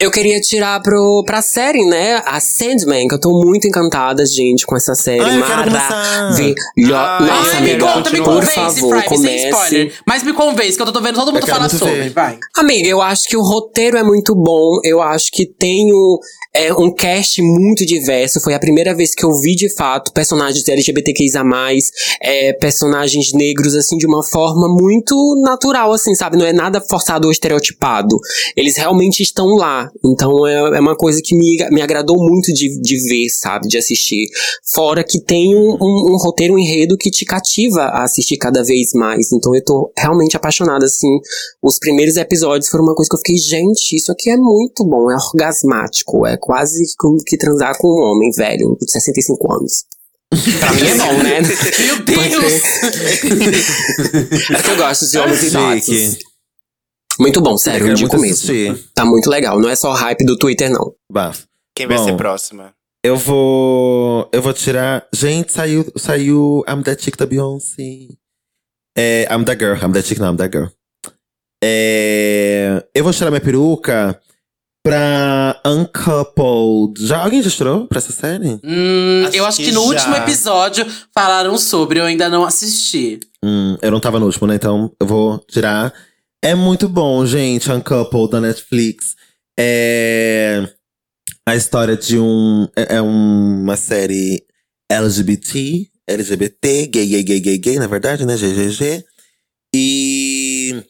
Eu 0.00 0.10
queria 0.10 0.40
tirar 0.40 0.80
pro, 0.80 1.22
pra 1.26 1.42
série, 1.42 1.84
né? 1.84 2.22
A 2.24 2.40
Sandman, 2.40 3.06
que 3.06 3.14
eu 3.14 3.20
tô 3.20 3.30
muito 3.44 3.68
encantada, 3.68 4.24
gente, 4.24 4.64
com 4.64 4.74
essa 4.74 4.94
série. 4.94 5.20
Ai. 5.20 5.36
Maravilhosa. 5.36 6.54
Nossa, 6.78 7.56
ai, 7.56 7.60
me 7.60 7.70
amiga, 7.72 7.86
conta, 7.92 8.10
me 8.10 8.16
por 8.18 8.24
convence, 8.24 8.54
favor, 8.54 8.88
Prime, 8.88 9.02
sem 9.02 9.16
comece. 9.18 9.48
spoiler. 9.50 9.94
Mas 10.06 10.22
me 10.22 10.32
convence, 10.32 10.76
que 10.76 10.82
eu 10.82 10.90
tô 10.90 11.00
vendo 11.02 11.16
todo 11.16 11.30
mundo 11.32 11.46
falar 11.46 11.68
sobre. 11.68 11.94
ver. 11.96 12.10
Vai. 12.14 12.38
Amiga, 12.56 12.88
eu 12.88 13.02
acho 13.02 13.28
que 13.28 13.36
o 13.36 13.42
roteiro 13.42 13.98
é 13.98 14.02
muito 14.02 14.34
bom. 14.34 14.80
Eu 14.82 15.02
acho 15.02 15.30
que 15.32 15.44
tem 15.46 15.92
o- 15.92 16.18
é, 16.52 16.72
um 16.74 16.92
cast 16.92 17.40
muito 17.40 17.86
diverso. 17.86 18.40
Foi 18.40 18.54
a 18.54 18.58
primeira 18.58 18.94
vez 18.94 19.14
que 19.14 19.24
eu 19.24 19.32
vi, 19.40 19.54
de 19.54 19.72
fato, 19.74 20.12
personagens 20.12 20.66
LGBTQIs 20.68 21.36
a 21.36 21.44
mais, 21.44 21.90
é, 22.20 22.52
personagens 22.52 23.32
negros, 23.32 23.74
assim, 23.74 23.96
de 23.96 24.06
uma 24.06 24.22
forma 24.22 24.68
muito 24.68 25.14
natural, 25.44 25.92
assim, 25.92 26.14
sabe? 26.14 26.36
Não 26.36 26.44
é 26.44 26.52
nada 26.52 26.80
forçado 26.80 27.26
ou 27.26 27.32
estereotipado. 27.32 28.16
Eles 28.56 28.76
realmente 28.76 29.22
estão 29.22 29.54
lá. 29.54 29.90
Então 30.04 30.46
é, 30.46 30.76
é 30.76 30.80
uma 30.80 30.96
coisa 30.96 31.20
que 31.22 31.36
me, 31.36 31.56
me 31.70 31.82
agradou 31.82 32.16
muito 32.16 32.52
de, 32.52 32.80
de 32.80 33.08
ver, 33.08 33.28
sabe? 33.28 33.68
De 33.68 33.78
assistir. 33.78 34.26
Fora 34.74 35.04
que 35.04 35.20
tem 35.20 35.54
um, 35.54 35.76
um, 35.80 36.12
um 36.12 36.16
roteiro, 36.16 36.54
um 36.54 36.58
enredo 36.58 36.96
que 36.96 37.10
te 37.10 37.24
cativa 37.24 37.82
a 37.82 38.04
assistir 38.04 38.36
cada 38.36 38.64
vez 38.64 38.92
mais. 38.92 39.32
Então 39.32 39.54
eu 39.54 39.64
tô 39.64 39.92
realmente 39.96 40.36
apaixonada, 40.36 40.84
assim. 40.84 41.20
Os 41.62 41.78
primeiros 41.78 42.16
episódios 42.16 42.68
foram 42.68 42.84
uma 42.84 42.94
coisa 42.94 43.08
que 43.08 43.14
eu 43.14 43.20
fiquei, 43.20 43.36
gente, 43.36 43.94
isso 43.94 44.10
aqui 44.10 44.30
é 44.30 44.36
muito 44.36 44.84
bom, 44.84 45.10
é 45.10 45.14
orgasmático, 45.14 46.26
é 46.26 46.39
quase 46.40 46.82
como 46.98 47.18
que 47.24 47.36
transar 47.36 47.76
com 47.78 47.88
um 47.88 48.02
homem 48.12 48.30
velho, 48.36 48.76
de 48.80 48.90
65 48.90 49.52
anos. 49.52 49.84
pra 50.60 50.72
mim 50.72 50.86
é 50.88 50.94
bom, 50.96 51.22
né? 51.22 51.40
Meu 51.84 52.02
Deus! 52.04 52.62
É 54.50 54.62
que 54.62 54.70
eu 54.70 54.76
gosto 54.76 55.06
de 55.10 55.18
homens 55.18 55.42
idosos. 55.42 56.18
Muito 57.18 57.40
bom, 57.40 57.56
sério, 57.58 57.86
Eu 57.86 57.92
indico 57.92 58.16
muito 58.16 58.22
mesmo. 58.22 58.34
assistir. 58.34 58.90
Tá 58.94 59.04
muito 59.04 59.28
legal, 59.28 59.60
não 59.60 59.68
é 59.68 59.76
só 59.76 59.92
hype 59.92 60.24
do 60.24 60.38
Twitter, 60.38 60.70
não. 60.70 60.94
Bafo. 61.10 61.46
Quem 61.76 61.86
vai 61.86 61.98
Bom. 61.98 62.04
ser 62.04 62.16
próxima? 62.16 62.72
Eu 63.04 63.16
vou. 63.16 64.28
Eu 64.32 64.42
vou 64.42 64.52
tirar. 64.52 65.06
Gente, 65.12 65.52
saiu, 65.52 65.84
saiu 65.96 66.62
I'm 66.68 66.82
That 66.82 67.02
Chick 67.02 67.16
da 67.16 67.26
Beyoncé. 67.26 68.08
É, 68.96 69.26
I'm 69.32 69.44
That 69.44 69.58
Girl. 69.58 69.74
I'm 69.76 69.92
That 69.92 70.06
Chick, 70.06 70.20
não, 70.20 70.32
I'm 70.32 70.36
That 70.36 70.56
Girl. 70.56 70.68
É, 71.62 72.84
eu 72.94 73.04
vou 73.04 73.12
tirar 73.12 73.30
minha 73.30 73.40
peruca 73.40 74.20
pra 74.82 75.60
Uncoupled. 75.66 77.06
Já, 77.06 77.18
alguém 77.22 77.42
já 77.42 77.50
tirou 77.50 77.86
pra 77.86 77.98
essa 77.98 78.12
série? 78.12 78.58
Hum, 78.64 79.24
Acho 79.26 79.36
eu 79.36 79.46
acho 79.46 79.56
que, 79.58 79.64
que 79.66 79.72
no 79.72 79.82
já. 79.82 79.88
último 79.88 80.16
episódio 80.16 80.86
falaram 81.14 81.56
sobre, 81.58 82.00
eu 82.00 82.04
ainda 82.04 82.28
não 82.28 82.44
assisti. 82.44 83.20
Hum, 83.44 83.76
eu 83.80 83.90
não 83.90 84.00
tava 84.00 84.18
no 84.18 84.26
último, 84.26 84.46
né? 84.46 84.54
Então 84.54 84.92
eu 85.00 85.06
vou 85.06 85.38
tirar. 85.50 85.92
É 86.42 86.54
muito 86.54 86.88
bom, 86.88 87.24
gente. 87.26 87.70
Uncoupled 87.70 88.30
da 88.30 88.40
Netflix. 88.40 89.14
É. 89.58 90.66
A 91.46 91.56
história 91.56 91.96
de 91.96 92.18
um. 92.18 92.68
É 92.76 92.96
é 92.96 93.00
uma 93.02 93.76
série 93.76 94.42
LGBT. 94.90 95.88
LGBT, 96.08 96.86
gay, 96.88 97.06
gay, 97.06 97.22
gay, 97.22 97.40
gay, 97.40 97.58
gay, 97.58 97.78
na 97.78 97.86
verdade, 97.86 98.24
né? 98.26 98.36
GGG. 98.36 99.04
E. 99.74 100.82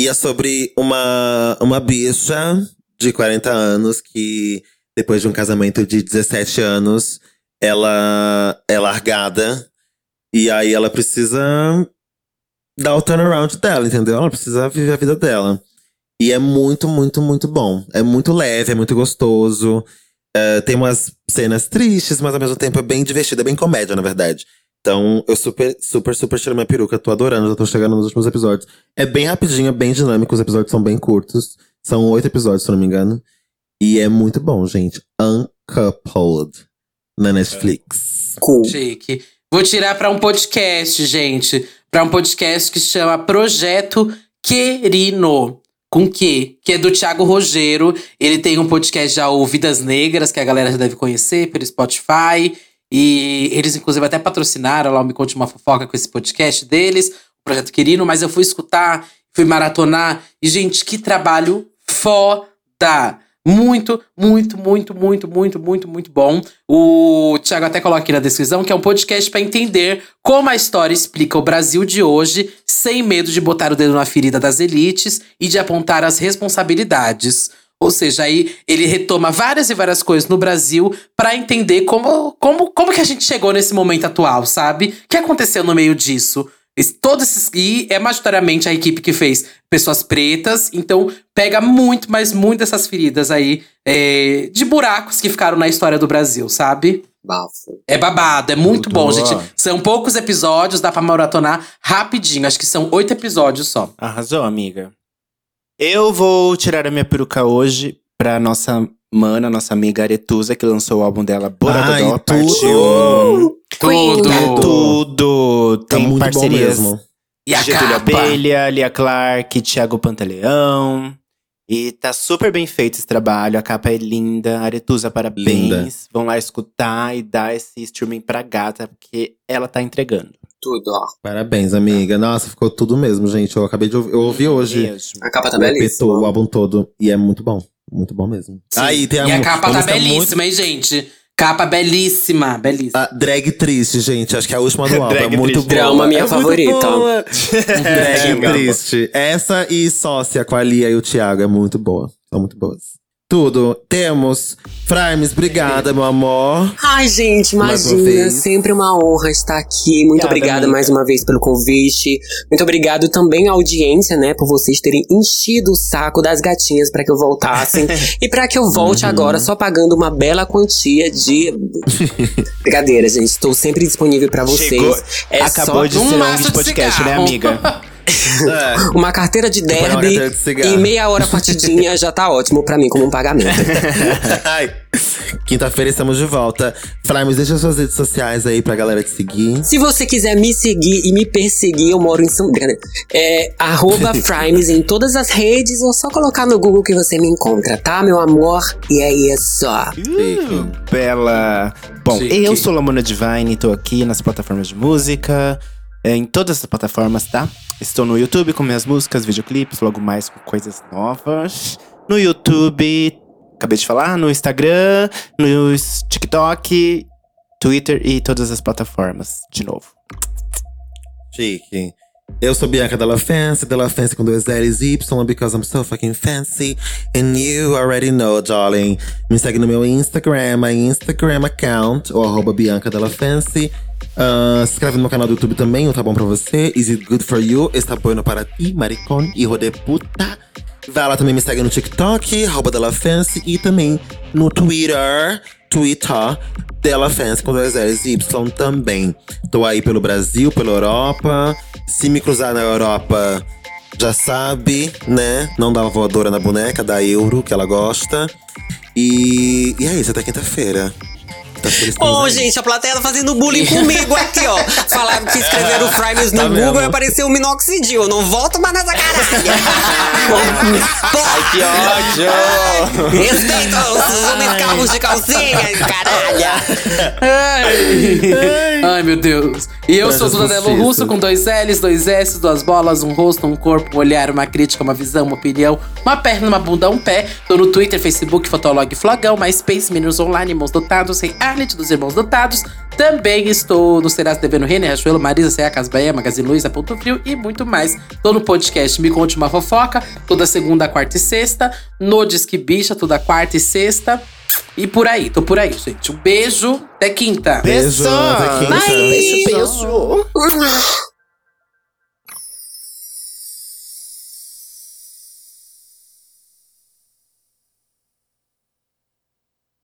E 0.00 0.06
é 0.06 0.14
sobre 0.14 0.72
uma, 0.78 1.58
uma 1.60 1.80
bicha 1.80 2.62
de 3.00 3.12
40 3.12 3.50
anos 3.50 4.00
que, 4.00 4.62
depois 4.96 5.22
de 5.22 5.28
um 5.28 5.32
casamento 5.32 5.86
de 5.86 6.02
17 6.02 6.60
anos, 6.60 7.20
ela 7.62 8.60
é 8.68 8.78
largada. 8.78 9.68
E 10.34 10.50
aí 10.50 10.74
ela 10.74 10.90
precisa 10.90 11.38
dar 12.78 12.94
o 12.94 13.02
turnaround 13.02 13.56
dela, 13.58 13.86
entendeu? 13.86 14.16
Ela 14.16 14.30
precisa 14.30 14.68
viver 14.68 14.92
a 14.92 14.96
vida 14.96 15.16
dela. 15.16 15.62
E 16.20 16.32
é 16.32 16.38
muito, 16.38 16.88
muito, 16.88 17.22
muito 17.22 17.48
bom. 17.48 17.84
É 17.94 18.02
muito 18.02 18.32
leve, 18.32 18.72
é 18.72 18.74
muito 18.74 18.94
gostoso. 18.94 19.84
É, 20.36 20.60
tem 20.60 20.76
umas 20.76 21.12
cenas 21.30 21.68
tristes, 21.68 22.20
mas 22.20 22.34
ao 22.34 22.40
mesmo 22.40 22.56
tempo 22.56 22.78
é 22.78 22.82
bem 22.82 23.04
divertido, 23.04 23.40
é 23.40 23.44
bem 23.44 23.56
comédia, 23.56 23.96
na 23.96 24.02
verdade. 24.02 24.44
Então, 24.80 25.24
eu 25.26 25.36
super, 25.36 25.76
super, 25.80 26.14
super 26.14 26.38
tiro 26.38 26.54
minha 26.54 26.66
peruca. 26.66 26.98
Tô 26.98 27.10
adorando, 27.10 27.48
já 27.48 27.56
tô 27.56 27.66
chegando 27.66 27.96
nos 27.96 28.06
últimos 28.06 28.26
episódios. 28.26 28.68
É 28.96 29.06
bem 29.06 29.26
rapidinho, 29.26 29.68
é 29.68 29.72
bem 29.72 29.92
dinâmico, 29.92 30.34
os 30.34 30.40
episódios 30.40 30.70
são 30.70 30.82
bem 30.82 30.98
curtos. 30.98 31.56
São 31.84 32.04
oito 32.10 32.26
episódios, 32.26 32.62
se 32.62 32.70
eu 32.70 32.72
não 32.72 32.80
me 32.80 32.86
engano. 32.86 33.22
E 33.80 33.98
é 33.98 34.08
muito 34.08 34.40
bom, 34.40 34.66
gente. 34.66 35.00
Uncoupled 35.20 36.52
na 37.18 37.32
Netflix. 37.32 38.36
Cool. 38.40 38.64
Chique. 38.64 39.22
Vou 39.52 39.62
tirar 39.62 39.96
pra 39.96 40.10
um 40.10 40.18
podcast, 40.18 41.04
gente. 41.06 41.66
Pra 41.90 42.02
um 42.02 42.08
podcast 42.08 42.70
que 42.70 42.80
chama 42.80 43.18
Projeto 43.18 44.12
Querino. 44.42 45.60
Com 45.90 46.06
que? 46.10 46.58
Que 46.62 46.74
é 46.74 46.78
do 46.78 46.92
Thiago 46.92 47.24
Rogero. 47.24 47.94
Ele 48.20 48.38
tem 48.38 48.58
um 48.58 48.68
podcast 48.68 49.16
já, 49.16 49.30
o 49.30 49.46
Vidas 49.46 49.80
Negras, 49.80 50.30
que 50.30 50.38
a 50.38 50.44
galera 50.44 50.70
já 50.70 50.76
deve 50.76 50.96
conhecer 50.96 51.50
pelo 51.50 51.64
Spotify. 51.64 52.54
E 52.92 53.50
eles, 53.52 53.74
inclusive, 53.76 54.04
até 54.04 54.18
patrocinaram 54.18 54.92
lá 54.92 55.00
o 55.00 55.04
Me 55.04 55.14
Conte 55.14 55.36
Uma 55.36 55.46
Fofoca 55.46 55.86
com 55.86 55.96
esse 55.96 56.08
podcast 56.08 56.64
deles, 56.66 57.08
o 57.08 57.44
Projeto 57.44 57.72
Querino. 57.72 58.04
Mas 58.04 58.20
eu 58.20 58.28
fui 58.28 58.42
escutar, 58.42 59.08
fui 59.38 59.44
maratonar. 59.44 60.20
E, 60.42 60.48
gente, 60.48 60.84
que 60.84 60.98
trabalho 60.98 61.68
foda! 61.86 63.20
Muito, 63.46 64.00
muito, 64.16 64.58
muito, 64.58 64.94
muito, 64.94 65.28
muito, 65.28 65.58
muito, 65.58 65.88
muito 65.88 66.10
bom. 66.10 66.42
O 66.68 67.38
Thiago 67.42 67.66
até 67.66 67.80
coloca 67.80 68.02
aqui 68.02 68.12
na 68.12 68.18
descrição 68.18 68.62
que 68.64 68.72
é 68.72 68.74
um 68.74 68.80
podcast 68.80 69.30
para 69.30 69.40
entender 69.40 70.02
como 70.22 70.50
a 70.50 70.56
história 70.56 70.92
explica 70.92 71.38
o 71.38 71.42
Brasil 71.42 71.84
de 71.84 72.02
hoje, 72.02 72.52
sem 72.66 73.02
medo 73.02 73.30
de 73.30 73.40
botar 73.40 73.72
o 73.72 73.76
dedo 73.76 73.94
na 73.94 74.04
ferida 74.04 74.38
das 74.40 74.60
elites 74.60 75.20
e 75.40 75.48
de 75.48 75.58
apontar 75.58 76.04
as 76.04 76.18
responsabilidades. 76.18 77.50
Ou 77.80 77.90
seja, 77.90 78.24
aí 78.24 78.56
ele 78.66 78.86
retoma 78.86 79.30
várias 79.30 79.70
e 79.70 79.74
várias 79.74 80.02
coisas 80.02 80.28
no 80.28 80.36
Brasil 80.36 80.92
para 81.16 81.34
entender 81.34 81.82
como, 81.82 82.32
como, 82.32 82.70
como 82.72 82.92
que 82.92 83.00
a 83.00 83.04
gente 83.04 83.22
chegou 83.22 83.52
nesse 83.52 83.72
momento 83.72 84.04
atual, 84.04 84.44
sabe? 84.44 84.94
O 85.04 85.08
que 85.08 85.16
aconteceu 85.16 85.62
no 85.62 85.74
meio 85.74 85.94
disso? 85.94 86.50
Esse- 86.78 86.94
Todos 86.94 87.24
esses. 87.24 87.50
E 87.54 87.86
é 87.90 87.98
majoritariamente 87.98 88.68
a 88.68 88.72
equipe 88.74 89.00
que 89.02 89.12
fez 89.12 89.46
pessoas 89.70 90.02
pretas, 90.02 90.70
então 90.72 91.10
pega 91.34 91.60
muito, 91.60 92.10
mas 92.10 92.32
muito 92.32 92.60
dessas 92.60 92.86
feridas 92.86 93.30
aí 93.30 93.64
é, 93.86 94.48
de 94.52 94.64
buracos 94.64 95.20
que 95.20 95.28
ficaram 95.28 95.58
na 95.58 95.66
história 95.68 95.98
do 95.98 96.06
Brasil, 96.06 96.48
sabe? 96.48 97.04
Bafo. 97.24 97.80
É 97.86 97.98
babado, 97.98 98.52
é 98.52 98.56
muito 98.56 98.88
Muito 98.88 98.90
bom, 98.90 99.10
boa. 99.10 99.12
gente. 99.26 99.52
São 99.56 99.80
poucos 99.80 100.14
episódios, 100.16 100.80
dá 100.80 100.90
pra 100.92 101.02
maratonar 101.02 101.66
rapidinho. 101.82 102.46
Acho 102.46 102.58
que 102.58 102.64
são 102.64 102.88
oito 102.92 103.12
episódios 103.12 103.68
só. 103.68 103.92
Arrasou, 103.98 104.42
amiga. 104.44 104.92
Eu 105.78 106.12
vou 106.12 106.56
tirar 106.56 106.86
a 106.86 106.90
minha 106.90 107.04
peruca 107.04 107.44
hoje 107.44 107.98
pra 108.16 108.40
nossa 108.40 108.88
Mana, 109.12 109.48
nossa 109.48 109.72
amiga 109.72 110.02
Aretusa, 110.02 110.54
que 110.54 110.66
lançou 110.66 111.00
o 111.00 111.02
álbum 111.02 111.24
dela 111.24 111.48
Borogodó, 111.48 111.92
Ai, 111.92 112.18
parte 112.18 112.60
tudo! 112.60 113.46
1. 113.46 113.58
Tudo. 113.78 114.32
É 114.32 114.60
tudo! 114.60 115.78
Tá 115.88 115.96
Tem 115.96 116.06
muito 116.06 116.20
parcerias. 116.20 116.78
E 117.48 117.54
a 117.54 117.62
Getúlio? 117.62 117.96
Abelha, 117.96 118.68
Lia 118.68 118.90
Clark, 118.90 119.62
Thiago 119.62 119.98
Pantaleão. 119.98 121.14
E 121.70 121.92
tá 121.92 122.12
super 122.12 122.50
bem 122.52 122.66
feito 122.66 122.94
esse 122.94 123.06
trabalho. 123.06 123.58
A 123.58 123.62
capa 123.62 123.90
é 123.90 123.96
linda. 123.96 124.60
Aretusa, 124.60 125.10
parabéns. 125.10 125.46
Linda. 125.46 125.88
Vão 126.12 126.24
lá 126.26 126.36
escutar 126.36 127.16
e 127.16 127.22
dar 127.22 127.54
esse 127.54 127.82
streaming 127.82 128.20
pra 128.20 128.42
gata, 128.42 128.88
porque 128.88 129.36
ela 129.46 129.68
tá 129.68 129.80
entregando. 129.80 130.30
Tudo, 130.60 130.90
ó. 130.90 131.06
Parabéns, 131.22 131.72
amiga. 131.72 132.18
Nossa, 132.18 132.50
ficou 132.50 132.68
tudo 132.70 132.96
mesmo, 132.96 133.26
gente. 133.28 133.56
Eu 133.56 133.64
acabei 133.64 133.88
de 133.88 133.96
ouvir. 133.96 134.12
Eu 134.12 134.20
ouvi 134.20 134.48
hoje 134.48 134.90
Mesmo. 134.90 135.20
A 135.22 135.30
capa 135.30 135.50
tá 135.50 135.58
todo, 135.58 135.66
o 135.66 135.72
belíssima. 135.72 136.26
álbum 136.26 136.46
todo. 136.46 136.90
E 137.00 137.10
é 137.10 137.16
muito 137.16 137.42
bom. 137.42 137.62
Muito 137.90 138.14
bom 138.14 138.26
mesmo. 138.26 138.60
Sim. 138.70 138.80
Aí 138.80 139.06
tem 139.06 139.20
a, 139.20 139.28
e 139.28 139.32
a 139.32 139.40
capa 139.40 139.70
tá 139.70 139.82
belíssima, 139.82 140.44
hein, 140.44 140.52
gente? 140.52 141.10
Capa 141.36 141.64
belíssima, 141.66 142.58
belíssima. 142.58 143.04
A 143.04 143.06
drag 143.14 143.52
triste, 143.52 144.00
gente. 144.00 144.36
Acho 144.36 144.48
que 144.48 144.54
é 144.54 144.56
a 144.56 144.60
última 144.60 144.88
do 144.88 144.96
álbum. 145.02 145.14
É 145.14 145.28
muito 145.28 145.62
boa. 145.62 145.68
Drama, 145.68 146.06
minha 146.08 146.20
É 146.20 146.22
muito 146.22 146.34
favorita. 146.34 146.88
drag 147.80 148.44
É, 148.44 148.52
triste. 148.52 149.10
Essa 149.12 149.66
e 149.70 149.88
Sócia 149.88 150.44
com 150.44 150.56
a 150.56 150.62
Lia 150.64 150.90
e 150.90 150.96
o 150.96 151.02
Thiago 151.02 151.40
é 151.42 151.46
muito 151.46 151.78
boa. 151.78 152.10
São 152.28 152.40
muito 152.40 152.56
boas. 152.58 152.98
Tudo. 153.32 153.78
Temos. 153.90 154.56
Frames, 154.86 155.32
obrigada, 155.32 155.92
meu 155.92 156.02
amor. 156.02 156.74
Ai, 156.82 157.06
gente, 157.08 157.54
uma 157.54 157.66
imagina. 157.66 158.30
Sempre 158.30 158.72
uma 158.72 158.96
honra 158.96 159.30
estar 159.30 159.58
aqui. 159.58 160.02
Muito 160.06 160.24
Obrigada, 160.24 160.60
obrigada 160.60 160.68
mais 160.68 160.88
uma 160.88 161.04
vez 161.04 161.22
pelo 161.26 161.38
convite. 161.38 162.18
Muito 162.50 162.62
obrigado 162.62 163.06
também 163.10 163.46
à 163.46 163.52
audiência, 163.52 164.16
né, 164.16 164.32
por 164.32 164.48
vocês 164.48 164.80
terem 164.80 165.02
enchido 165.10 165.72
o 165.72 165.76
saco 165.76 166.22
das 166.22 166.40
gatinhas 166.40 166.90
pra 166.90 167.04
que 167.04 167.12
eu 167.12 167.18
voltasse. 167.18 167.86
e 168.18 168.30
pra 168.30 168.48
que 168.48 168.56
eu 168.58 168.70
volte 168.72 169.04
Uhum. 169.04 169.10
agora 169.10 169.38
só 169.38 169.54
pagando 169.54 169.94
uma 169.94 170.10
bela 170.10 170.46
quantia 170.46 171.10
de. 171.10 171.52
Brincadeira, 172.64 173.10
gente. 173.10 173.26
Estou 173.26 173.52
sempre 173.52 173.84
disponível 173.84 174.30
pra 174.30 174.44
vocês. 174.46 174.70
Chegou- 174.70 174.96
É 175.30 175.42
Acabou 175.42 175.74
só 175.74 175.86
de 175.86 175.92
ser 175.98 176.00
um 176.00 176.36
de 176.36 176.52
podcast, 176.52 177.02
né, 177.02 177.12
amiga? 177.12 177.82
É. 178.08 178.76
uma 178.96 179.12
carteira 179.12 179.50
de 179.50 179.62
derby 179.62 179.88
carteira 179.88 180.30
de 180.30 180.74
e 180.74 180.76
meia 180.76 181.08
hora 181.08 181.26
partidinha 181.26 181.96
já 181.96 182.10
tá 182.10 182.30
ótimo 182.30 182.62
pra 182.62 182.76
mim 182.76 182.88
como 182.88 183.06
um 183.06 183.10
pagamento. 183.10 183.48
Quinta-feira 185.46 185.90
estamos 185.90 186.18
de 186.18 186.24
volta. 186.24 186.74
Frames, 187.04 187.36
deixa 187.36 187.56
suas 187.56 187.78
redes 187.78 187.94
sociais 187.94 188.46
aí 188.46 188.60
pra 188.60 188.76
galera 188.76 189.02
te 189.02 189.10
seguir. 189.10 189.64
Se 189.64 189.78
você 189.78 190.04
quiser 190.04 190.36
me 190.36 190.52
seguir 190.52 191.06
e 191.06 191.12
me 191.12 191.24
perseguir, 191.24 191.90
eu 191.90 191.98
moro 191.98 192.22
em 192.22 192.28
São 192.28 192.50
Brincadeira. 192.50 192.80
É 193.12 193.54
arroba 193.58 194.12
Frames 194.22 194.68
em 194.68 194.82
todas 194.82 195.16
as 195.16 195.30
redes, 195.30 195.80
ou 195.82 195.92
só 195.92 196.08
colocar 196.08 196.46
no 196.46 196.58
Google 196.58 196.82
que 196.82 196.94
você 196.94 197.18
me 197.18 197.28
encontra, 197.28 197.76
tá, 197.78 198.02
meu 198.02 198.20
amor? 198.20 198.62
E 198.90 199.00
é 199.02 199.12
isso. 199.12 199.66
Uh, 199.66 200.70
Bela. 200.90 201.72
Bom, 202.04 202.18
Chique. 202.18 202.44
eu 202.44 202.56
sou 202.56 202.72
Lamona 202.72 203.02
Divine, 203.02 203.56
tô 203.56 203.72
aqui 203.72 204.04
nas 204.04 204.20
plataformas 204.20 204.68
de 204.68 204.74
música, 204.74 205.58
em 206.04 206.24
todas 206.24 206.58
as 206.58 206.66
plataformas, 206.66 207.26
tá? 207.26 207.48
Estou 207.80 208.04
no 208.04 208.18
YouTube 208.18 208.52
com 208.52 208.62
minhas 208.62 208.84
músicas, 208.84 209.24
videoclipes, 209.24 209.80
logo 209.80 210.00
mais 210.00 210.28
com 210.28 210.40
coisas 210.40 210.82
novas. 210.92 211.78
No 212.08 212.18
YouTube, 212.18 213.16
acabei 213.54 213.78
de 213.78 213.86
falar, 213.86 214.16
no 214.16 214.30
Instagram, 214.30 215.08
no 215.38 215.76
TikTok, 216.08 217.06
Twitter 217.60 218.00
e 218.04 218.20
todas 218.20 218.50
as 218.50 218.60
plataformas, 218.60 219.40
de 219.52 219.64
novo. 219.64 219.86
Chique. 221.34 221.92
Eu 222.40 222.54
sou 222.54 222.68
Bianca 222.68 222.96
Della 222.96 223.18
Fancy, 223.18 223.66
Della 223.66 223.88
Fancy 223.88 224.14
com 224.14 224.24
dois 224.24 224.44
L's 224.44 224.80
Y, 224.80 225.24
because 225.24 225.56
I'm 225.56 225.64
so 225.64 225.82
fucking 225.82 226.14
fancy. 226.14 226.76
And 227.16 227.36
you 227.36 227.74
already 227.74 228.10
know, 228.12 228.40
darling. 228.40 228.98
Me 229.28 229.38
segue 229.38 229.58
no 229.58 229.66
meu 229.66 229.84
Instagram, 229.84 230.58
my 230.58 230.72
Instagram 230.72 231.46
account, 231.46 232.12
ou 232.12 232.22
arroba 232.24 232.52
Bianca 232.52 232.90
Della 232.90 233.08
Fancy. 233.08 233.72
Ah, 234.16 234.64
se 234.66 234.72
inscreve 234.72 234.96
no 234.96 235.02
meu 235.02 235.10
canal 235.10 235.26
do 235.26 235.34
YouTube 235.34 235.54
também, 235.54 235.88
o 235.88 235.92
Tá 235.92 236.02
Bom 236.02 236.12
Pra 236.12 236.24
Você. 236.24 236.72
Is 236.74 236.88
it 236.88 237.04
good 237.04 237.22
for 237.22 237.38
you? 237.40 237.70
Está 237.72 237.94
bueno 237.96 238.24
para 238.24 238.44
ti, 238.44 238.74
maricón, 238.74 239.30
hijo 239.36 239.56
de 239.56 239.70
puta. 239.70 240.38
Vai 240.88 241.06
lá 241.06 241.16
também 241.16 241.34
me 241.34 241.40
segue 241.40 241.62
no 241.62 241.68
TikTok, 241.68 242.46
arroba 242.46 242.70
Della 242.70 242.90
Fancy. 242.90 243.42
E 243.46 243.58
também 243.58 244.00
no 244.32 244.48
Twitter, 244.48 245.40
Twitter, 245.68 246.38
Della 246.80 247.10
Fancy 247.10 247.42
com 247.42 247.52
dois 247.52 247.74
L's 247.74 248.04
e 248.06 248.14
Y 248.14 248.50
também. 248.50 249.14
Tô 249.50 249.64
aí 249.64 249.82
pelo 249.82 250.00
Brasil, 250.00 250.50
pela 250.50 250.72
Europa. 250.72 251.54
Se 251.86 252.08
me 252.08 252.20
cruzar 252.20 252.54
na 252.54 252.60
Europa, 252.60 253.44
já 254.00 254.12
sabe, 254.12 254.90
né? 255.06 255.50
Não 255.58 255.72
dá 255.72 255.82
uma 255.82 255.90
voadora 255.90 256.30
na 256.30 256.38
boneca, 256.38 256.82
dá 256.82 257.02
euro, 257.02 257.42
que 257.42 257.52
ela 257.52 257.66
gosta. 257.66 258.26
E, 258.96 259.76
e 259.78 259.86
é 259.86 259.94
isso, 259.94 260.10
até 260.10 260.22
quinta-feira. 260.22 260.92
Tá 261.62 261.68
Ô, 262.04 262.26
isso 262.26 262.38
aí? 262.38 262.44
gente, 262.44 262.58
a 262.58 262.62
plateia 262.62 262.94
tá 262.94 263.00
fazendo 263.00 263.34
bullying 263.34 263.66
comigo 263.66 264.14
aqui, 264.14 264.46
ó. 264.46 264.58
Falaram 264.88 265.26
que 265.26 265.38
escreveram 265.38 265.88
Frames 265.92 266.32
no 266.32 266.38
Tá 266.42 266.48
Google 266.48 266.72
vendo? 266.74 266.80
e 266.82 266.84
apareceu 266.84 267.26
o 267.26 267.30
minoxidil. 267.30 268.02
Eu 268.02 268.08
não 268.08 268.24
volto 268.26 268.60
mais 268.60 268.74
nessa 268.74 268.92
caralho. 268.92 269.18
Ai, 271.14 271.42
Que 271.50 271.62
ódio! 271.62 273.10
Respeita 273.10 273.78
os 273.90 274.24
homens 274.32 274.52
calvos 274.64 274.90
de 274.90 274.98
calcinha, 274.98 275.58
caralho. 275.78 276.38
Ai. 277.20 278.84
Ai, 278.84 279.02
meu 279.02 279.16
Deus. 279.16 279.68
E 279.88 279.96
eu 279.96 280.12
sou 280.12 280.28
Duda 280.28 280.48
Delo 280.48 280.62
postiças. 280.64 280.84
Russo, 280.86 281.06
com 281.06 281.18
dois 281.18 281.44
L's, 281.46 281.80
dois 281.80 282.06
S, 282.06 282.38
duas 282.38 282.62
bolas, 282.62 283.02
um 283.02 283.12
rosto, 283.12 283.46
um 283.46 283.56
corpo, 283.56 283.96
um 283.96 283.98
olhar, 283.98 284.30
uma 284.30 284.46
crítica, 284.46 284.82
uma 284.84 284.94
visão, 284.94 285.26
uma 285.26 285.34
opinião, 285.36 285.78
uma 286.04 286.16
perna, 286.16 286.46
uma 286.48 286.58
bunda, 286.58 286.88
um 286.90 286.98
pé. 286.98 287.26
Tô 287.46 287.56
no 287.56 287.68
Twitter, 287.68 287.98
Facebook, 287.98 288.48
Fotolog, 288.48 288.94
Flogão, 288.94 289.36
MySpace, 289.36 289.92
Meninos 289.92 290.20
Online, 290.20 290.52
Irmãos 290.52 290.70
Dotados, 290.70 291.18
Reality 291.48 291.76
dos 291.76 291.90
Irmãos 291.90 292.14
Dotados. 292.14 292.62
Também 292.96 293.48
estou 293.48 294.00
no 294.02 294.10
Serás 294.10 294.38
TV 294.38 294.58
no 294.58 294.66
Renner, 294.66 294.90
Rachuelo, 294.90 295.18
Marisa, 295.18 295.50
C.A. 295.50 295.70
Casbaia, 295.70 296.12
Magazine 296.12 296.46
Luiza, 296.46 296.68
Ponto 296.68 296.96
Frio 296.96 297.20
e 297.24 297.34
muito 297.34 297.64
mais. 297.64 297.96
Tô 298.22 298.32
no 298.32 298.40
podcast 298.40 299.00
Me 299.00 299.08
Conte 299.08 299.36
Uma 299.36 299.48
Fofoca, 299.48 300.02
toda 300.26 300.46
segunda, 300.46 300.88
quarta 300.88 301.16
e 301.16 301.20
sexta. 301.20 301.72
No 301.98 302.24
Disque 302.26 302.58
Bicha, 302.58 302.94
toda 302.94 303.18
quarta 303.18 303.56
e 303.56 303.60
sexta. 303.60 304.20
E 304.76 304.86
por 304.86 305.06
aí, 305.06 305.30
tô 305.30 305.40
por 305.42 305.58
aí, 305.58 305.72
gente. 305.72 306.12
Um 306.12 306.16
beijo, 306.16 306.82
até 306.96 307.10
quinta. 307.10 307.60
Beijo, 307.62 308.06
até 308.08 308.58
quinta. 308.58 308.86
Beijo, 308.86 309.44
beijo. 309.46 310.26